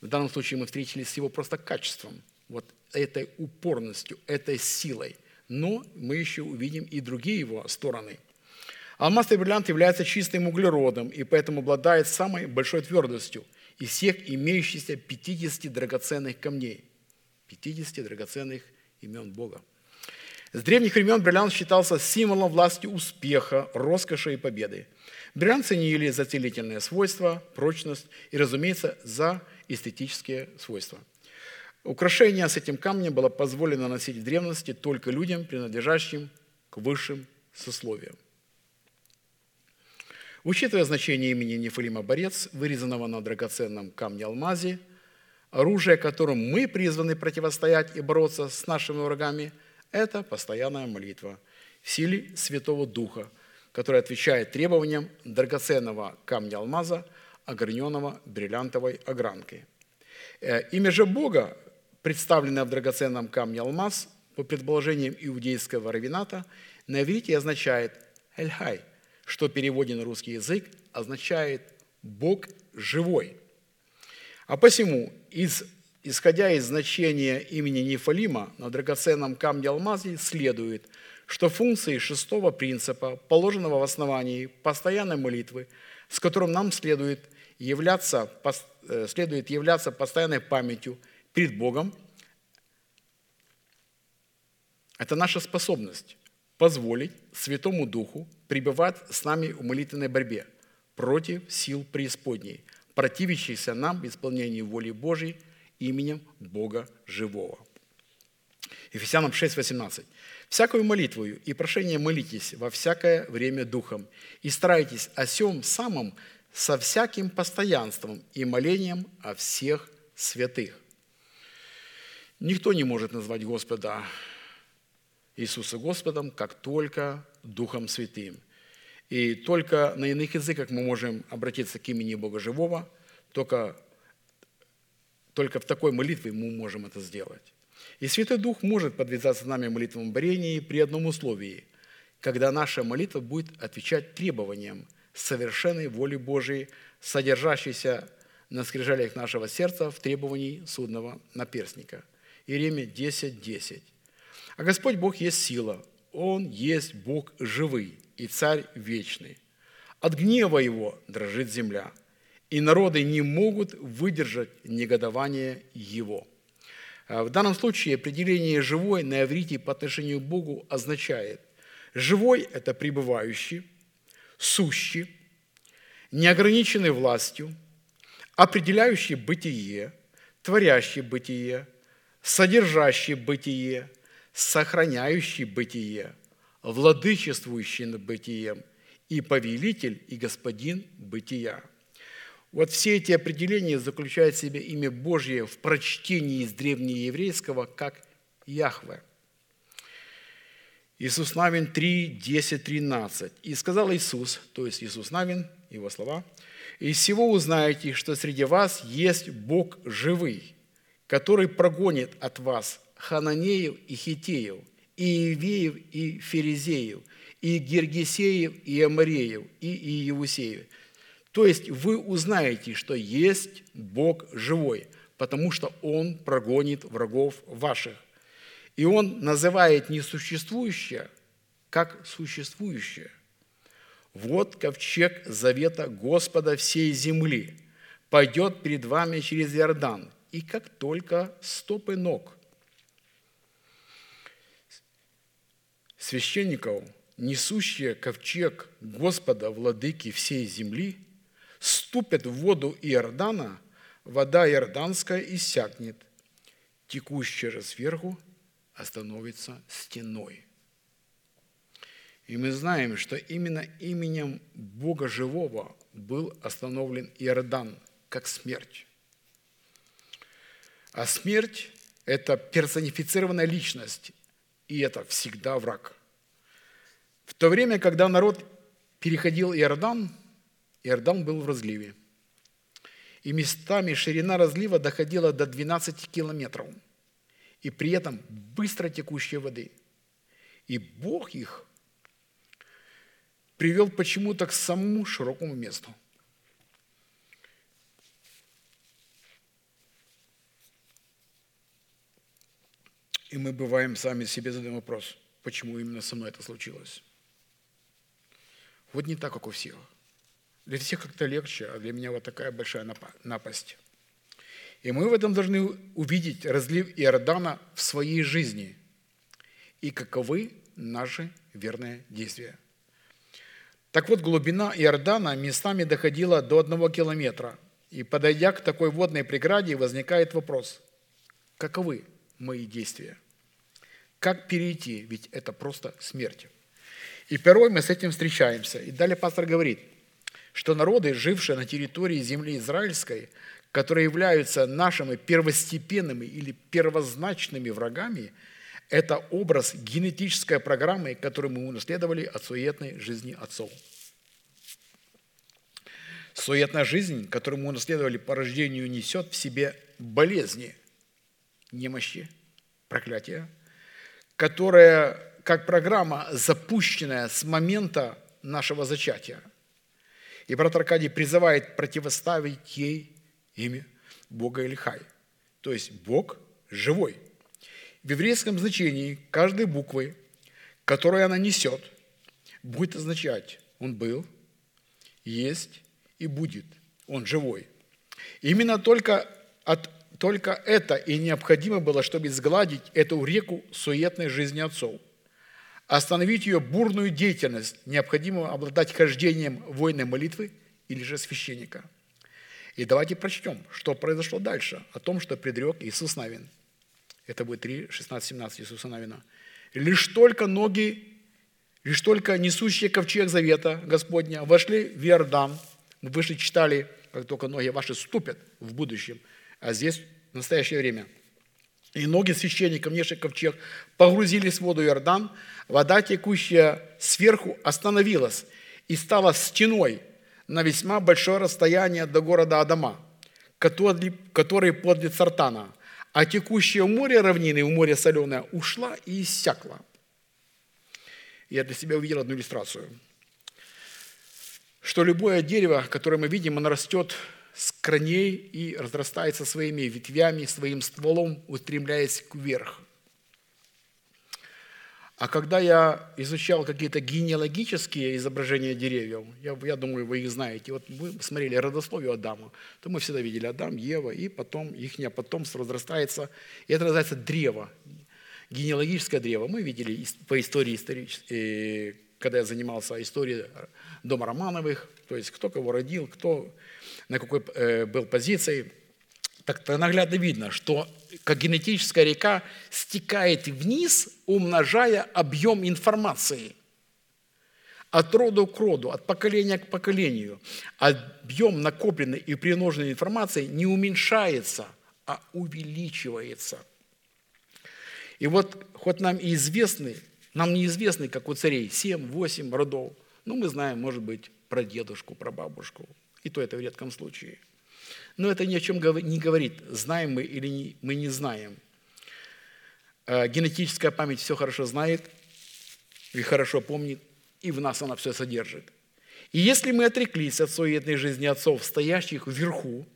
в 0.00 0.08
данном 0.08 0.28
случае 0.28 0.58
мы 0.58 0.66
встретились 0.66 1.10
с 1.10 1.16
его 1.16 1.28
просто 1.28 1.58
качеством, 1.58 2.20
вот 2.48 2.64
этой 2.92 3.30
упорностью, 3.38 4.18
этой 4.26 4.58
силой– 4.58 5.16
но 5.48 5.84
мы 5.94 6.16
еще 6.16 6.42
увидим 6.42 6.84
и 6.84 7.00
другие 7.00 7.38
его 7.38 7.66
стороны. 7.68 8.18
Алмаз 8.98 9.30
и 9.30 9.36
бриллиант 9.36 9.68
является 9.68 10.04
чистым 10.04 10.48
углеродом 10.48 11.08
и 11.08 11.22
поэтому 11.22 11.60
обладает 11.60 12.08
самой 12.08 12.46
большой 12.46 12.80
твердостью 12.82 13.44
из 13.78 13.90
всех 13.90 14.28
имеющихся 14.30 14.96
50 14.96 15.72
драгоценных 15.72 16.40
камней. 16.40 16.84
50 17.48 18.04
драгоценных 18.04 18.62
имен 19.02 19.32
Бога. 19.32 19.60
С 20.52 20.62
древних 20.62 20.94
времен 20.94 21.22
бриллиант 21.22 21.52
считался 21.52 21.98
символом 21.98 22.50
власти 22.50 22.86
успеха, 22.86 23.70
роскоши 23.74 24.34
и 24.34 24.36
победы. 24.36 24.86
Бриллиант 25.34 25.66
ценили 25.66 26.08
за 26.08 26.24
целительные 26.24 26.80
свойства, 26.80 27.42
прочность 27.54 28.06
и, 28.30 28.38
разумеется, 28.38 28.96
за 29.04 29.42
эстетические 29.68 30.48
свойства– 30.58 30.98
Украшение 31.86 32.48
с 32.48 32.56
этим 32.56 32.76
камнем 32.76 33.14
было 33.14 33.28
позволено 33.28 33.86
носить 33.86 34.16
в 34.16 34.24
древности 34.24 34.74
только 34.74 35.12
людям, 35.12 35.44
принадлежащим 35.44 36.30
к 36.68 36.78
высшим 36.78 37.26
сословиям. 37.54 38.16
Учитывая 40.42 40.84
значение 40.84 41.30
имени 41.30 41.54
Нефилима 41.54 42.02
Борец, 42.02 42.48
вырезанного 42.52 43.06
на 43.06 43.20
драгоценном 43.22 43.92
камне 43.92 44.24
алмазе, 44.24 44.80
оружие, 45.52 45.96
которым 45.96 46.50
мы 46.50 46.66
призваны 46.66 47.14
противостоять 47.14 47.96
и 47.96 48.00
бороться 48.00 48.48
с 48.48 48.66
нашими 48.66 48.98
врагами, 48.98 49.52
это 49.92 50.24
постоянная 50.24 50.88
молитва 50.88 51.38
в 51.82 51.90
силе 51.90 52.32
Святого 52.34 52.88
Духа, 52.88 53.28
которая 53.70 54.02
отвечает 54.02 54.50
требованиям 54.50 55.08
драгоценного 55.24 56.18
камня 56.24 56.56
алмаза, 56.56 57.06
ограненного 57.44 58.20
бриллиантовой 58.24 59.00
огранкой. 59.06 59.66
Э, 60.40 60.68
имя 60.70 60.90
же 60.90 61.06
Бога 61.06 61.56
представленная 62.06 62.64
в 62.64 62.70
драгоценном 62.70 63.26
камне 63.26 63.60
алмаз, 63.60 64.08
по 64.36 64.44
предположениям 64.44 65.16
иудейского 65.18 65.90
равината, 65.90 66.44
на 66.86 67.02
иврите 67.02 67.36
означает 67.36 67.94
«эльхай», 68.36 68.80
что 69.24 69.46
в 69.46 69.48
переводе 69.48 69.96
на 69.96 70.04
русский 70.04 70.34
язык 70.34 70.66
означает 70.92 71.62
«Бог 72.04 72.46
живой». 72.74 73.36
А 74.46 74.56
посему, 74.56 75.12
из, 75.32 75.64
исходя 76.04 76.52
из 76.52 76.66
значения 76.66 77.40
имени 77.40 77.80
Нефалима 77.80 78.52
на 78.56 78.70
драгоценном 78.70 79.34
камне 79.34 79.68
алмазе, 79.68 80.16
следует, 80.16 80.86
что 81.26 81.48
функции 81.48 81.98
шестого 81.98 82.52
принципа, 82.52 83.16
положенного 83.16 83.80
в 83.80 83.82
основании 83.82 84.46
постоянной 84.46 85.16
молитвы, 85.16 85.66
с 86.08 86.20
которым 86.20 86.52
нам 86.52 86.70
следует 86.70 87.18
являться, 87.58 88.30
э, 88.88 89.06
следует 89.08 89.50
являться 89.50 89.90
постоянной 89.90 90.38
памятью– 90.38 90.96
перед 91.36 91.58
Богом, 91.58 91.92
это 94.96 95.16
наша 95.16 95.38
способность 95.38 96.16
позволить 96.56 97.12
Святому 97.34 97.86
Духу 97.86 98.26
пребывать 98.48 98.96
с 99.10 99.22
нами 99.22 99.48
в 99.52 99.62
молитвенной 99.62 100.08
борьбе 100.08 100.46
против 100.94 101.42
сил 101.52 101.84
преисподней, 101.92 102.64
противящихся 102.94 103.74
нам 103.74 104.06
исполнению 104.06 104.64
воли 104.64 104.90
Божьей 104.92 105.36
именем 105.78 106.22
Бога 106.40 106.88
Живого. 107.04 107.58
Ефесянам 108.94 109.30
6:18. 109.30 110.06
«Всякую 110.48 110.84
молитвою 110.84 111.38
и 111.44 111.52
прошение 111.52 111.98
молитесь 111.98 112.54
во 112.54 112.70
всякое 112.70 113.26
время 113.28 113.66
Духом, 113.66 114.08
и 114.40 114.48
старайтесь 114.48 115.10
о 115.14 115.26
сем 115.26 115.62
самом 115.62 116.14
со 116.54 116.78
всяким 116.78 117.28
постоянством 117.28 118.22
и 118.32 118.46
молением 118.46 119.06
о 119.20 119.34
всех 119.34 119.90
святых». 120.14 120.85
Никто 122.40 122.74
не 122.74 122.84
может 122.84 123.12
назвать 123.12 123.44
Господа 123.44 124.04
Иисуса 125.36 125.78
Господом, 125.78 126.30
как 126.30 126.52
только 126.52 127.26
Духом 127.42 127.88
Святым. 127.88 128.36
И 129.08 129.34
только 129.34 129.94
на 129.96 130.04
иных 130.04 130.34
языках 130.34 130.68
мы 130.68 130.82
можем 130.82 131.24
обратиться 131.30 131.78
к 131.78 131.88
имени 131.88 132.14
Бога 132.14 132.38
Живого, 132.38 132.90
только, 133.32 133.74
только 135.32 135.60
в 135.60 135.64
такой 135.64 135.92
молитве 135.92 136.30
мы 136.30 136.50
можем 136.50 136.84
это 136.84 137.00
сделать. 137.00 137.54
И 138.00 138.06
Святой 138.06 138.36
Дух 138.36 138.62
может 138.62 138.96
подвязаться 138.96 139.44
с 139.44 139.46
нами 139.46 139.68
в 139.68 139.72
молитвенном 139.72 140.12
борении 140.12 140.60
при 140.60 140.80
одном 140.80 141.06
условии, 141.06 141.64
когда 142.20 142.52
наша 142.52 142.84
молитва 142.84 143.20
будет 143.20 143.46
отвечать 143.62 144.14
требованиям 144.14 144.86
совершенной 145.14 145.88
воли 145.88 146.16
Божией, 146.16 146.68
содержащейся 147.00 148.10
на 148.50 148.62
скрижалях 148.62 149.16
нашего 149.16 149.48
сердца 149.48 149.90
в 149.90 149.98
требовании 150.00 150.62
судного 150.66 151.18
наперстника– 151.32 152.04
Иеремия 152.46 152.86
10, 152.86 153.40
10. 153.40 153.82
А 154.56 154.62
Господь 154.62 154.96
Бог 154.96 155.16
есть 155.16 155.42
сила, 155.42 155.84
Он 156.12 156.48
есть 156.48 156.94
Бог 156.94 157.32
живый 157.40 157.98
и 158.16 158.28
Царь 158.28 158.64
вечный. 158.74 159.38
От 160.00 160.14
гнева 160.14 160.58
Его 160.58 160.98
дрожит 161.08 161.50
земля, 161.50 161.92
и 162.48 162.60
народы 162.60 163.02
не 163.02 163.20
могут 163.20 163.74
выдержать 163.74 164.50
негодование 164.64 165.62
Его. 165.74 166.26
А 167.08 167.24
в 167.24 167.30
данном 167.30 167.54
случае 167.54 167.96
определение 167.96 168.62
«живой» 168.62 169.02
на 169.02 169.22
иврите 169.22 169.58
по 169.58 169.72
отношению 169.72 170.20
к 170.20 170.24
Богу 170.24 170.66
означает 170.68 171.40
«живой»– 171.94 172.48
это 172.52 172.74
пребывающий, 172.74 173.66
сущий, 174.38 175.10
неограниченный 176.10 176.90
властью, 176.90 177.54
определяющий 178.36 179.14
бытие, 179.14 179.92
творящий 180.42 181.02
бытие, 181.02 181.66
содержащий 182.26 183.14
бытие, 183.14 183.88
сохраняющий 184.32 185.44
бытие, 185.44 186.12
владычествующий 186.62 187.84
над 187.84 188.02
бытием 188.02 188.64
и 189.08 189.20
повелитель 189.20 190.02
и 190.08 190.16
господин 190.16 190.84
бытия. 190.98 191.62
Вот 192.50 192.70
все 192.70 192.96
эти 192.96 193.12
определения 193.12 193.78
заключают 193.78 194.34
в 194.34 194.38
себе 194.38 194.60
имя 194.60 194.90
Божье 194.90 195.46
в 195.46 195.58
прочтении 195.58 196.42
из 196.42 196.52
древнееврейского 196.52 197.66
как 197.66 198.02
Яхве. 198.44 199.04
Иисус 200.98 201.36
Навин 201.36 201.70
3, 201.70 202.08
10, 202.08 202.64
13. 202.64 203.32
«И 203.44 203.54
сказал 203.54 203.92
Иисус, 203.92 204.40
то 204.52 204.66
есть 204.66 204.82
Иисус 204.82 205.12
Навин, 205.12 205.46
его 205.70 205.90
слова, 205.90 206.24
«И 206.80 206.92
всего 206.92 207.30
узнаете, 207.30 207.92
что 207.92 208.16
среди 208.16 208.44
вас 208.44 208.82
есть 208.84 209.28
Бог 209.28 209.78
живый, 209.84 210.55
который 211.06 211.48
прогонит 211.48 212.12
от 212.20 212.38
вас 212.38 212.80
Хананеев 212.96 213.76
и 213.86 213.94
Хитеев, 213.94 214.56
и 214.96 215.34
Ивеев 215.34 215.76
и 215.92 216.18
Ферезеев, 216.18 217.00
и 217.40 217.58
Гергесеев 217.58 218.54
и 218.64 218.82
Амареев, 218.82 219.44
и 219.60 219.68
Иевусеев. 219.68 220.66
То 221.32 221.46
есть 221.46 221.68
вы 221.70 221.98
узнаете, 221.98 222.74
что 222.74 222.94
есть 222.94 223.62
Бог 223.74 224.24
живой, 224.32 224.86
потому 225.18 225.50
что 225.50 225.72
Он 225.82 226.16
прогонит 226.16 226.84
врагов 226.84 227.34
ваших. 227.46 227.96
И 228.76 228.84
Он 228.84 229.20
называет 229.20 229.90
несуществующее 229.90 231.08
как 231.70 232.06
существующее. 232.06 233.10
Вот 234.14 234.56
ковчег 234.56 235.26
завета 235.26 235.88
Господа 235.88 236.56
всей 236.56 236.92
земли 236.92 237.54
пойдет 238.08 238.62
перед 238.62 238.86
вами 238.86 239.20
через 239.20 239.54
Иордан, 239.54 240.10
и 240.32 240.40
как 240.40 240.68
только 240.68 241.34
стопы 241.40 241.96
ног 241.96 242.36
священников, 246.06 246.84
несущие 247.16 247.94
ковчег 247.94 248.68
Господа, 248.80 249.50
владыки 249.50 250.12
всей 250.12 250.46
земли, 250.46 250.98
ступят 251.58 252.26
в 252.26 252.32
воду 252.32 252.76
Иордана, 252.80 253.60
вода 254.04 254.48
иорданская 254.48 255.20
иссякнет, 255.20 255.96
текущая 256.86 257.50
же 257.50 257.62
сверху 257.62 258.18
остановится 258.74 259.60
стеной. 259.68 260.44
И 262.28 262.36
мы 262.36 262.52
знаем, 262.52 262.96
что 262.96 263.16
именно 263.16 263.64
именем 263.80 264.40
Бога 264.54 265.08
Живого 265.08 265.76
был 265.92 266.36
остановлен 266.42 267.10
Иордан, 267.18 267.78
как 268.08 268.28
смерть. 268.28 268.86
А 270.96 271.04
смерть– 271.04 271.70
это 272.06 272.38
персонифицированная 272.38 273.44
личность, 273.44 274.12
и 274.66 274.80
это 274.80 275.04
всегда 275.04 275.58
враг. 275.58 275.94
В 277.26 277.34
то 277.34 277.50
время, 277.50 277.78
когда 277.78 278.08
народ 278.08 278.42
переходил 278.98 279.52
Иордан, 279.52 280.08
Иордан 280.84 281.22
был 281.22 281.42
в 281.42 281.46
разливе. 281.46 281.92
И 283.24 283.32
местами 283.32 283.92
ширина 283.92 284.38
разлива 284.38 284.78
доходила 284.78 285.34
до 285.34 285.44
12 285.44 286.08
километров. 286.08 286.66
И 287.60 287.68
при 287.68 287.90
этом 287.90 288.22
быстро 288.30 288.88
текущей 288.88 289.36
воды. 289.36 289.70
И 290.66 290.78
Бог 290.78 291.34
их 291.34 291.66
привел 293.58 293.90
почему-то 293.90 294.46
к 294.46 294.52
самому 294.52 295.04
широкому 295.04 295.54
месту. 295.54 295.94
И 303.36 303.38
мы 303.38 303.52
бываем 303.52 303.96
сами 303.96 304.24
себе 304.24 304.50
задаем 304.50 304.76
вопрос, 304.76 305.18
почему 305.42 305.78
именно 305.78 306.00
со 306.00 306.16
мной 306.16 306.30
это 306.30 306.42
случилось. 306.42 307.02
Вот 308.94 309.06
не 309.06 309.14
так, 309.14 309.30
как 309.30 309.46
у 309.46 309.50
всех. 309.50 309.74
Для 310.64 310.78
всех 310.78 311.02
как-то 311.02 311.26
легче, 311.26 311.66
а 311.66 311.78
для 311.78 311.92
меня 311.92 312.12
вот 312.12 312.22
такая 312.22 312.50
большая 312.50 312.90
напасть. 313.24 313.76
И 314.80 314.90
мы 314.90 315.10
в 315.10 315.12
этом 315.12 315.34
должны 315.34 315.68
увидеть 315.94 316.46
разлив 316.46 316.88
Иордана 316.98 317.60
в 317.74 317.82
своей 317.82 318.22
жизни 318.22 318.74
и 319.82 319.90
каковы 319.90 320.54
наши 320.74 321.30
верные 321.52 322.06
действия. 322.08 322.58
Так 323.90 324.08
вот, 324.08 324.22
глубина 324.22 324.72
Иордана 324.74 325.36
местами 325.36 325.84
доходила 325.84 326.40
до 326.40 326.60
одного 326.60 326.88
километра. 326.88 327.58
И 327.90 328.02
подойдя 328.02 328.52
к 328.52 328.64
такой 328.64 328.90
водной 328.90 329.24
преграде, 329.24 329.76
возникает 329.76 330.32
вопрос, 330.32 330.80
каковы 331.58 332.06
мои 332.38 332.64
действия? 332.64 333.18
Как 334.18 334.48
перейти? 334.48 335.02
Ведь 335.02 335.28
это 335.32 335.52
просто 335.52 335.94
смерть. 336.00 336.46
И 337.28 337.38
порой 337.38 337.70
мы 337.70 337.82
с 337.82 337.90
этим 337.90 338.10
встречаемся. 338.10 338.78
И 338.78 338.90
далее 338.90 339.16
пастор 339.16 339.46
говорит, 339.46 339.80
что 340.52 340.74
народы, 340.74 341.12
жившие 341.12 341.56
на 341.56 341.66
территории 341.66 342.18
земли 342.20 342.56
израильской, 342.56 343.28
которые 343.72 344.04
являются 344.04 344.66
нашими 344.66 345.16
первостепенными 345.16 346.24
или 346.24 346.52
первозначными 346.52 347.70
врагами, 347.70 348.32
это 348.88 349.18
образ 349.30 349.74
генетической 349.74 350.60
программы, 350.60 351.14
которую 351.14 351.52
мы 351.52 351.68
унаследовали 351.68 352.24
от 352.24 352.44
суетной 352.44 352.98
жизни 353.00 353.36
отцов. 353.38 353.70
Суетная 356.34 356.84
жизнь, 356.84 357.28
которую 357.28 357.62
мы 357.62 357.70
унаследовали 357.70 358.16
по 358.16 358.34
рождению, 358.34 358.88
несет 358.88 359.32
в 359.32 359.36
себе 359.36 359.74
болезни, 359.98 360.74
немощи, 361.72 362.28
проклятия, 362.88 363.48
которая 364.36 365.22
как 365.42 365.66
программа, 365.66 366.26
запущенная 366.32 367.28
с 367.28 367.44
момента 367.44 368.18
нашего 368.42 368.84
зачатия. 368.84 369.40
И 370.46 370.54
брат 370.54 370.76
Аркадий 370.76 371.08
призывает 371.08 371.76
противоставить 371.76 372.76
ей 372.76 373.16
имя 373.54 373.86
Бога 374.30 374.64
Илихай. 374.64 375.00
То 375.60 375.72
есть 375.72 375.92
Бог 375.92 376.36
живой. 376.70 377.16
В 378.02 378.10
еврейском 378.10 378.58
значении 378.58 379.18
каждой 379.30 379.66
буквы, 379.66 380.16
которую 380.84 381.24
она 381.24 381.38
несет, 381.38 381.80
будет 382.62 382.96
означать 382.96 383.58
«Он 383.78 383.94
был, 383.94 384.24
есть 385.24 385.82
и 386.18 386.26
будет». 386.26 386.64
Он 387.06 387.24
живой. 387.24 387.68
Именно 388.42 388.78
только 388.78 389.28
от 389.64 389.88
только 390.18 390.52
это 390.66 390.94
и 390.94 391.18
необходимо 391.18 391.80
было, 391.80 392.02
чтобы 392.02 392.28
сгладить 392.28 392.82
эту 392.94 393.22
реку 393.24 393.64
суетной 393.72 394.28
жизни 394.28 394.60
отцов. 394.60 395.00
Остановить 395.86 396.46
ее 396.46 396.58
бурную 396.58 397.10
деятельность 397.10 397.76
необходимо 397.86 398.50
обладать 398.50 398.92
хождением 398.92 399.62
воинной 399.68 400.04
молитвы 400.04 400.50
или 400.88 401.02
же 401.02 401.18
священника. 401.18 401.84
И 402.76 402.84
давайте 402.84 403.14
прочтем, 403.14 403.62
что 403.70 403.94
произошло 403.94 404.38
дальше, 404.38 404.84
о 404.92 404.98
том, 404.98 405.20
что 405.20 405.36
предрек 405.36 405.76
Иисус 405.80 406.16
Навин. 406.16 406.48
Это 407.26 407.44
будет 407.44 407.60
3, 407.60 407.88
16, 407.90 408.28
17 408.28 408.60
Иисуса 408.60 408.88
Навина. 408.88 409.22
«Лишь 409.74 410.08
только 410.08 410.46
ноги, 410.46 411.18
лишь 411.84 412.00
только 412.00 412.38
несущие 412.38 412.90
ковчег 412.90 413.28
завета 413.28 413.80
Господня 413.84 414.44
вошли 414.44 414.84
в 414.88 415.04
Иордан». 415.04 415.58
Мы 416.02 416.10
вышли, 416.10 416.34
читали, 416.34 416.86
как 417.12 417.26
только 417.26 417.48
ноги 417.48 417.68
ваши 417.68 417.94
ступят 417.94 418.38
в 418.60 418.72
будущем– 418.74 419.20
а 419.60 419.72
здесь 419.72 420.00
в 420.32 420.36
настоящее 420.36 420.80
время. 420.80 421.06
И 421.94 422.06
ноги 422.06 422.32
священника, 422.32 422.90
внешний 422.90 423.16
ковчег, 423.16 423.56
погрузились 423.96 424.58
в 424.58 424.60
воду 424.62 424.84
Иордан, 424.84 425.30
вода, 425.68 426.02
текущая 426.02 426.82
сверху, 426.98 427.56
остановилась 427.64 428.44
и 428.86 428.96
стала 428.96 429.32
стеной 429.32 430.02
на 430.46 430.62
весьма 430.62 431.00
большое 431.00 431.38
расстояние 431.38 432.06
до 432.06 432.20
города 432.20 432.60
Адама, 432.60 433.00
который, 433.58 434.12
который 434.32 434.72
подле 434.72 435.08
Цартана, 435.08 435.72
а 436.12 436.24
текущее 436.24 436.86
море 436.86 437.20
равнины, 437.20 437.64
в 437.64 437.70
море 437.70 437.96
соленое, 437.96 438.42
ушла 438.52 438.96
и 439.06 439.22
иссякла. 439.22 439.80
Я 441.48 441.64
для 441.64 441.74
себя 441.74 441.96
увидел 441.96 442.20
одну 442.20 442.34
иллюстрацию, 442.34 442.88
что 444.82 445.04
любое 445.04 445.42
дерево, 445.42 445.84
которое 445.88 446.16
мы 446.18 446.28
видим, 446.28 446.58
оно 446.58 446.68
растет 446.68 447.16
с 447.56 447.72
корней 447.72 448.32
и 448.34 448.76
разрастается 448.76 449.46
своими 449.46 449.82
ветвями, 449.82 450.44
своим 450.44 450.82
стволом, 450.82 451.42
устремляясь 451.48 452.22
вверх. 452.34 452.82
А 455.16 455.28
когда 455.28 455.58
я 455.58 456.12
изучал 456.18 456.66
какие-то 456.66 457.00
генеалогические 457.00 458.16
изображения 458.16 458.74
деревьев, 458.74 459.24
я, 459.42 459.58
я 459.62 459.76
думаю, 459.76 460.04
вы 460.04 460.20
их 460.20 460.30
знаете, 460.30 460.72
вот 460.72 460.86
мы 460.90 461.12
смотрели 461.22 461.54
родословие 461.54 462.12
Адама, 462.12 462.52
то 462.82 462.90
мы 462.90 463.00
всегда 463.00 463.22
видели 463.22 463.46
Адам, 463.46 463.76
Ева, 463.76 464.10
и 464.10 464.28
потом 464.28 464.68
их 464.74 464.96
потомство 465.14 465.60
разрастается, 465.60 466.28
и 466.68 466.74
это 466.74 466.84
называется 466.84 467.16
древо, 467.16 467.70
генеалогическое 468.50 469.18
древо. 469.18 469.48
Мы 469.48 469.62
видели 469.62 470.04
по 470.28 470.38
истории, 470.38 470.74
исторической, 470.74 471.88
э, 471.88 471.94
когда 472.18 472.38
я 472.38 472.44
занимался 472.44 473.00
историей 473.00 473.46
дома 474.02 474.26
Романовых, 474.26 474.90
то 475.08 475.16
есть 475.16 475.30
кто 475.30 475.48
кого 475.48 475.72
родил, 475.72 476.06
кто 476.06 476.54
на 477.08 477.18
какой 477.18 477.42
э, 477.54 477.86
был 477.86 478.06
позиции, 478.06 478.72
так 479.44 479.66
наглядно 479.68 480.16
видно, 480.16 480.50
что 480.50 480.88
как 481.24 481.38
генетическая 481.38 482.04
река 482.04 482.42
стекает 482.70 483.46
вниз, 483.46 484.08
умножая 484.26 485.02
объем 485.02 485.66
информации. 485.66 486.56
от 487.92 488.14
рода 488.14 488.44
к 488.44 488.58
роду, 488.58 488.90
от 488.90 489.06
поколения 489.06 489.58
к 489.58 489.68
поколению, 489.68 490.40
объем 490.78 491.62
накопленной 491.62 492.18
и 492.18 492.34
примноженной 492.34 492.90
информации 492.90 493.46
не 493.46 493.64
уменьшается, 493.64 494.66
а 495.06 495.22
увеличивается. 495.32 496.58
И 498.18 498.26
вот 498.26 498.66
хоть 498.74 499.00
нам 499.00 499.16
и 499.16 499.34
известны, 499.34 499.96
нам 500.34 500.52
неизвестны, 500.52 501.08
как 501.08 501.28
у 501.28 501.34
царей, 501.34 501.68
7-8 501.68 502.54
родов, 502.54 502.92
ну, 503.24 503.36
мы 503.36 503.48
знаем, 503.48 503.80
может 503.80 504.02
быть, 504.02 504.30
про 504.48 504.64
дедушку, 504.64 505.14
про 505.14 505.30
бабушку, 505.30 505.88
и 506.26 506.28
то 506.28 506.40
это 506.42 506.56
в 506.56 506.60
редком 506.60 506.90
случае. 506.90 507.38
Но 508.16 508.28
это 508.28 508.44
ни 508.46 508.56
о 508.56 508.60
чем 508.60 508.76
не 508.76 509.18
говорит, 509.20 509.52
знаем 509.70 510.14
мы 510.14 510.24
или 510.24 510.76
мы 510.82 510.96
не 510.96 511.08
знаем. 511.08 511.56
Э, 513.06 513.28
генетическая 513.28 513.92
память 513.92 514.18
все 514.18 514.34
хорошо 514.34 514.66
знает 514.66 515.02
и 516.12 516.22
хорошо 516.22 516.60
помнит, 516.60 517.00
и 517.42 517.52
в 517.52 517.60
нас 517.60 517.80
она 517.80 517.94
все 517.94 518.12
содержит. 518.12 518.72
И 519.30 519.38
если 519.38 519.70
мы 519.70 519.84
отреклись 519.84 520.40
от 520.40 520.50
суетной 520.50 520.96
жизни 520.96 521.26
отцов, 521.26 521.64
стоящих 521.64 522.26
вверху, 522.26 522.88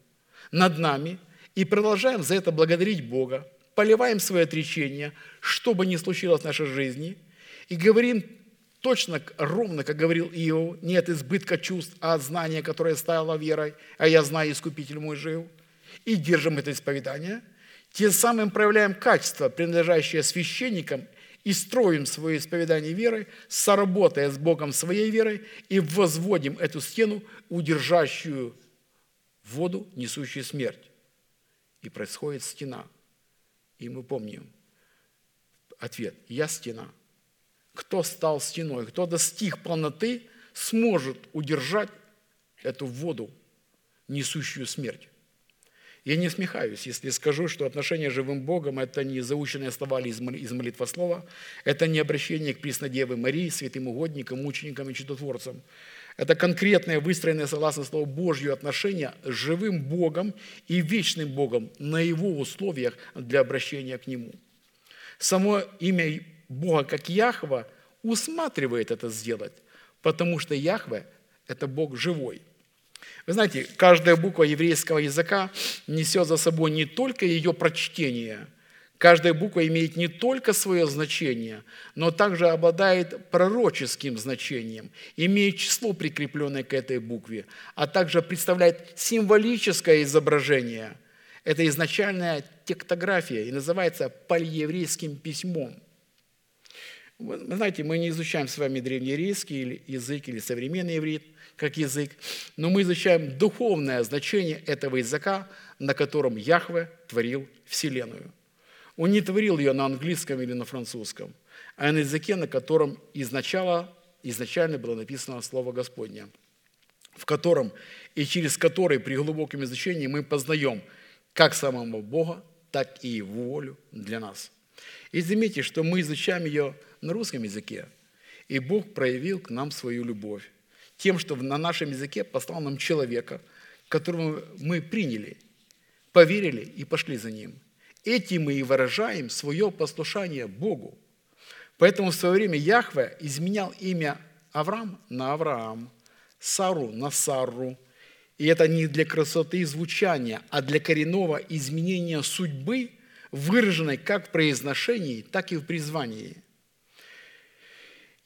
над 0.51 0.79
нами, 0.79 1.19
и 1.55 1.65
продолжаем 1.65 2.25
за 2.25 2.35
это 2.35 2.51
благодарить 2.51 3.05
Бога, 3.05 3.47
поливаем 3.77 4.19
свое 4.19 4.43
отречение, 4.43 5.13
что 5.41 5.75
бы 5.75 5.87
ни 5.87 5.95
случилось 5.95 6.41
в 6.41 6.45
нашей 6.45 6.67
жизни, 6.67 7.17
и 7.69 7.77
говорим 7.77 8.25
точно, 8.81 9.23
ровно, 9.39 9.85
как 9.85 9.97
говорил 9.97 10.31
Иов, 10.33 10.81
не 10.83 10.97
от 10.97 11.09
избытка 11.09 11.59
чувств, 11.59 11.97
а 12.01 12.15
от 12.15 12.23
знания, 12.23 12.63
которое 12.63 12.97
стало 12.97 13.37
верой, 13.37 13.75
а 13.99 14.09
я 14.09 14.23
знаю, 14.23 14.53
Искупитель 14.53 14.99
мой 14.99 15.17
жив, 15.17 15.45
и 16.05 16.17
держим 16.17 16.59
это 16.59 16.73
исповедание, 16.73 17.43
тем 17.93 18.11
самым 18.11 18.51
проявляем 18.51 18.95
качество, 18.95 19.49
принадлежащее 19.49 20.23
священникам– 20.23 21.07
и 21.45 21.53
строим 21.53 22.07
свое 22.07 22.39
исповедание 22.39 22.93
верой, 22.93 23.27
соработая 23.49 24.31
с 24.31 24.39
Богом 24.39 24.73
своей 24.73 25.11
верой 25.11 25.47
и 25.69 25.81
возводим 25.81 26.59
эту 26.59 26.81
стену, 26.81 27.23
удержащую 27.49 28.57
воду, 29.45 29.89
несущую 29.97 30.45
смерть. 30.45 30.91
И 31.83 31.89
происходит 31.89 32.43
стена. 32.43 32.87
И 33.79 33.89
мы 33.89 34.03
помним 34.03 34.53
ответ– 35.79 36.15
я 36.29 36.47
стена. 36.47 36.89
Кто 37.81 38.03
стал 38.03 38.43
стеной, 38.43 38.87
кто 38.87 39.07
достиг 39.07 39.63
полноты, 39.63 40.25
сможет 40.53 41.17
удержать 41.33 41.89
эту 42.63 42.85
воду, 42.85 43.31
несущую 44.07 44.67
смерть. 44.67 45.09
Я 46.05 46.17
не 46.17 46.29
смехаюсь, 46.29 46.87
если 46.87 47.09
скажу, 47.09 47.49
что 47.49 47.65
отношение 47.65 48.11
с 48.11 48.13
живым 48.13 48.43
Богом– 48.43 48.79
это 48.81 49.03
не 49.03 49.23
заученные 49.23 49.71
слова 49.71 49.99
из 50.03 50.21
молитвослова, 50.21 51.27
это 51.65 51.87
не 51.87 52.01
обращение 52.01 52.53
к 52.53 52.61
Преснодеве 52.61 53.17
Марии, 53.17 53.49
святым 53.49 53.89
угодникам, 53.89 54.43
мученикам 54.43 54.91
и 54.91 54.95
чудотворцам. 54.95 55.63
Это 56.19 56.35
конкретное, 56.35 57.01
выстроенное 57.01 57.47
согласно 57.47 57.85
Слову 57.85 58.05
Божье 58.05 58.53
отношение 58.53 59.15
с 59.25 59.31
живым 59.31 59.85
Богом 59.85 60.35
и 60.69 60.83
вечным 60.83 61.31
Богом 61.31 61.73
на 61.79 62.01
Его 62.01 62.39
условиях 62.39 62.99
для 63.15 63.41
обращения 63.41 63.97
к 63.97 64.07
Нему. 64.07 64.33
Само 65.19 65.63
имя 65.79 66.21
Бога, 66.51 66.85
как 66.85 67.09
Яхва, 67.09 67.67
усматривает 68.03 68.91
это 68.91 69.09
сделать, 69.09 69.55
потому 70.03 70.39
что 70.39 70.55
Яхве– 70.55 71.07
это 71.47 71.67
Бог 71.67 71.97
живой– 71.97 72.43
вы 73.27 73.33
знаете, 73.33 73.67
каждая 73.77 74.17
буква 74.17 74.45
еврейского 74.45 74.99
языка 74.99 75.51
несет 75.87 76.27
за 76.27 76.37
собой 76.37 76.71
не 76.71 76.85
только 76.85 77.25
ее 77.25 77.53
прочтение, 77.53 78.47
каждая 78.99 79.35
буква 79.35 79.67
имеет 79.67 79.97
не 79.97 80.09
только 80.09 80.53
свое 80.53 80.87
значение, 80.87 81.63
но 81.95 82.11
также 82.11 82.49
обладает 82.49 83.31
пророческим 83.31 84.19
значением, 84.19 84.91
имеет 85.17 85.57
число, 85.57 85.93
прикрепленное 85.93 86.65
к 86.65 86.75
этой 86.75 86.99
букве, 86.99 87.47
а 87.75 87.87
также 87.87 88.23
представляет 88.23 88.93
символическое 88.97 90.03
изображение. 90.03 90.97
Это 91.45 91.67
изначальная 91.67 92.45
тектография 92.65 93.45
и 93.45 93.53
называется 93.53 94.09
пальеврейским 94.09 95.17
письмом. 95.17 95.75
Вы 97.21 97.57
знаете, 97.57 97.85
мы 97.85 97.99
не 97.99 98.09
изучаем 98.09 98.49
с 98.49 98.59
вами 98.59 98.81
древнееврейский 98.81 99.83
язык 99.87 100.29
или 100.29 100.39
современный 100.39 100.99
иврит– 100.99 101.23
как 101.61 101.77
язык, 101.77 102.11
но 102.57 102.71
мы 102.71 102.83
изучаем 102.83 103.37
духовное 103.37 104.03
значение 104.03 104.63
этого 104.65 104.97
языка, 104.97 105.47
на 105.79 105.93
котором 105.93 106.37
Яхве 106.37 106.91
творил 107.07 107.47
Вселенную. 107.67 108.33
Он 108.97 109.11
не 109.11 109.21
творил 109.21 109.59
ее 109.59 109.75
на 109.75 109.85
английском 109.85 110.41
или 110.41 110.55
на 110.55 110.65
французском, 110.65 111.35
а 111.77 111.93
на 111.93 111.99
языке, 111.99 112.37
на 112.37 112.47
котором 112.47 112.99
изначально, 113.13 113.93
изначально 114.23 114.79
было 114.79 114.95
написано 114.95 115.43
Слово 115.43 115.73
Господне, 115.73 116.29
в 117.15 117.27
котором 117.27 117.73
и 118.15 118.25
через 118.25 118.57
который 118.57 118.99
при 118.99 119.17
глубоком 119.17 119.63
изучении 119.65 120.07
мы 120.07 120.23
познаем 120.23 120.81
как 121.35 121.53
самого 121.53 122.01
Бога, 122.01 122.43
так 122.71 123.05
и 123.05 123.09
Его 123.09 123.43
волю 123.43 123.77
для 123.93 124.19
нас. 124.19 124.51
И 125.13 125.21
заметьте, 125.21 125.61
что 125.61 125.83
мы 125.83 126.01
изучаем 126.01 126.47
ее 126.47 126.75
на 127.01 127.13
русском 127.13 127.43
языке, 127.43 127.87
и 128.49 128.59
Бог 128.59 128.95
проявил 128.95 129.39
к 129.41 129.51
нам 129.51 129.71
свою 129.71 130.05
любовь 130.05 130.51
тем, 131.01 131.19
что 131.19 131.35
на 131.35 131.57
нашем 131.57 131.91
языке 131.91 132.25
послал 132.25 132.61
нам 132.61 132.77
человека, 132.77 133.41
которого 133.89 134.45
мы 134.59 134.83
приняли, 134.83 135.39
поверили 136.13 136.61
и 136.63 136.85
пошли 136.85 137.17
за 137.17 137.31
ним. 137.31 137.59
Этим 138.05 138.45
мы 138.45 138.55
и 138.55 138.63
выражаем 138.63 139.31
свое 139.31 139.71
послушание 139.71 140.47
Богу. 140.47 140.99
Поэтому 141.79 142.11
в 142.11 142.15
свое 142.15 142.35
время 142.35 142.59
Яхве 142.59 143.17
изменял 143.21 143.73
имя 143.81 144.19
Авраам 144.53 145.01
на 145.09 145.33
Авраам, 145.33 145.91
Сару 146.39 146.91
на 146.93 147.11
Сару. 147.11 147.79
И 148.37 148.47
это 148.47 148.69
не 148.69 148.87
для 148.87 149.07
красоты 149.07 149.59
и 149.59 149.65
звучания, 149.65 150.43
а 150.51 150.61
для 150.61 150.81
коренного 150.81 151.37
изменения 151.37 152.23
судьбы, 152.23 152.91
выраженной 153.31 153.97
как 153.97 154.29
в 154.29 154.31
произношении, 154.31 155.23
так 155.23 155.53
и 155.53 155.57
в 155.57 155.65
призвании– 155.65 156.37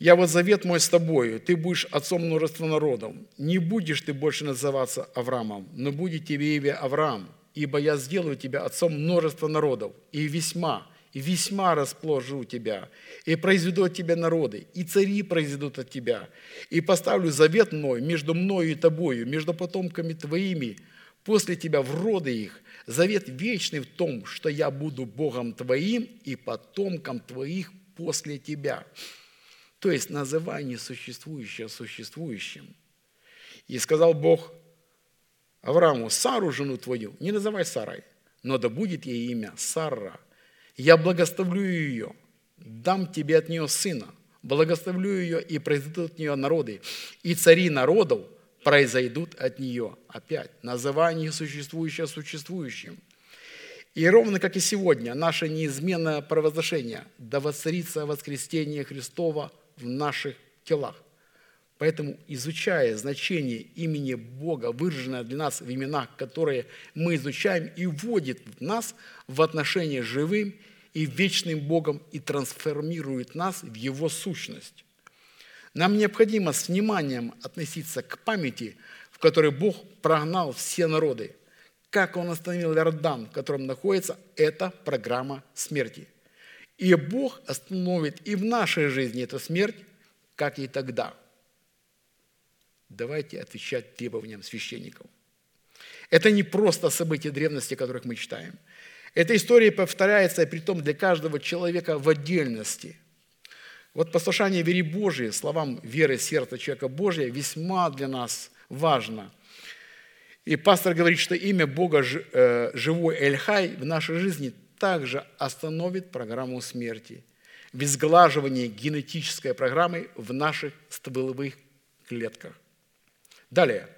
я 0.01 0.17
вот 0.17 0.29
завет 0.29 0.65
мой 0.65 0.81
с 0.81 0.89
тобою, 0.89 1.41
ты 1.41 1.57
будешь 1.57 1.87
отцом 1.87 2.27
множества 2.27 2.67
народов. 2.67 3.15
Не 3.39 3.59
будешь 3.59 4.01
ты 4.01 4.13
больше 4.13 4.45
называться 4.45 5.05
Авраамом, 5.15 5.69
но 5.73 5.93
будет 5.93 6.27
тебе 6.27 6.57
имя 6.57 6.75
Авраам, 6.75 7.29
ибо 7.55 7.79
я 7.79 7.97
сделаю 7.97 8.37
тебя 8.37 8.65
отцом 8.65 8.93
множества 8.93 9.47
народов, 9.47 9.93
и 10.11 10.27
весьма, 10.27 10.87
и 11.13 11.21
весьма 11.21 11.77
расположу 11.77 12.45
тебя, 12.45 12.89
и 13.25 13.37
произведу 13.37 13.85
от 13.85 13.95
тебя 13.95 14.17
народы, 14.17 14.67
и 14.75 14.83
цари 14.83 15.23
произведут 15.23 15.79
от 15.79 15.91
тебя, 15.91 16.29
и 16.71 16.81
поставлю 16.81 17.31
завет 17.31 17.73
мой 17.73 18.01
между 18.01 18.35
мною 18.35 18.73
и 18.73 18.75
тобою, 18.75 19.27
между 19.29 19.55
потомками 19.55 20.13
твоими, 20.13 20.77
после 21.23 21.55
тебя 21.55 21.83
в 21.83 22.03
роды 22.03 22.37
их, 22.37 22.61
завет 22.87 23.29
вечный 23.29 23.79
в 23.79 23.87
том, 23.87 24.27
что 24.27 24.49
я 24.49 24.73
буду 24.73 25.07
Богом 25.07 25.53
твоим 25.53 26.09
и 26.25 26.35
потомком 26.35 27.21
твоих 27.21 27.71
после 27.97 28.39
тебя». 28.39 28.85
То 29.85 29.91
есть 29.91 30.09
называй 30.09 30.65
несуществующее 30.65 31.69
существующим. 31.69 32.75
И 33.69 33.79
сказал 33.79 34.15
Бог 34.15 34.51
Аврааму, 35.61 36.09
Сару, 36.09 36.51
жену 36.51 36.79
твою, 36.79 37.15
не 37.21 37.33
называй 37.33 37.67
Сарой, 37.67 38.03
но 38.43 38.57
да 38.57 38.71
будет 38.71 39.05
ей 39.05 39.31
имя 39.31 39.53
Сара. 39.59 40.19
Я 40.79 40.97
благословлю 40.97 41.69
ее, 41.69 42.17
дам 42.57 43.13
тебе 43.13 43.37
от 43.37 43.51
нее 43.51 43.69
сына, 43.69 44.07
благословлю 44.43 45.21
ее 45.21 45.43
и 45.43 45.59
произойдут 45.59 46.13
от 46.13 46.19
нее 46.19 46.35
народы, 46.35 46.81
и 47.23 47.35
цари 47.35 47.69
народов 47.69 48.23
произойдут 48.65 49.35
от 49.35 49.59
нее. 49.59 49.99
Опять, 50.09 50.51
называй 50.63 51.15
несуществующее 51.15 52.07
существующим. 52.07 52.99
И 53.95 54.09
ровно 54.09 54.41
как 54.41 54.57
и 54.57 54.61
сегодня, 54.61 55.13
наше 55.13 55.47
неизменное 55.47 56.23
провозглашение– 56.23 57.05
да 57.19 57.39
воцарится 57.39 58.07
воскресение 58.07 58.83
Христова– 58.83 59.53
в 59.77 59.87
наших 59.87 60.37
телах. 60.65 60.97
Поэтому, 61.79 62.17
изучая 62.29 62.97
значение 62.97 63.59
имени 63.59 64.15
Бога, 64.15 64.73
выраженное 64.73 65.25
для 65.25 65.37
нас 65.37 65.61
в 65.61 65.71
именах, 65.71 66.09
которые 66.17 66.67
мы 66.95 67.17
изучаем, 67.17 67.71
и 67.77 67.87
вводит 67.87 68.61
нас 68.61 68.95
в 69.27 69.43
отношения 69.43 70.03
с 70.03 70.07
живым 70.07 70.55
и 70.93 71.05
вечным 71.05 71.61
Богом 71.61 72.01
и 72.13 72.21
трансформирует 72.21 73.35
нас 73.35 73.63
в 73.63 73.75
Его 73.75 74.09
сущность. 74.09 74.85
Нам 75.75 75.99
необходимо 75.99 76.53
с 76.53 76.69
вниманием 76.69 77.35
относиться 77.43 78.03
к 78.03 78.19
памяти, 78.21 78.77
в 79.11 79.19
которой 79.19 79.51
Бог 79.51 79.77
прогнал 80.01 80.53
все 80.53 80.87
народы. 80.87 81.35
Как 81.91 82.17
Он 82.17 82.31
остановил 82.31 82.75
Иордан, 82.75 83.27
в 83.27 83.33
котором 83.33 83.67
находится 83.67 84.17
эта 84.37 84.71
программа 84.85 85.43
смерти– 85.55 86.07
и 86.79 86.95
Бог 86.95 87.41
остановит 87.47 88.27
и 88.27 88.35
в 88.35 88.45
нашей 88.45 88.89
жизни 88.89 89.23
эту 89.23 89.39
смерть, 89.39 89.77
как 90.35 90.59
и 90.59 90.67
тогда. 90.67 91.15
Давайте 92.89 93.41
отвечать 93.41 93.97
требованиям 93.97 94.43
священников. 94.43 95.07
Это 96.11 96.31
не 96.31 96.43
просто 96.43 96.91
события 96.91 97.31
древности, 97.31 97.75
о 97.75 97.77
которых 97.77 98.05
мы 98.05 98.17
читаем. 98.17 98.59
Эта 99.15 99.37
история 99.37 99.71
повторяется, 99.71 100.47
при 100.47 100.59
том 100.59 100.83
для 100.83 100.95
каждого 100.95 101.39
человека 101.39 101.99
в 101.99 102.09
отдельности. 102.09 102.97
Вот 103.95 104.11
послушание 104.11 104.63
вере 104.63 104.83
Божией, 104.83 105.31
словам 105.31 105.81
веры 105.85 106.19
сердца 106.19 106.59
человека 106.59 106.89
Божия 106.89 107.31
весьма 107.31 107.91
для 107.91 108.09
нас 108.09 108.51
важно. 108.69 109.33
И 110.45 110.57
пастор 110.57 110.95
говорит, 110.95 111.21
что 111.21 111.37
имя 111.37 111.67
Бога 111.67 112.05
э, 112.05 112.71
живой 112.75 113.17
Эльхай 113.17 113.69
в 113.77 113.85
нашей 113.85 114.19
жизни 114.19 114.53
также 114.85 115.25
остановит 115.39 116.11
программу 116.11 116.61
смерти, 116.61 117.25
в 117.73 117.83
изглаживании 117.83 118.67
генетической 118.67 119.55
программы 119.55 120.11
в 120.15 120.35
наших 120.35 120.75
стволовых 120.91 121.55
клетках. 122.07 122.53
Далее. 123.51 123.89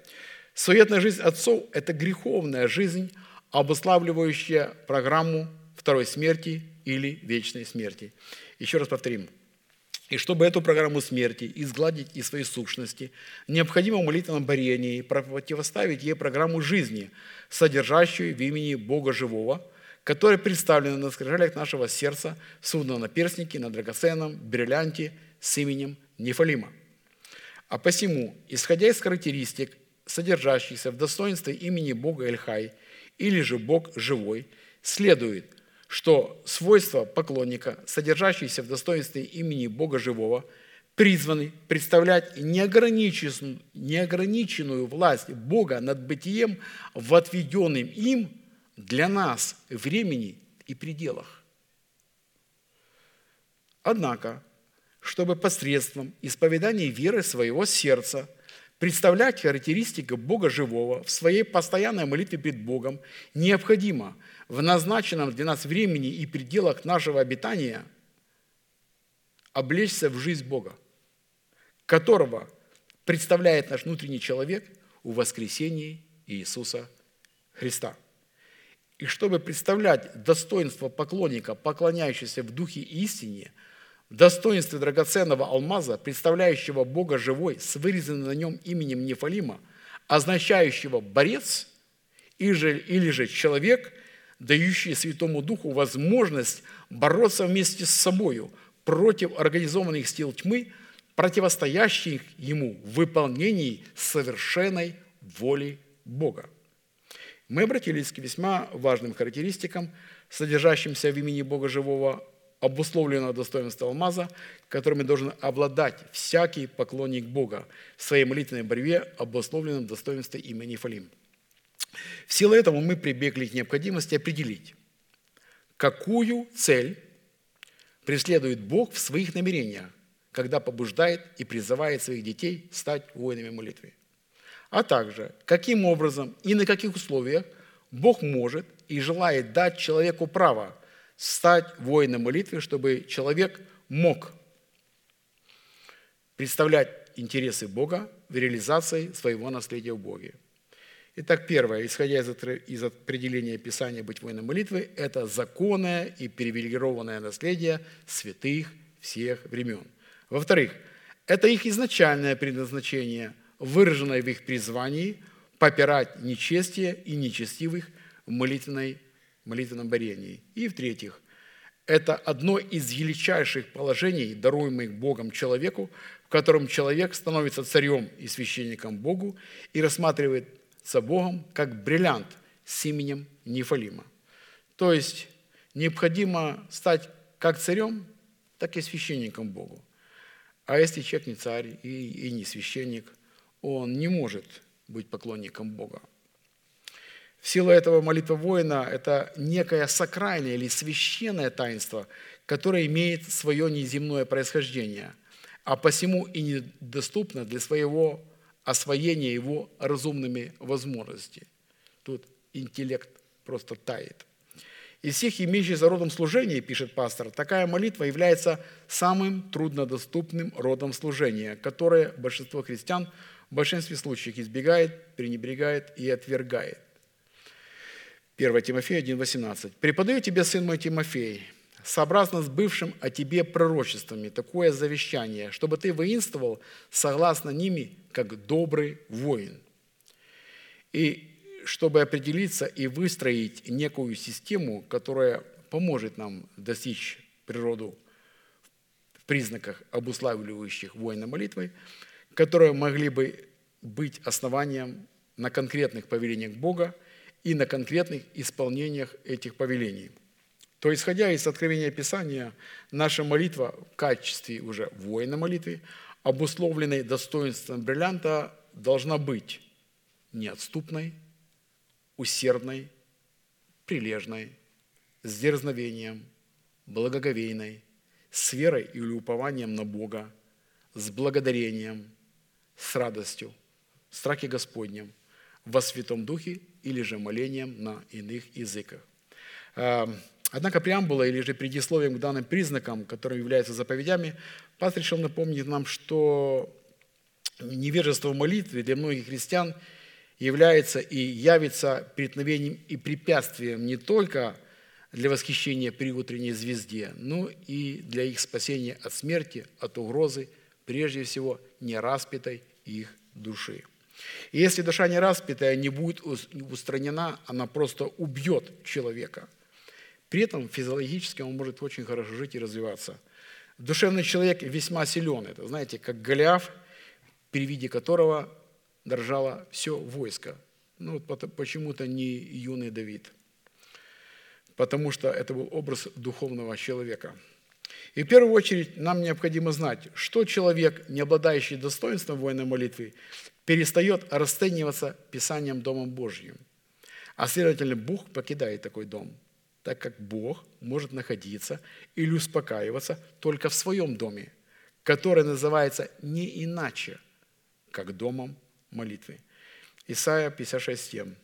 Суетная 0.53 1.01
жизнь 1.01 1.21
отцов– 1.21 1.65
это 1.73 1.91
греховная 1.91 2.69
жизнь, 2.69 3.11
обуславливающая 3.51 4.69
программу 4.87 5.49
второй 5.75 6.05
смерти 6.05 6.61
или 6.85 7.19
вечной 7.21 7.65
смерти. 7.65 8.13
Еще 8.57 8.77
раз 8.77 8.87
повторим. 8.87 9.27
И 10.09 10.15
чтобы 10.15 10.45
эту 10.45 10.61
программу 10.61 11.01
смерти 11.01 11.51
изгладить 11.53 12.15
из 12.15 12.27
своей 12.27 12.45
сущности, 12.45 13.11
необходимо 13.49 13.97
в 13.97 14.05
молитвенном 14.05 14.45
борении 14.45 15.01
противоставить 15.01 16.01
ей 16.01 16.15
программу 16.15 16.61
жизни, 16.61 17.11
содержащую 17.49 18.33
в 18.33 18.39
имени 18.39 18.75
Бога 18.75 19.11
Живого, 19.11 19.69
которая 20.07 20.37
представлена 20.37 20.95
на 20.95 21.11
скрижалях 21.11 21.55
нашего 21.55 21.89
сердца, 21.89 22.37
судно 22.61 22.97
на 22.97 23.09
перстнике, 23.09 23.59
на 23.59 23.69
драгоценном 23.69 24.37
бриллианте 24.37 25.11
с 25.41 25.57
именем 25.57 25.97
Нефалима. 26.17 26.71
А 27.67 27.77
посему, 27.77 28.33
исходя 28.47 28.87
из 28.87 29.01
характеристик, 29.01 29.77
содержащихся 30.05 30.91
в 30.91 30.97
достоинстве 30.97 31.55
имени 31.55 31.91
Бога 31.91 32.23
Эльхай, 32.23 32.71
или 33.17 33.41
же 33.41 33.57
Бог 33.59 33.89
Живой, 33.97 34.47
следует– 34.81 35.45
что 35.89 36.41
свойства 36.45 37.03
поклонника, 37.03 37.77
содержащиеся 37.85 38.61
в 38.61 38.67
достоинстве 38.67 39.23
имени 39.23 39.67
Бога 39.67 39.99
Живого, 39.99 40.45
призваны 40.95 41.51
представлять 41.67 42.37
неограниченную, 42.37 43.59
неограниченную 43.73 44.85
власть 44.85 45.29
Бога 45.29 45.81
над 45.81 46.05
бытием 46.05 46.59
в 46.93 47.13
отведенном 47.13 47.87
им 47.87 48.29
для 48.77 49.09
нас 49.09 49.57
времени 49.69 50.39
и 50.65 50.73
пределах. 50.73 51.43
Однако, 53.83 54.43
чтобы 55.01 55.35
посредством 55.35 56.13
исповедания 56.21 56.87
веры 56.87 57.23
своего 57.23 57.65
сердца 57.65 58.29
представлять 58.79 59.41
характеристики 59.41 60.13
Бога 60.13 60.49
живого 60.49 61.03
в 61.03 61.11
своей 61.11 61.43
постоянной 61.43 62.05
молитве 62.05 62.37
перед 62.37 62.63
Богом, 62.63 63.01
необходимо– 63.33 64.15
в 64.47 64.61
назначенном 64.61 65.31
для 65.31 65.45
нас 65.45 65.65
времени 65.65 66.09
и 66.09 66.25
пределах 66.25 66.85
нашего 66.85 67.19
обитания 67.19 67.85
облечься 69.53 70.09
в 70.09 70.17
жизнь 70.17 70.45
Бога, 70.45 70.75
которого 71.85 72.49
представляет 73.05 73.69
наш 73.69 73.83
внутренний 73.85 74.19
человек 74.19 74.65
в 75.03 75.15
воскресении 75.15 76.05
Иисуса 76.27 76.89
Христа. 77.53 77.95
И 78.97 79.05
чтобы 79.05 79.39
представлять 79.39 80.23
достоинство 80.23 80.89
поклонника, 80.89 81.53
поклоняющегося 81.53 82.41
в 82.41 82.51
духе 82.51 82.81
истине, 82.81 83.51
в 84.09 84.15
достоинстве 84.15 84.79
драгоценного 84.79 85.45
алмаза, 85.45 85.97
представляющего 85.97 86.83
Бога 86.83 87.17
живой, 87.17 87.59
с 87.59 87.75
вырезанным 87.75 88.27
на 88.27 88.31
нем 88.31 88.59
именем 88.63 89.05
Нефалима, 89.05 89.59
означающего 90.07 90.99
«борец» 91.01 91.67
или 92.39 93.09
же, 93.11 93.27
«человек», 93.27 93.93
дающие 94.39 94.95
Святому 94.95 95.41
Духу 95.41 95.71
возможность 95.71 96.63
бороться 96.89 97.45
вместе 97.45 97.85
с 97.85 97.89
собою 97.89 98.51
против 98.85 99.37
организованных 99.37 100.07
сил 100.07 100.31
тьмы, 100.31 100.71
противостоящих 101.15 102.21
ему 102.37 102.79
в 102.83 102.93
выполнении 102.93 103.83
совершенной 103.95 104.95
воли 105.21 105.79
Бога. 106.05 106.49
Мы 107.49 107.63
обратились 107.63 108.11
к 108.11 108.17
весьма 108.17 108.69
важным 108.73 109.13
характеристикам, 109.13 109.89
содержащимся 110.29 111.11
в 111.11 111.17
имени 111.17 111.41
Бога 111.43 111.69
Живого, 111.69 112.27
обусловленного 112.59 113.33
достоинства 113.33 113.87
алмаза, 113.87 114.29
которыми 114.67 115.03
должен 115.03 115.33
обладать 115.41 115.99
всякий 116.11 116.67
поклонник 116.67 117.25
Бога 117.25 117.67
в 117.95 118.03
своей 118.03 118.25
молитвенной 118.25 118.63
борьбе, 118.63 119.13
обусловленном 119.17 119.87
достоинстве 119.87 120.39
имени 120.39 120.75
Фалим. 120.75 121.09
В 122.25 122.33
силу 122.33 122.53
этого 122.53 122.79
мы 122.79 122.97
прибегли 122.97 123.45
к 123.45 123.53
необходимости 123.53 124.15
определить, 124.15 124.75
какую 125.77 126.47
цель 126.55 126.97
преследует 128.05 128.59
Бог 128.59 128.91
в 128.91 128.99
своих 128.99 129.35
намерениях, 129.35 129.89
когда 130.31 130.59
побуждает 130.59 131.21
и 131.37 131.43
призывает 131.43 132.01
своих 132.01 132.23
детей 132.23 132.69
стать 132.71 133.03
воинами 133.15 133.51
молитвы. 133.51 133.93
А 134.69 134.83
также, 134.83 135.33
каким 135.45 135.85
образом 135.85 136.35
и 136.43 136.55
на 136.55 136.65
каких 136.65 136.95
условиях 136.95 137.45
Бог 137.91 138.21
может 138.21 138.65
и 138.87 138.99
желает 138.99 139.53
дать 139.53 139.77
человеку 139.77 140.27
право 140.27 140.75
стать 141.15 141.65
воином 141.79 142.23
молитвы, 142.23 142.59
чтобы 142.61 143.05
человек 143.07 143.59
мог 143.89 144.33
представлять 146.35 146.89
интересы 147.15 147.67
Бога 147.67 148.11
в 148.29 148.35
реализации 148.35 149.11
своего 149.13 149.49
наследия 149.49 149.93
в 149.93 149.97
Боге. 149.97 150.35
Итак, 151.15 151.47
первое, 151.47 151.83
исходя 151.85 152.19
из 152.19 152.83
определения 152.83 153.57
Писания 153.57 154.03
«быть 154.03 154.21
воином 154.21 154.45
молитвы», 154.45 154.91
это 154.95 155.25
законное 155.25 156.05
и 156.05 156.27
привилегированное 156.27 157.19
наследие 157.19 157.79
святых 158.05 158.67
всех 158.99 159.43
времен. 159.45 159.87
Во-вторых, 160.29 160.73
это 161.25 161.47
их 161.47 161.65
изначальное 161.65 162.35
предназначение, 162.35 163.33
выраженное 163.59 164.21
в 164.21 164.27
их 164.27 164.45
призвании 164.45 165.23
попирать 165.59 166.21
нечестие 166.21 166.95
и 167.05 167.15
нечестивых 167.15 167.89
в 168.25 168.31
молитвенной, 168.31 168.99
молитвенном 169.45 169.89
борении. 169.89 170.41
И 170.55 170.67
в-третьих, 170.67 171.19
это 171.85 172.15
одно 172.15 172.59
из 172.59 172.91
величайших 172.91 173.71
положений, 173.71 174.35
даруемых 174.35 174.93
Богом 174.93 175.31
человеку, 175.31 175.89
в 176.25 176.29
котором 176.29 176.67
человек 176.67 177.15
становится 177.15 177.63
царем 177.63 178.09
и 178.19 178.27
священником 178.27 178.97
Богу 178.97 179.37
и 179.73 179.81
рассматривает 179.81 180.47
за 180.83 181.01
Богом, 181.01 181.45
как 181.53 181.83
бриллиант 181.83 182.27
с 182.65 182.85
именем 182.85 183.25
Нефалима. 183.45 184.03
То 184.75 184.93
есть 184.93 185.27
необходимо 185.73 186.67
стать 186.69 187.09
как 187.39 187.57
царем, 187.57 188.05
так 188.57 188.75
и 188.75 188.81
священником 188.81 189.49
Богу. 189.49 189.83
А 190.65 190.79
если 190.79 191.01
человек 191.01 191.27
не 191.27 191.35
царь 191.35 191.79
и, 191.83 192.27
и 192.27 192.31
не 192.31 192.43
священник, 192.43 193.13
он 193.61 193.93
не 193.93 194.07
может 194.07 194.45
быть 194.87 195.09
поклонником 195.09 195.71
Бога. 195.71 196.01
В 197.39 197.47
силу 197.47 197.69
этого 197.69 198.01
молитва 198.01 198.35
воина– 198.35 198.87
это 198.91 199.31
некое 199.37 199.87
сакральное 199.87 200.55
или 200.55 200.67
священное 200.67 201.49
таинство, 201.49 202.07
которое 202.45 202.85
имеет 202.87 203.29
свое 203.29 203.69
неземное 203.69 204.25
происхождение, 204.25 205.13
а 205.63 205.75
посему 205.75 206.25
и 206.25 206.41
недоступно 206.41 207.45
для 207.45 207.59
своего 207.59 208.23
освоение 208.63 209.33
его 209.33 209.69
разумными 209.79 210.53
возможностями. 210.59 211.47
Тут 212.03 212.25
интеллект 212.53 213.09
просто 213.45 213.75
тает. 213.75 214.25
Из 215.03 215.15
всех 215.15 215.39
имеющихся 215.39 215.87
родом 215.87 216.09
служения, 216.09 216.59
пишет 216.59 216.93
пастор, 216.93 217.29
такая 217.29 217.67
молитва 217.67 218.03
является 218.03 218.59
самым 218.87 219.43
труднодоступным 219.51 220.53
родом 220.57 220.91
служения, 220.91 221.55
которое 221.55 222.09
большинство 222.17 222.63
христиан 222.63 223.07
в 223.49 223.55
большинстве 223.55 223.95
случаев 223.95 224.37
избегает, 224.37 225.15
пренебрегает 225.15 225.93
и 225.97 226.09
отвергает. 226.09 226.79
1 228.37 228.61
Тимофея 228.61 229.01
1,18. 229.01 229.73
«Преподаю 229.79 230.21
тебе, 230.21 230.43
сын 230.43 230.65
мой 230.65 230.77
Тимофей, 230.77 231.43
сообразно 231.83 232.41
с 232.41 232.49
бывшим 232.49 232.93
о 232.99 233.09
тебе 233.09 233.43
пророчествами, 233.43 234.29
такое 234.29 234.71
завещание, 234.71 235.51
чтобы 235.51 235.77
ты 235.77 235.93
воинствовал 235.93 236.59
согласно 236.91 237.49
ними, 237.49 237.97
как 238.11 238.45
добрый 238.45 238.99
воин. 239.09 239.59
И 240.93 241.33
чтобы 241.65 242.01
определиться 242.01 242.65
и 242.65 242.87
выстроить 242.87 243.67
некую 243.69 244.15
систему, 244.15 244.81
которая 244.83 245.39
поможет 245.69 246.17
нам 246.17 246.47
достичь 246.57 247.19
природу 247.45 247.97
в 249.13 249.23
признаках, 249.25 249.81
обуславливающих 249.91 250.95
воина 250.95 251.27
молитвы, 251.27 251.71
которые 252.37 252.71
могли 252.71 253.09
бы 253.09 253.49
быть 253.81 254.21
основанием 254.23 255.07
на 255.37 255.49
конкретных 255.49 256.07
повелениях 256.07 256.53
Бога 256.53 256.95
и 257.43 257.53
на 257.53 257.65
конкретных 257.65 258.23
исполнениях 258.35 259.15
этих 259.25 259.55
повелений– 259.55 260.11
то, 260.79 260.93
исходя 260.93 261.31
из 261.31 261.47
откровения 261.47 261.89
Писания, 261.89 262.53
наша 262.91 263.23
молитва 263.23 263.75
в 263.91 263.95
качестве 263.95 264.61
уже 264.61 264.91
воина 264.97 265.35
молитвы, 265.35 265.81
обусловленной 266.23 267.03
достоинством 267.03 267.81
бриллианта, 267.81 268.53
должна 268.73 269.17
быть 269.17 269.59
неотступной, 270.33 271.15
усердной, 272.15 272.89
прилежной, 273.87 274.51
с 275.23 275.39
дерзновением, 275.39 276.23
благоговейной, 276.85 277.83
с 278.29 278.53
верой 278.53 278.87
или 278.93 279.13
упованием 279.13 279.73
на 279.73 279.83
Бога, 279.83 280.31
с 280.93 281.09
благодарением, 281.09 282.11
с 282.77 282.95
радостью, 282.95 283.53
в 284.09 284.15
страхе 284.15 284.47
Господнем, 284.47 285.11
во 285.65 285.81
Святом 285.81 286.25
Духе 286.25 286.61
или 286.83 287.01
же 287.01 287.17
молением 287.17 287.83
на 287.83 288.03
иных 288.11 288.55
языках. 288.55 289.01
А, 289.75 290.09
однако 290.51 290.79
преамбула 290.79 291.23
или 291.23 291.41
же 291.41 291.53
предисловием 291.53 292.15
к 292.15 292.19
данным 292.19 292.45
признакам, 292.45 293.03
которые 293.05 293.39
являются 293.39 293.73
заповедями, 293.73 294.35
пастор 294.77 295.03
решил 295.03 295.17
напомнить 295.17 295.65
нам, 295.65 295.85
что 295.85 296.73
невежество 297.59 298.29
в 298.29 298.35
молитве 298.35 298.83
для 298.83 298.95
многих 298.95 299.25
христиан 299.25 299.73
является 300.39 300.99
и 300.99 301.17
явится 301.17 302.11
преткновением 302.15 302.79
и 302.87 302.95
препятствием 302.95 303.85
не 303.85 303.97
только 303.97 304.55
для 305.11 305.29
восхищения 305.29 305.91
при 305.91 306.11
утренней 306.11 306.51
звезде, 306.51 307.11
но 307.15 307.49
и 307.65 308.01
для 308.03 308.23
их 308.23 308.39
спасения 308.39 308.97
от 309.01 309.13
смерти, 309.13 309.65
от 309.79 309.97
угрозы, 309.97 310.49
прежде 310.87 311.23
всего, 311.23 311.59
нераспятой 311.81 312.63
их 312.85 313.13
души. 313.35 313.83
И 314.51 314.59
если 314.59 314.81
душа 314.81 315.07
нераспятая 315.07 315.75
не 315.75 315.89
будет 315.89 316.21
устранена, 316.21 317.39
она 317.45 317.67
просто 317.67 318.05
убьет 318.05 318.83
человека. 318.83 319.47
При 320.29 320.41
этом 320.41 320.67
физиологически 320.69 321.41
он 321.41 321.55
может 321.57 321.83
очень 321.83 322.05
хорошо 322.05 322.33
жить 322.33 322.55
и 322.55 322.59
развиваться. 322.59 323.19
Душевный 323.77 324.23
человек 324.23 324.63
весьма 324.63 325.05
силен. 325.05 325.45
Это, 325.45 325.67
знаете, 325.67 325.99
как 325.99 326.21
Голиаф, 326.21 326.71
при 327.51 327.65
виде 327.65 327.89
которого 327.89 328.49
дрожало 329.05 329.67
все 329.71 329.97
войско. 329.97 330.57
Ну, 330.99 331.19
почему-то 331.19 332.07
не 332.07 332.23
юный 332.23 332.91
Давид. 332.91 333.31
Потому 334.77 335.11
что 335.11 335.29
это 335.29 335.53
был 335.53 335.67
образ 335.71 336.07
духовного 336.15 336.77
человека. 336.77 337.35
И 338.15 338.23
в 338.23 338.27
первую 338.27 338.51
очередь 338.51 338.97
нам 338.97 339.21
необходимо 339.21 339.71
знать, 339.71 340.07
что 340.13 340.43
человек, 340.43 341.07
не 341.09 341.21
обладающий 341.21 341.77
достоинством 341.77 342.39
воинной 342.39 342.65
молитвы, 342.65 343.13
перестает 343.65 344.25
расцениваться 344.31 345.15
Писанием 345.29 345.81
Домом 345.81 346.09
Божьим. 346.09 346.57
А 347.35 347.47
следовательно, 347.47 347.95
Бог 347.95 348.31
покидает 348.31 348.81
такой 348.81 349.05
дом, 349.05 349.37
так 349.83 349.99
как 349.99 350.19
Бог 350.19 350.65
может 350.79 351.11
находиться 351.11 351.79
или 352.15 352.31
успокаиваться 352.31 353.23
только 353.39 353.69
в 353.69 353.73
своем 353.73 354.17
доме, 354.17 354.51
который 355.03 355.43
называется 355.43 356.09
не 356.21 356.63
иначе, 356.63 357.19
как 357.91 358.17
домом 358.17 358.57
молитвы. 358.89 359.39
Исайя 360.07 360.49
56:7. 360.49 361.35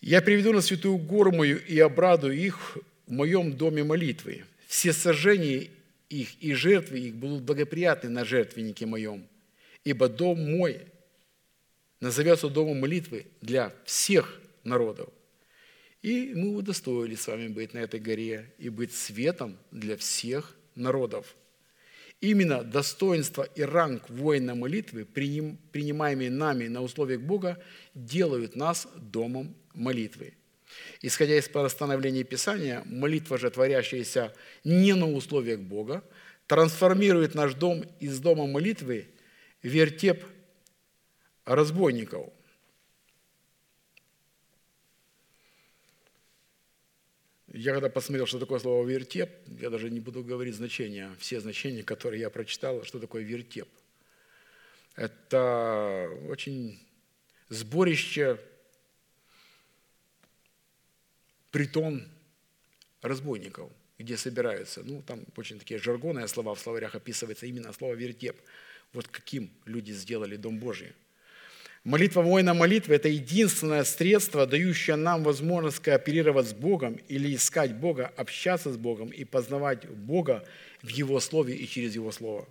«Я 0.00 0.22
приведу 0.22 0.52
на 0.52 0.62
святую 0.62 0.96
гору 0.96 1.32
мою 1.32 1.58
и 1.58 1.78
обрадую 1.78 2.34
их 2.34 2.78
в 3.06 3.12
моем 3.12 3.52
доме 3.52 3.84
молитвы. 3.84 4.44
Все 4.70 4.92
сожжения 4.92 5.68
их 6.08 6.40
и 6.40 6.54
жертвы 6.54 7.00
их 7.00 7.16
будут 7.16 7.42
благоприятны 7.42 8.08
на 8.08 8.24
жертвеннике 8.24 8.86
моем, 8.86 9.26
ибо 9.82 10.08
дом 10.08 10.48
мой 10.48 10.82
назовется 11.98 12.48
домом 12.48 12.78
молитвы 12.78 13.26
для 13.40 13.74
всех 13.84 14.40
народов. 14.62 15.08
И 16.02 16.34
мы 16.36 16.54
удостоили 16.54 17.16
с 17.16 17.26
вами 17.26 17.48
быть 17.48 17.74
на 17.74 17.78
этой 17.78 17.98
горе 17.98 18.54
и 18.58 18.68
быть 18.68 18.94
светом 18.94 19.58
для 19.72 19.96
всех 19.96 20.54
народов. 20.76 21.34
Именно 22.20 22.62
достоинство 22.62 23.42
и 23.42 23.62
ранг 23.62 24.08
воина 24.08 24.54
молитвы, 24.54 25.04
принимаемые 25.04 26.30
нами 26.30 26.68
на 26.68 26.80
условиях 26.80 27.22
Бога, 27.22 27.60
делают 27.92 28.54
нас 28.54 28.86
домом 28.94 29.56
молитвы. 29.74 30.34
Исходя 31.02 31.36
из 31.36 31.48
постановления 31.48 32.24
Писания, 32.24 32.82
молитва 32.86 33.38
же, 33.38 33.50
творящаяся 33.50 34.34
не 34.64 34.94
на 34.94 35.10
условиях 35.10 35.60
Бога, 35.60 36.04
трансформирует 36.46 37.34
наш 37.34 37.54
дом 37.54 37.84
из 38.00 38.18
дома 38.18 38.46
молитвы 38.46 39.06
в 39.62 39.66
вертеп 39.68 40.24
разбойников. 41.44 42.32
Я 47.52 47.72
когда 47.72 47.88
посмотрел, 47.88 48.26
что 48.26 48.38
такое 48.38 48.60
слово 48.60 48.86
«вертеп», 48.86 49.28
я 49.60 49.70
даже 49.70 49.90
не 49.90 49.98
буду 49.98 50.22
говорить 50.22 50.54
значения, 50.54 51.10
все 51.18 51.40
значения, 51.40 51.82
которые 51.82 52.20
я 52.20 52.30
прочитал, 52.30 52.84
что 52.84 53.00
такое 53.00 53.24
вертеп. 53.24 53.68
Это 54.94 56.08
очень 56.28 56.80
сборище, 57.48 58.38
притон 61.50 62.08
разбойников, 63.02 63.70
где 63.98 64.16
собираются. 64.16 64.82
Ну, 64.84 65.02
там 65.02 65.24
очень 65.36 65.58
такие 65.58 65.78
жаргонные 65.78 66.28
слова 66.28 66.54
в 66.54 66.60
словарях 66.60 66.94
описывается 66.94 67.46
именно 67.46 67.72
слово 67.72 67.94
«вертеп». 67.94 68.40
Вот 68.92 69.08
каким 69.08 69.50
люди 69.66 69.92
сделали 69.92 70.36
Дом 70.36 70.58
Божий– 70.58 70.92
Молитва 71.84 72.20
воина 72.20 72.52
молитвы– 72.52 72.94
это 72.96 73.08
единственное 73.08 73.84
средство, 73.84 74.46
дающее 74.46 74.96
нам 74.96 75.24
возможность 75.24 75.78
кооперировать 75.78 76.48
с 76.48 76.52
Богом 76.52 77.00
или 77.08 77.34
искать 77.34 77.74
Бога, 77.74 78.12
общаться 78.18 78.70
с 78.70 78.76
Богом 78.76 79.08
и 79.08 79.24
познавать 79.24 79.88
Бога 79.88 80.46
в 80.82 80.88
Его 80.88 81.18
Слове 81.20 81.54
и 81.54 81.66
через 81.66 81.94
Его 81.94 82.12
Слово. 82.12 82.46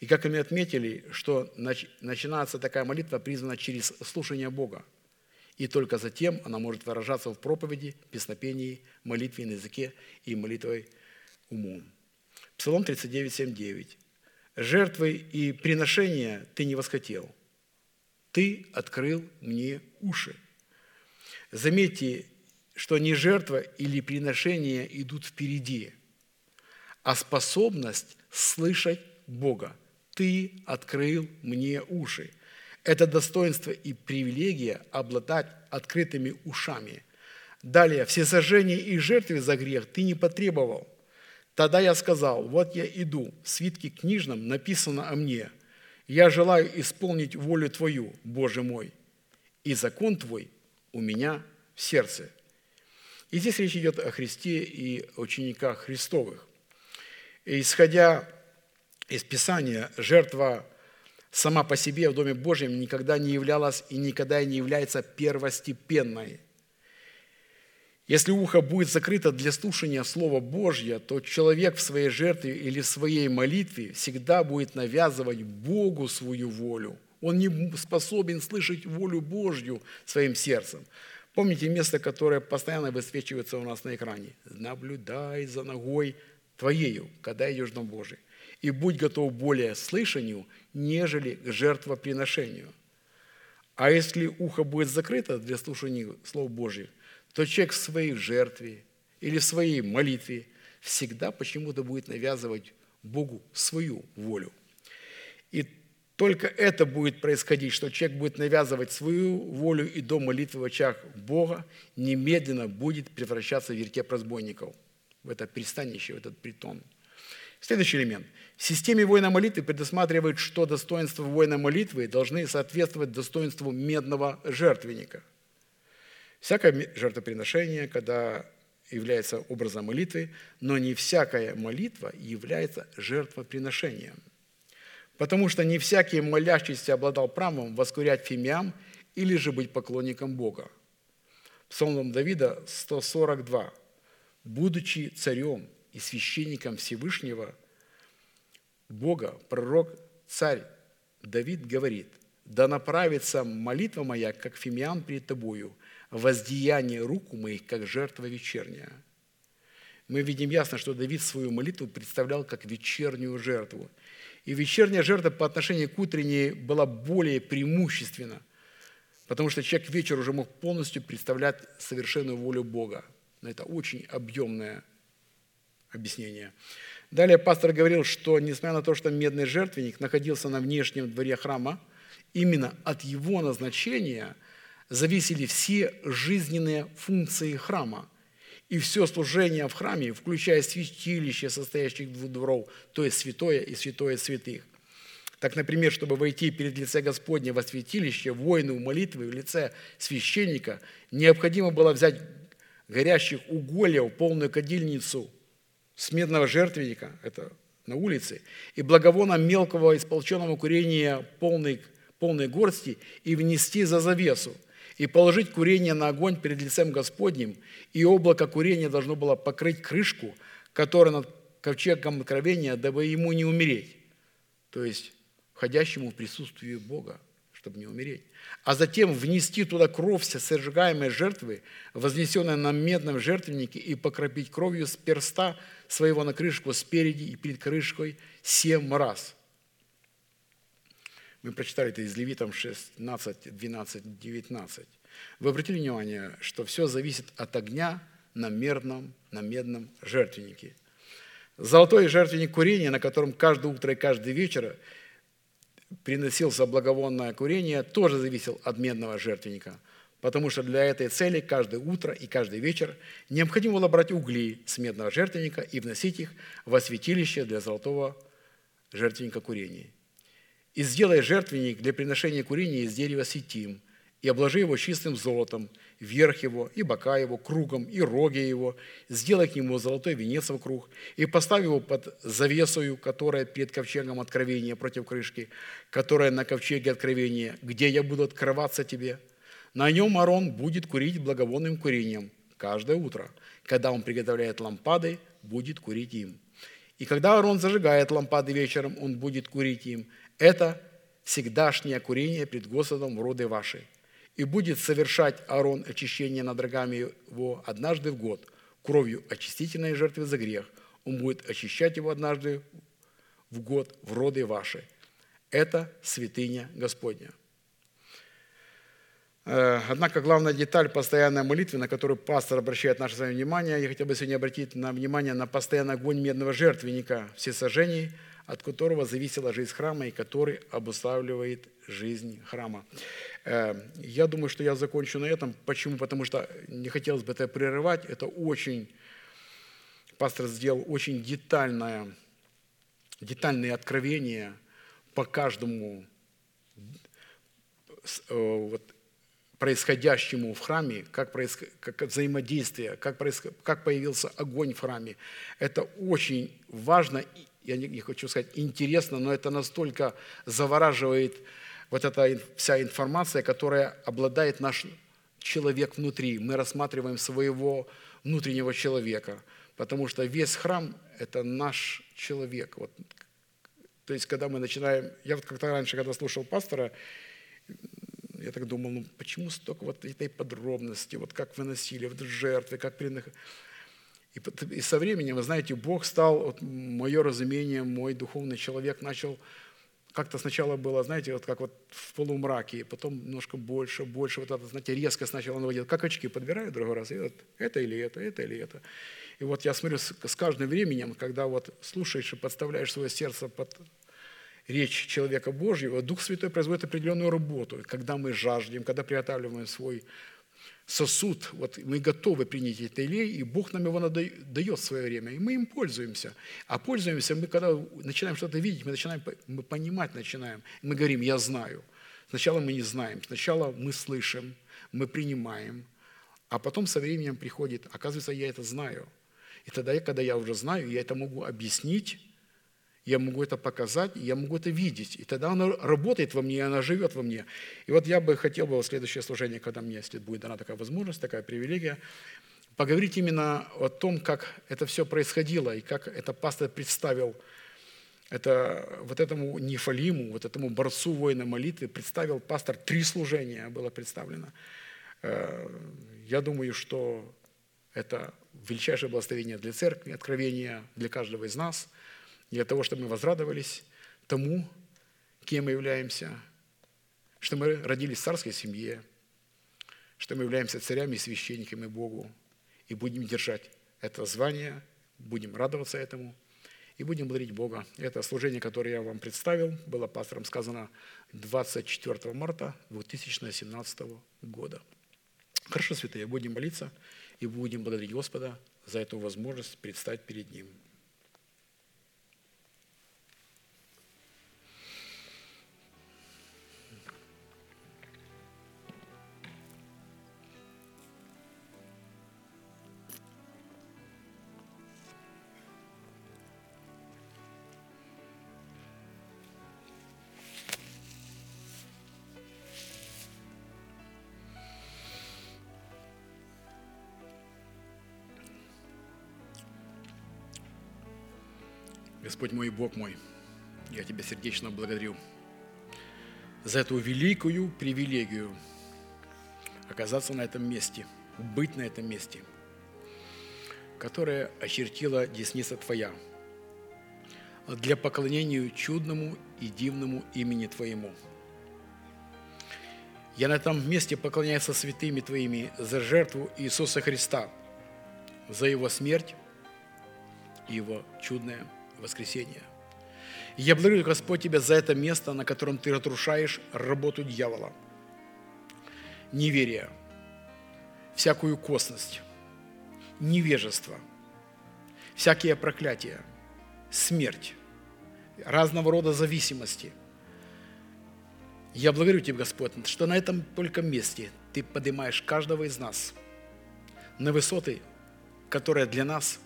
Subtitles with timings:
[0.00, 4.84] И как мы отметили, что начинается такая молитва призвана через слушание Бога.
[5.60, 9.92] И только затем она может выражаться в проповеди, песнопении, молитве на языке
[10.24, 10.88] и молитвой
[11.50, 11.84] умом.
[12.56, 13.98] Псалом 39, 7, 9.
[14.56, 17.30] «Жертвы и приношения ты не восхотел,
[18.32, 20.34] ты открыл мне уши.
[21.52, 22.24] Заметьте,
[22.74, 25.92] что не жертва или приношение идут впереди,
[27.02, 29.76] а способность слышать Бога.
[30.14, 32.30] Ты открыл мне уши.
[32.84, 37.04] Это достоинство и привилегия обладать открытыми ушами.
[37.62, 40.88] Далее, все сожжения и жертвы за грех ты не потребовал.
[41.54, 45.50] Тогда я сказал, вот я иду, в свитке книжном написано о мне–
[46.10, 48.92] я желаю исполнить волю Твою, Боже мой,
[49.62, 50.50] и закон Твой
[50.92, 51.40] у меня
[51.76, 52.28] в сердце.
[53.30, 56.48] И здесь речь идет о Христе и учениках Христовых.
[57.44, 58.28] И исходя
[59.06, 60.66] из Писания, жертва
[61.30, 66.40] сама по себе в Доме Божьем никогда не являлась и никогда не является первостепенной–
[68.10, 72.86] если ухо будет закрыто для слушания Слова Божьего, то человек в своей жертве или в
[72.86, 76.98] своей молитве всегда будет навязывать Богу свою волю.
[77.20, 80.84] Он не способен слышать волю Божью своим сердцем.
[81.34, 84.30] Помните место, которое постоянно высвечивается у нас на экране?
[84.44, 86.16] «Наблюдай за ногой
[86.56, 88.18] твоею, когда идешь Дом Божий,
[88.60, 92.72] и будь готов более слышанию, нежели к жертвоприношению».
[93.80, 96.90] А если ухо будет закрыто для слушания Слов Божьих,
[97.32, 98.84] то человек в своей жертве
[99.22, 100.46] или в своей молитве
[100.82, 104.52] всегда почему-то будет навязывать Богу свою волю.
[105.50, 105.64] И
[106.16, 111.02] только это будет происходить, что человек будет навязывать свою волю и до молитвы в очах
[111.14, 111.64] Бога,
[111.96, 114.74] немедленно будет превращаться в вертеп разбойников,
[115.22, 116.82] в это пристанище, в этот притон.
[117.60, 118.26] Следующий элемент.
[118.60, 125.22] В системе воина молитвы предусматривает, что достоинства воина молитвы должны соответствовать достоинству медного жертвенника.
[126.40, 128.44] Всякое жертвоприношение, когда
[128.90, 130.28] является образом молитвы,
[130.60, 134.16] но не всякая молитва является жертвоприношением.
[135.16, 138.74] Потому что не всякий молящийся обладал правом воскурять фимиам
[139.14, 140.70] или же быть поклонником Бога.
[141.70, 143.72] Псалмом Давида 142.
[144.44, 147.54] «Будучи царем и священником Всевышнего,
[148.90, 149.88] Бога, пророк,
[150.26, 150.66] царь
[151.22, 152.08] Давид говорит,
[152.44, 155.72] «Да направится молитва моя, как фимиам перед тобою,
[156.10, 158.90] воздеяние руку моих, как жертва вечерняя».
[160.08, 163.88] Мы видим ясно, что Давид свою молитву представлял как вечернюю жертву.
[164.44, 168.42] И вечерняя жертва по отношению к утренней была более преимущественна,
[169.28, 173.04] потому что человек вечер уже мог полностью представлять совершенную волю Бога.
[173.40, 174.82] Но это очень объемное
[175.90, 176.52] объяснение.
[177.10, 181.80] Далее пастор говорил, что несмотря на то, что медный жертвенник находился на внешнем дворе храма,
[182.34, 184.36] именно от его назначения
[184.90, 188.08] зависели все жизненные функции храма.
[188.68, 193.74] И все служение в храме, включая святилище, состоящее из двух дворов, то есть святое и
[193.74, 194.62] святое святых.
[195.40, 200.80] Так, например, чтобы войти перед лице Господня во святилище, воину молитвы в лице священника,
[201.10, 202.20] необходимо было взять
[202.86, 205.28] горящих угольев, полную кадильницу–
[206.00, 207.52] с медного жертвенника, это
[207.84, 208.40] на улице,
[208.74, 211.82] и благовона мелкого исполченного курения полной,
[212.18, 214.56] полной горсти и внести за завесу,
[214.96, 217.54] и положить курение на огонь перед лицем Господним,
[217.92, 220.34] и облако курения должно было покрыть крышку,
[220.72, 221.28] которая над
[221.60, 223.94] ковчегом откровения, дабы ему не умереть,
[224.70, 225.12] то есть
[225.52, 227.20] входящему в присутствие Бога,
[227.60, 228.22] чтобы не умереть
[228.64, 231.62] а затем внести туда кровь сожигаемой жертвы,
[231.94, 235.58] вознесенной на медном жертвеннике, и покропить кровью с перста
[235.88, 239.34] своего на крышку спереди и перед крышкой семь раз.
[241.42, 244.86] Мы прочитали это из Левитам 16, 12, 19.
[245.40, 248.02] Вы обратили внимание, что все зависит от огня
[248.34, 250.74] на медном, на медном жертвеннике.
[251.56, 254.76] Золотой жертвенник курения, на котором каждое утро и каждый вечер
[256.04, 259.78] приносился благовонное курение, тоже зависел от медного жертвенника,
[260.20, 262.96] потому что для этой цели каждое утро и каждый вечер
[263.28, 266.32] необходимо было брать угли с медного жертвенника и вносить их
[266.64, 268.16] во святилище для золотого
[268.92, 269.86] жертвенника курения.
[270.74, 273.80] «И сделай жертвенник для приношения курения из дерева сетим,
[274.22, 278.76] и обложи его чистым золотом, верх его, и бока его, кругом, и роги его,
[279.08, 284.76] сделай к нему золотой венец вокруг, и поставь его под завесою, которая перед ковчегом откровения
[284.76, 285.48] против крышки,
[285.90, 289.18] которая на ковчеге откровения, где я буду открываться тебе.
[289.72, 293.30] На нем Арон будет курить благовонным курением каждое утро.
[293.64, 296.38] Когда он приготовляет лампады, будет курить им.
[296.98, 300.08] И когда Арон зажигает лампады вечером, он будет курить им.
[300.38, 300.82] Это
[301.24, 303.86] всегдашнее курение пред Господом в роды вашей
[304.40, 308.42] и будет совершать Аарон очищение над рогами его однажды в год
[308.82, 310.64] кровью очистительной жертвы за грех.
[311.04, 312.62] Он будет очищать его однажды
[313.50, 314.88] в год в роды ваши.
[315.50, 317.32] Это святыня Господня.
[319.44, 323.88] Э, однако главная деталь постоянной молитвы, на которую пастор обращает наше с вами внимание, я
[323.88, 328.10] хотел бы сегодня обратить на внимание на постоянный огонь медного жертвенника всесожжений,
[328.46, 332.86] от которого зависела жизнь храма и который обуславливает жизнь храма.
[333.44, 335.54] Э, я думаю, что я закончу на этом.
[335.66, 335.96] Почему?
[335.96, 338.04] Потому что не хотелось бы это прерывать.
[338.04, 338.88] Это очень,
[340.18, 342.14] пастор сделал очень детальное,
[343.20, 344.54] детальные откровения
[345.14, 346.04] по каждому
[348.28, 348.94] э, вот,
[349.58, 351.68] происходящему в храме, как, происход...
[351.80, 353.54] как взаимодействие, как, происход...
[353.62, 355.16] как появился огонь в храме.
[355.58, 357.24] Это очень важно,
[357.64, 360.14] я не, не хочу сказать интересно, но это настолько
[360.46, 361.36] завораживает
[361.90, 364.86] вот эта вся информация, которая обладает наш
[365.38, 366.38] человек внутри.
[366.38, 367.88] Мы рассматриваем своего
[368.24, 369.42] внутреннего человека,
[369.76, 372.76] потому что весь храм– это наш человек.
[372.76, 372.90] Вот.
[374.04, 375.10] То есть, когда мы начинаем…
[375.24, 376.92] Я вот как-то раньше, когда слушал пастора,
[378.34, 382.96] я так думал, ну почему столько вот этой подробности, вот как выносили, вот жертвы, как
[382.96, 383.34] приносили.
[384.70, 389.38] И, со временем, вы знаете, Бог стал, вот, мое разумение, мой духовный человек начал
[390.12, 394.66] как-то сначала было, знаете, вот как вот в полумраке, потом немножко больше, больше, вот это,
[394.66, 398.42] знаете, резко сначала наводил, как очки подбираю другой раз, и вот это или это, это
[398.42, 398.82] или это.
[399.38, 403.48] И вот я смотрю, с, с каждым временем, когда вот слушаешь и подставляешь свое сердце
[403.48, 403.76] под
[404.68, 407.82] речь человека Божьего, Дух Святой производит определенную работу.
[407.86, 410.02] Когда мы жаждем, когда приготавливаем свой
[410.86, 415.32] сосуд, вот мы готовы принять этот елей, и Бог нам его дает в свое время,
[415.32, 416.34] и мы им пользуемся.
[416.66, 421.38] А пользуемся мы, когда начинаем что-то видеть, мы начинаем мы понимать, начинаем, мы говорим, я
[421.38, 421.84] знаю.
[422.28, 424.54] Сначала мы не знаем, сначала мы слышим,
[424.92, 425.84] мы принимаем,
[426.48, 429.08] А потом со временем приходит, оказывается, я это знаю.
[429.66, 432.18] И тогда, когда я уже знаю, я это могу объяснить,
[433.10, 435.16] я могу это показать, я могу это видеть.
[435.16, 437.44] И тогда оно работает во мне, оно живет во мне.
[437.86, 440.76] И вот я бы хотел бы в следующее служение, когда мне, если будет дана такая
[440.76, 441.98] возможность, такая привилегия,
[442.76, 447.34] поговорить именно о том, как это все происходило, и как это пастор представил
[448.30, 454.52] это вот этому Нефалиму, вот этому борцу воина молитвы представил пастор, три служения было представлено.
[455.22, 455.68] Э,
[456.28, 457.24] я думаю, что
[457.92, 458.32] это
[458.68, 461.88] величайшее благословение для церкви, откровение для каждого из нас,
[462.50, 463.82] для того, чтобы мы возрадовались
[464.26, 464.68] тому,
[465.44, 466.38] кем мы являемся,
[467.38, 469.02] что мы родились в царской семье,
[470.18, 472.30] что мы являемся царями и священниками Богу,
[472.88, 473.70] и будем держать
[474.00, 474.82] это звание,
[475.18, 476.34] будем радоваться этому–
[477.00, 477.86] и будем благодарить Бога.
[477.96, 480.90] Это служение, которое я вам представил, было пастором сказано
[481.32, 484.02] 24 марта 2017
[484.42, 484.82] года.
[485.70, 486.92] Хорошо, святые, будем молиться
[487.38, 490.66] и будем благодарить Господа за эту возможность предстать перед Ним.
[522.50, 523.16] Господь мой и Бог мой,
[523.92, 525.16] я Тебя сердечно благодарю
[526.64, 528.50] за эту великую привилегию
[529.88, 531.06] оказаться на этом месте,
[531.38, 532.40] быть на этом месте,
[534.00, 536.10] которое очертила десница Твоя
[537.68, 541.12] для поклонения чудному и дивному имени Твоему.
[543.36, 547.48] Я на этом месте поклоняюсь святыми Твоими за жертву Иисуса Христа,
[548.48, 549.36] за Его смерть
[550.68, 551.64] и Его чудное
[552.00, 552.62] воскресения.
[553.56, 557.72] я благодарю, Господь, Тебя за это место, на котором Ты разрушаешь работу дьявола.
[559.32, 559.88] Неверие,
[561.14, 562.20] всякую косность,
[563.20, 563.98] невежество,
[565.14, 566.20] всякие проклятия,
[566.90, 567.54] смерть,
[568.44, 569.92] разного рода зависимости.
[571.74, 576.14] Я благодарю Тебя, Господь, что на этом только месте Ты поднимаешь каждого из нас
[577.18, 577.82] на высоты,
[578.48, 579.38] которые для нас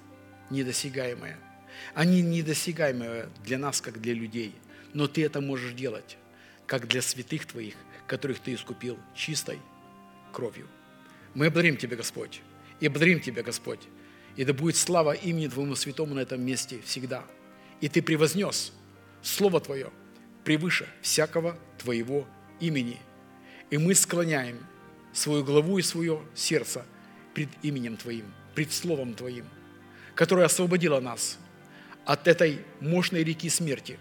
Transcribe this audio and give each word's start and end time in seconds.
недосягаемые– 0.50 1.36
они 1.94 2.22
недосягаемы 2.22 3.28
для 3.44 3.58
нас, 3.58 3.80
как 3.80 4.00
для 4.00 4.14
людей, 4.14 4.54
но 4.92 5.06
ты 5.06 5.24
это 5.24 5.40
можешь 5.40 5.72
делать, 5.72 6.16
как 6.66 6.88
для 6.88 7.02
святых 7.02 7.46
твоих, 7.46 7.74
которых 8.06 8.40
ты 8.40 8.54
искупил 8.54 8.98
чистой 9.14 9.58
кровью. 10.32 10.68
Мы 11.34 11.46
благодарим 11.46 11.76
Тебя, 11.76 11.96
Господь, 11.96 12.40
и 12.80 12.88
благодарим 12.88 13.20
Тебя, 13.20 13.42
Господь, 13.42 13.80
и 14.36 14.44
да 14.44 14.52
будет 14.52 14.76
слава 14.76 15.12
имени 15.12 15.48
Твоему 15.48 15.74
Святому 15.74 16.14
на 16.14 16.20
этом 16.20 16.40
месте 16.40 16.80
всегда. 16.84 17.24
И 17.80 17.88
Ты 17.88 18.02
превознес 18.02 18.72
Слово 19.22 19.60
Твое 19.60 19.90
превыше 20.44 20.86
всякого 21.02 21.58
Твоего 21.78 22.26
имени. 22.60 22.98
И 23.70 23.78
мы 23.78 23.94
склоняем 23.94 24.58
свою 25.12 25.44
главу 25.44 25.78
и 25.78 25.82
свое 25.82 26.20
сердце 26.34 26.84
пред 27.34 27.48
именем 27.62 27.96
Твоим, 27.96 28.26
пред 28.54 28.72
Словом 28.72 29.14
Твоим, 29.14 29.46
которое 30.14 30.46
освободило 30.46 31.00
нас 31.00 31.38
от 32.04 32.28
этой 32.28 32.64
мощной 32.80 33.24
реки 33.24 33.48
смерти. 33.48 33.98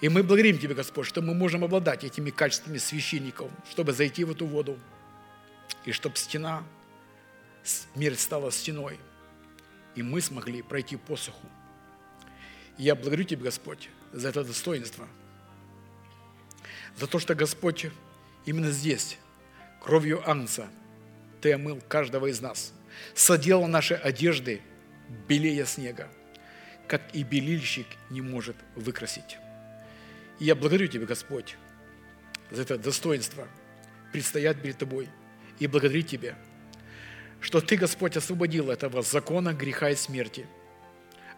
И 0.00 0.08
мы 0.08 0.22
благодарим 0.22 0.58
Тебя, 0.58 0.74
Господь, 0.74 1.06
что 1.06 1.22
мы 1.22 1.34
можем 1.34 1.64
обладать 1.64 2.04
этими 2.04 2.30
качествами 2.30 2.78
священников, 2.78 3.50
чтобы 3.70 3.92
зайти 3.92 4.24
в 4.24 4.30
эту 4.30 4.46
воду, 4.46 4.78
и 5.84 5.92
чтобы 5.92 6.16
стена, 6.16 6.62
смерть 7.64 8.20
стала 8.20 8.52
стеной, 8.52 8.98
и 9.94 10.02
мы 10.02 10.20
смогли 10.20 10.62
пройти 10.62 10.96
посуху. 10.96 11.46
И 12.76 12.84
я 12.84 12.94
благодарю 12.94 13.24
Тебя, 13.24 13.44
Господь, 13.44 13.88
за 14.12 14.28
это 14.28 14.44
достоинство, 14.44 15.06
за 16.96 17.06
то, 17.06 17.18
что, 17.18 17.34
Господь, 17.34 17.86
именно 18.46 18.70
здесь, 18.70 19.18
кровью 19.82 20.28
Анца, 20.28 20.68
Ты 21.40 21.52
омыл 21.52 21.80
каждого 21.88 22.26
из 22.26 22.40
нас, 22.40 22.72
соделал 23.14 23.66
наши 23.66 23.94
одежды 23.94 24.62
белее 25.26 25.66
снега, 25.66 26.08
как 26.88 27.02
и 27.12 27.22
белильщик 27.22 27.86
не 28.10 28.22
может 28.22 28.56
выкрасить. 28.74 29.38
И 30.40 30.46
я 30.46 30.54
благодарю 30.54 30.88
Тебя, 30.88 31.06
Господь, 31.06 31.56
за 32.50 32.62
это 32.62 32.78
достоинство 32.78 33.46
предстоять 34.12 34.62
перед 34.62 34.78
Тобой 34.78 35.08
и 35.58 35.66
благодарить 35.66 36.08
Тебя, 36.08 36.36
что 37.40 37.60
Ты, 37.60 37.76
Господь, 37.76 38.16
освободил 38.16 38.70
этого 38.70 39.02
закона 39.02 39.52
греха 39.52 39.90
и 39.90 39.96
смерти, 39.96 40.46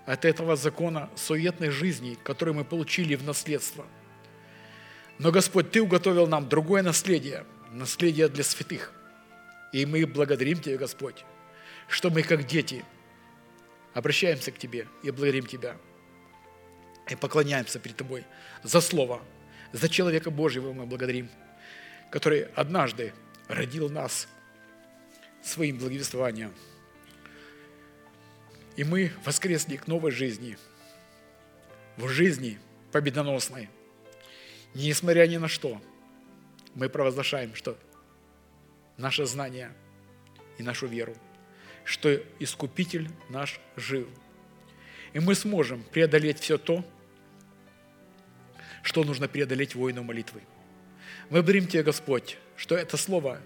от 0.07 0.25
этого 0.25 0.57
закона 0.57 1.11
суетной 1.17 1.71
жизни, 1.71 2.17
который 2.23 2.55
мы 2.55 2.65
получили 2.65 3.17
в 3.17 3.25
наследство. 3.25 3.87
Но, 5.19 5.33
Господь, 5.33 5.71
Ты 5.73 5.83
уготовил 5.83 6.27
нам 6.27 6.49
другое 6.49 6.83
наследие, 6.83 7.45
наследие 7.73 8.29
для 8.29 8.45
святых. 8.45 8.93
И 9.73 9.85
мы 9.85 10.07
благодарим 10.07 10.61
Тебя, 10.61 10.79
Господь, 10.79 11.25
что 11.89 12.11
мы, 12.11 12.23
как 12.23 12.47
дети– 12.47 12.85
обращаемся 13.95 14.53
к 14.53 14.59
Тебе 14.59 14.87
и 15.03 15.11
благодарим 15.11 15.47
Тебя. 15.47 15.77
И 17.09 17.17
поклоняемся 17.17 17.79
перед 17.79 17.97
Тобой 17.97 18.25
за 18.63 18.81
Слово, 18.81 19.23
за 19.73 19.89
человека 19.89 20.31
Божьего 20.31 20.73
мы 20.73 20.87
благодарим, 20.87 21.29
который 22.11 22.43
однажды 22.55 23.13
родил 23.49 23.89
нас 23.89 24.29
своим 25.43 25.79
благовествованием. 25.79 26.55
И 28.77 28.85
мы 28.85 29.13
воскресли 29.25 29.77
к 29.77 29.87
новой 29.87 30.11
жизни, 30.11 30.57
в 31.97 32.09
жизни 32.09 32.59
победоносной. 32.93 33.69
Несмотря 34.75 35.27
ни 35.27 35.37
на 35.37 35.49
что, 35.49 35.81
мы 36.75 36.89
провозглашаем, 36.89 37.55
что 37.55 37.77
наше 38.97 39.27
знание 39.27 39.73
и 40.59 40.63
нашу 40.63 40.87
веру– 40.87 41.17
что 41.85 42.21
Искупитель 42.39 43.11
наш 43.29 43.61
жив. 43.77 44.07
И 45.13 45.21
мы 45.21 45.35
сможем 45.35 45.83
преодолеть 45.83 46.39
все 46.39 46.59
то, 46.59 46.85
что 48.83 49.05
нужно 49.05 49.29
преодолеть 49.29 49.75
воину 49.75 50.03
молитвы. 50.03 50.43
Мы 51.29 51.39
благодарим 51.39 51.67
Тебя, 51.67 51.83
Господь, 51.83 52.39
что 52.57 52.77
это 52.77 52.97
Слово, 52.97 53.41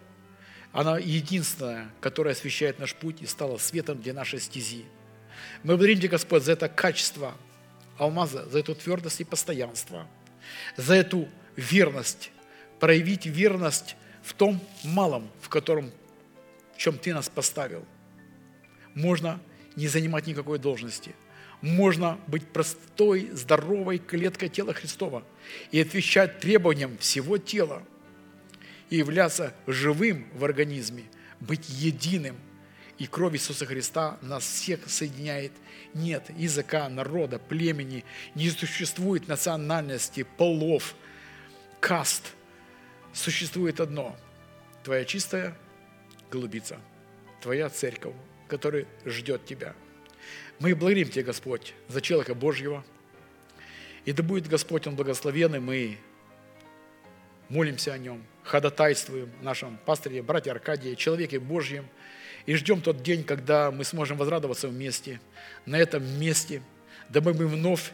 оно 0.72 0.98
единственное, 0.98 1.90
которое 2.00 2.30
освещает 2.30 2.78
наш 2.78 2.94
путь 2.94 3.22
и 3.22 3.26
стало 3.26 3.58
светом 3.58 4.00
для 4.00 4.12
нашей 4.12 4.40
стези. 4.40 4.84
Мы 5.62 5.74
благодарим 5.74 5.98
Тебя, 5.98 6.10
Господь, 6.10 6.42
за 6.42 6.52
это 6.52 6.68
качество 6.68 7.34
алмаза, 7.98 8.46
за 8.48 8.58
эту 8.58 8.74
твердость 8.74 9.20
и 9.20 9.24
постоянство, 9.24 10.06
за 10.76 10.94
эту 10.94 11.28
верность, 11.56 12.30
проявить 12.80 13.26
верность 13.26 13.96
в 14.22 14.32
том 14.34 14.60
малом, 14.82 15.30
в 15.40 15.48
котором 15.48 15.92
в 16.74 16.78
чем 16.78 16.98
Ты 16.98 17.14
нас 17.14 17.28
поставил. 17.28 17.84
Можно 18.94 19.40
не 19.76 19.88
занимать 19.88 20.26
никакой 20.26 20.58
должности. 20.58 21.14
Можно 21.60 22.18
быть 22.26 22.46
простой, 22.46 23.30
здоровой 23.32 23.98
клеткой 23.98 24.48
тела 24.48 24.74
Христова 24.74 25.24
и 25.70 25.80
отвечать 25.80 26.40
требованиям 26.40 26.98
всего 26.98 27.38
тела 27.38 27.82
и 28.90 28.96
являться 28.96 29.54
живым 29.66 30.28
в 30.34 30.44
организме, 30.44 31.04
быть 31.40 31.68
единым. 31.68 32.36
И 32.98 33.06
кровь 33.06 33.34
Иисуса 33.34 33.66
Христа 33.66 34.18
нас 34.22 34.44
всех 34.44 34.88
соединяет. 34.88 35.52
Нет 35.94 36.24
языка, 36.36 36.88
народа, 36.88 37.38
племени, 37.38 38.04
не 38.34 38.50
существует 38.50 39.26
национальности, 39.26 40.26
полов, 40.36 40.94
каст. 41.80 42.34
Существует 43.12 43.80
одно– 43.80 44.16
твоя 44.84 45.04
чистая 45.04 45.56
голубица, 46.30 46.78
твоя 47.40 47.70
церковь, 47.70 48.14
которая 48.48 48.86
ждет 49.04 49.44
тебя. 49.44 49.74
Мы 50.58 50.74
благодарим 50.74 51.08
Тебя, 51.08 51.24
Господь, 51.24 51.74
за 51.88 52.00
человека 52.00 52.34
Божьего. 52.34 52.84
И 54.04 54.12
да 54.12 54.22
будет 54.22 54.46
Господь, 54.46 54.86
Он 54.86 54.96
благословенный, 54.96 55.60
мы 55.60 55.98
молимся 57.48 57.92
о 57.92 57.98
Нем, 57.98 58.24
ходатайствуем 58.42 59.30
нашем 59.42 59.78
пасторе, 59.84 60.22
братья 60.22 60.52
Аркадии, 60.52 60.94
человеке 60.94 61.38
Божьем, 61.38 61.88
и 62.46 62.54
ждем 62.54 62.80
тот 62.80 63.02
день, 63.02 63.24
когда 63.24 63.70
мы 63.70 63.84
сможем 63.84 64.18
возрадоваться 64.18 64.68
вместе, 64.68 65.20
на 65.66 65.76
этом 65.76 66.04
месте, 66.20 66.62
дабы 67.08 67.32
мы 67.32 67.46
вновь 67.46 67.92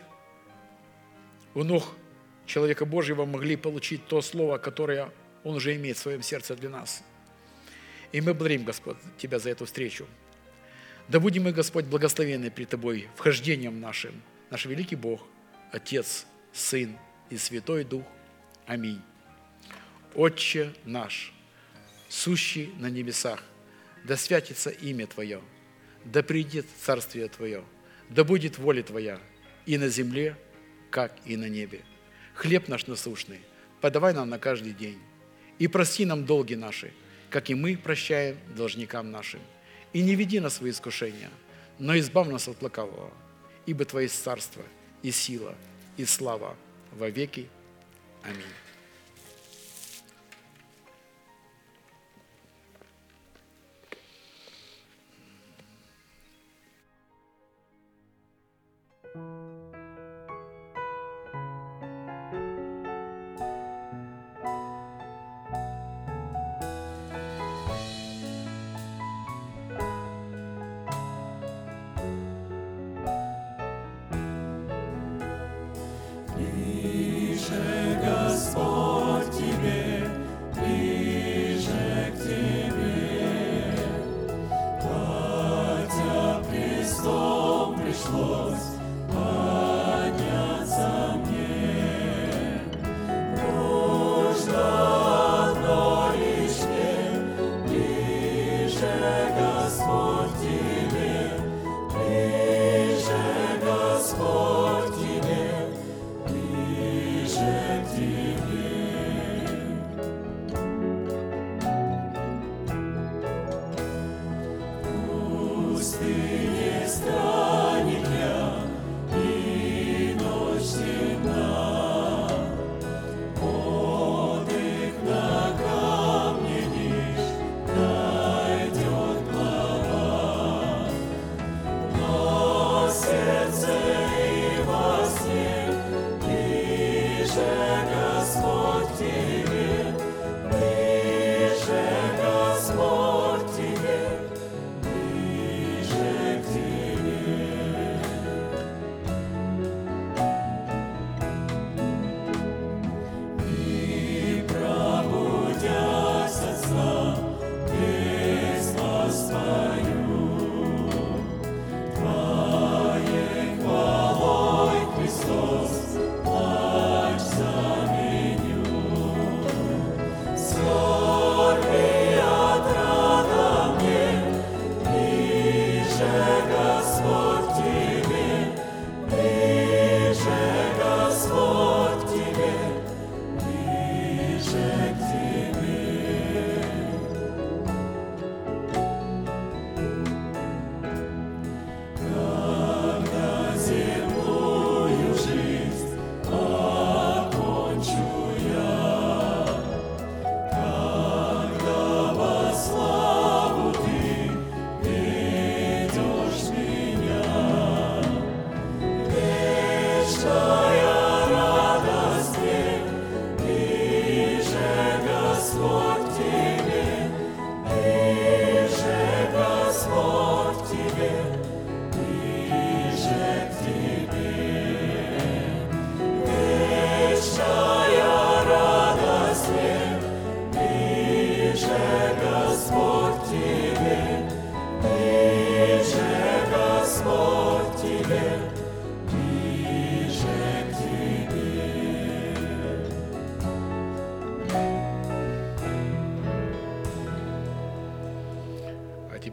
у 1.54 1.64
ног 1.64 1.84
человека 2.46 2.84
Божьего 2.84 3.24
могли 3.24 3.56
получить 3.56 4.06
то 4.06 4.20
слово, 4.22 4.58
которое 4.58 5.12
Он 5.44 5.56
уже 5.56 5.74
имеет 5.76 5.96
в 5.96 6.00
своем 6.00 6.22
сердце 6.22 6.56
для 6.56 6.68
нас. 6.68 7.02
И 8.12 8.20
мы 8.20 8.34
благодарим, 8.34 8.64
Господь, 8.64 8.96
Тебя 9.18 9.38
за 9.38 9.50
эту 9.50 9.66
встречу. 9.66 10.06
Да 11.10 11.18
будем 11.18 11.42
мы, 11.42 11.52
Господь, 11.52 11.86
благословенны 11.86 12.52
при 12.52 12.64
Тобой 12.64 13.08
вхождением 13.16 13.80
нашим, 13.80 14.22
наш 14.48 14.64
великий 14.64 14.94
Бог, 14.94 15.26
Отец, 15.72 16.24
Сын 16.52 16.96
и 17.30 17.36
Святой 17.36 17.82
Дух. 17.82 18.04
Аминь. 18.64 19.02
Отче 20.14 20.72
наш, 20.84 21.32
сущий 22.08 22.72
на 22.78 22.88
небесах, 22.88 23.42
да 24.04 24.16
святится 24.16 24.70
имя 24.70 25.08
Твое, 25.08 25.40
да 26.04 26.22
придет 26.22 26.66
Царствие 26.80 27.28
Твое, 27.28 27.64
да 28.08 28.22
будет 28.22 28.58
воля 28.58 28.84
Твоя 28.84 29.18
и 29.66 29.78
на 29.78 29.88
земле, 29.88 30.36
как 30.92 31.12
и 31.24 31.36
на 31.36 31.48
небе. 31.48 31.80
Хлеб 32.34 32.68
наш 32.68 32.86
насущный 32.86 33.40
подавай 33.80 34.14
нам 34.14 34.28
на 34.28 34.38
каждый 34.38 34.74
день, 34.74 35.00
и 35.58 35.66
прости 35.66 36.04
нам 36.04 36.24
долги 36.24 36.54
наши, 36.54 36.92
как 37.30 37.50
и 37.50 37.54
мы 37.56 37.76
прощаем 37.76 38.36
должникам 38.54 39.10
нашим. 39.10 39.40
И 39.92 40.02
не 40.02 40.14
веди 40.14 40.40
нас 40.40 40.54
в 40.54 40.56
свои 40.56 40.70
искушения, 40.70 41.30
но 41.78 41.98
избавь 41.98 42.28
нас 42.28 42.48
от 42.48 42.62
лукавого, 42.62 43.10
ибо 43.66 43.84
Твое 43.84 44.08
царство 44.08 44.62
и 45.02 45.10
сила 45.10 45.54
и 45.96 46.04
слава 46.04 46.56
во 46.92 47.08
веки. 47.10 47.48
Аминь. 48.22 48.44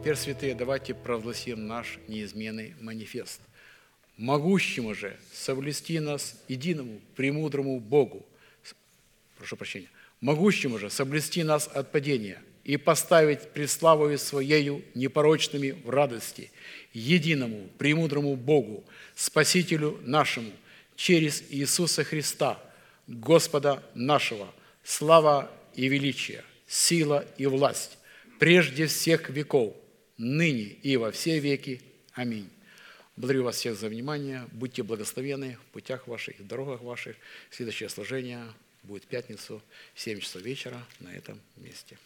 Теперь, 0.08 0.16
святые, 0.16 0.54
давайте 0.54 0.94
провозгласим 0.94 1.66
наш 1.66 1.98
неизменный 2.08 2.74
манифест. 2.80 3.42
Могущему 4.16 4.94
же 4.94 5.14
соблюсти 5.34 6.00
нас 6.00 6.42
единому, 6.48 6.98
премудрому 7.14 7.78
Богу, 7.78 8.24
прошу 9.36 9.58
прощения, 9.58 9.90
могущему 10.22 10.78
же 10.78 10.88
соблюсти 10.88 11.42
нас 11.42 11.68
от 11.74 11.92
падения 11.92 12.42
и 12.64 12.78
поставить 12.78 13.50
пред 13.50 13.70
славою 13.70 14.18
Своею 14.18 14.82
непорочными 14.94 15.72
в 15.72 15.90
радости, 15.90 16.50
единому, 16.94 17.68
премудрому 17.76 18.34
Богу, 18.34 18.84
Спасителю 19.14 20.00
нашему, 20.04 20.52
через 20.96 21.44
Иисуса 21.50 22.02
Христа, 22.02 22.58
Господа 23.06 23.82
нашего, 23.92 24.48
слава 24.82 25.50
и 25.74 25.86
величие, 25.86 26.44
сила 26.66 27.26
и 27.36 27.44
власть, 27.44 27.98
прежде 28.38 28.86
всех 28.86 29.28
веков, 29.28 29.76
ныне 30.18 30.76
и 30.82 30.96
во 30.96 31.10
все 31.10 31.38
веки. 31.38 31.80
Аминь. 32.12 32.48
Благодарю 33.16 33.44
вас 33.44 33.56
всех 33.56 33.76
за 33.76 33.88
внимание. 33.88 34.46
Будьте 34.52 34.82
благословены 34.82 35.56
в 35.56 35.72
путях 35.72 36.06
ваших, 36.06 36.38
в 36.38 36.46
дорогах 36.46 36.82
ваших. 36.82 37.16
Следующее 37.50 37.88
служение 37.88 38.44
будет 38.82 39.04
в 39.04 39.06
пятницу 39.06 39.62
в 39.94 40.00
7 40.00 40.20
часов 40.20 40.42
вечера 40.42 40.84
на 41.00 41.12
этом 41.12 41.40
месте. 41.56 41.98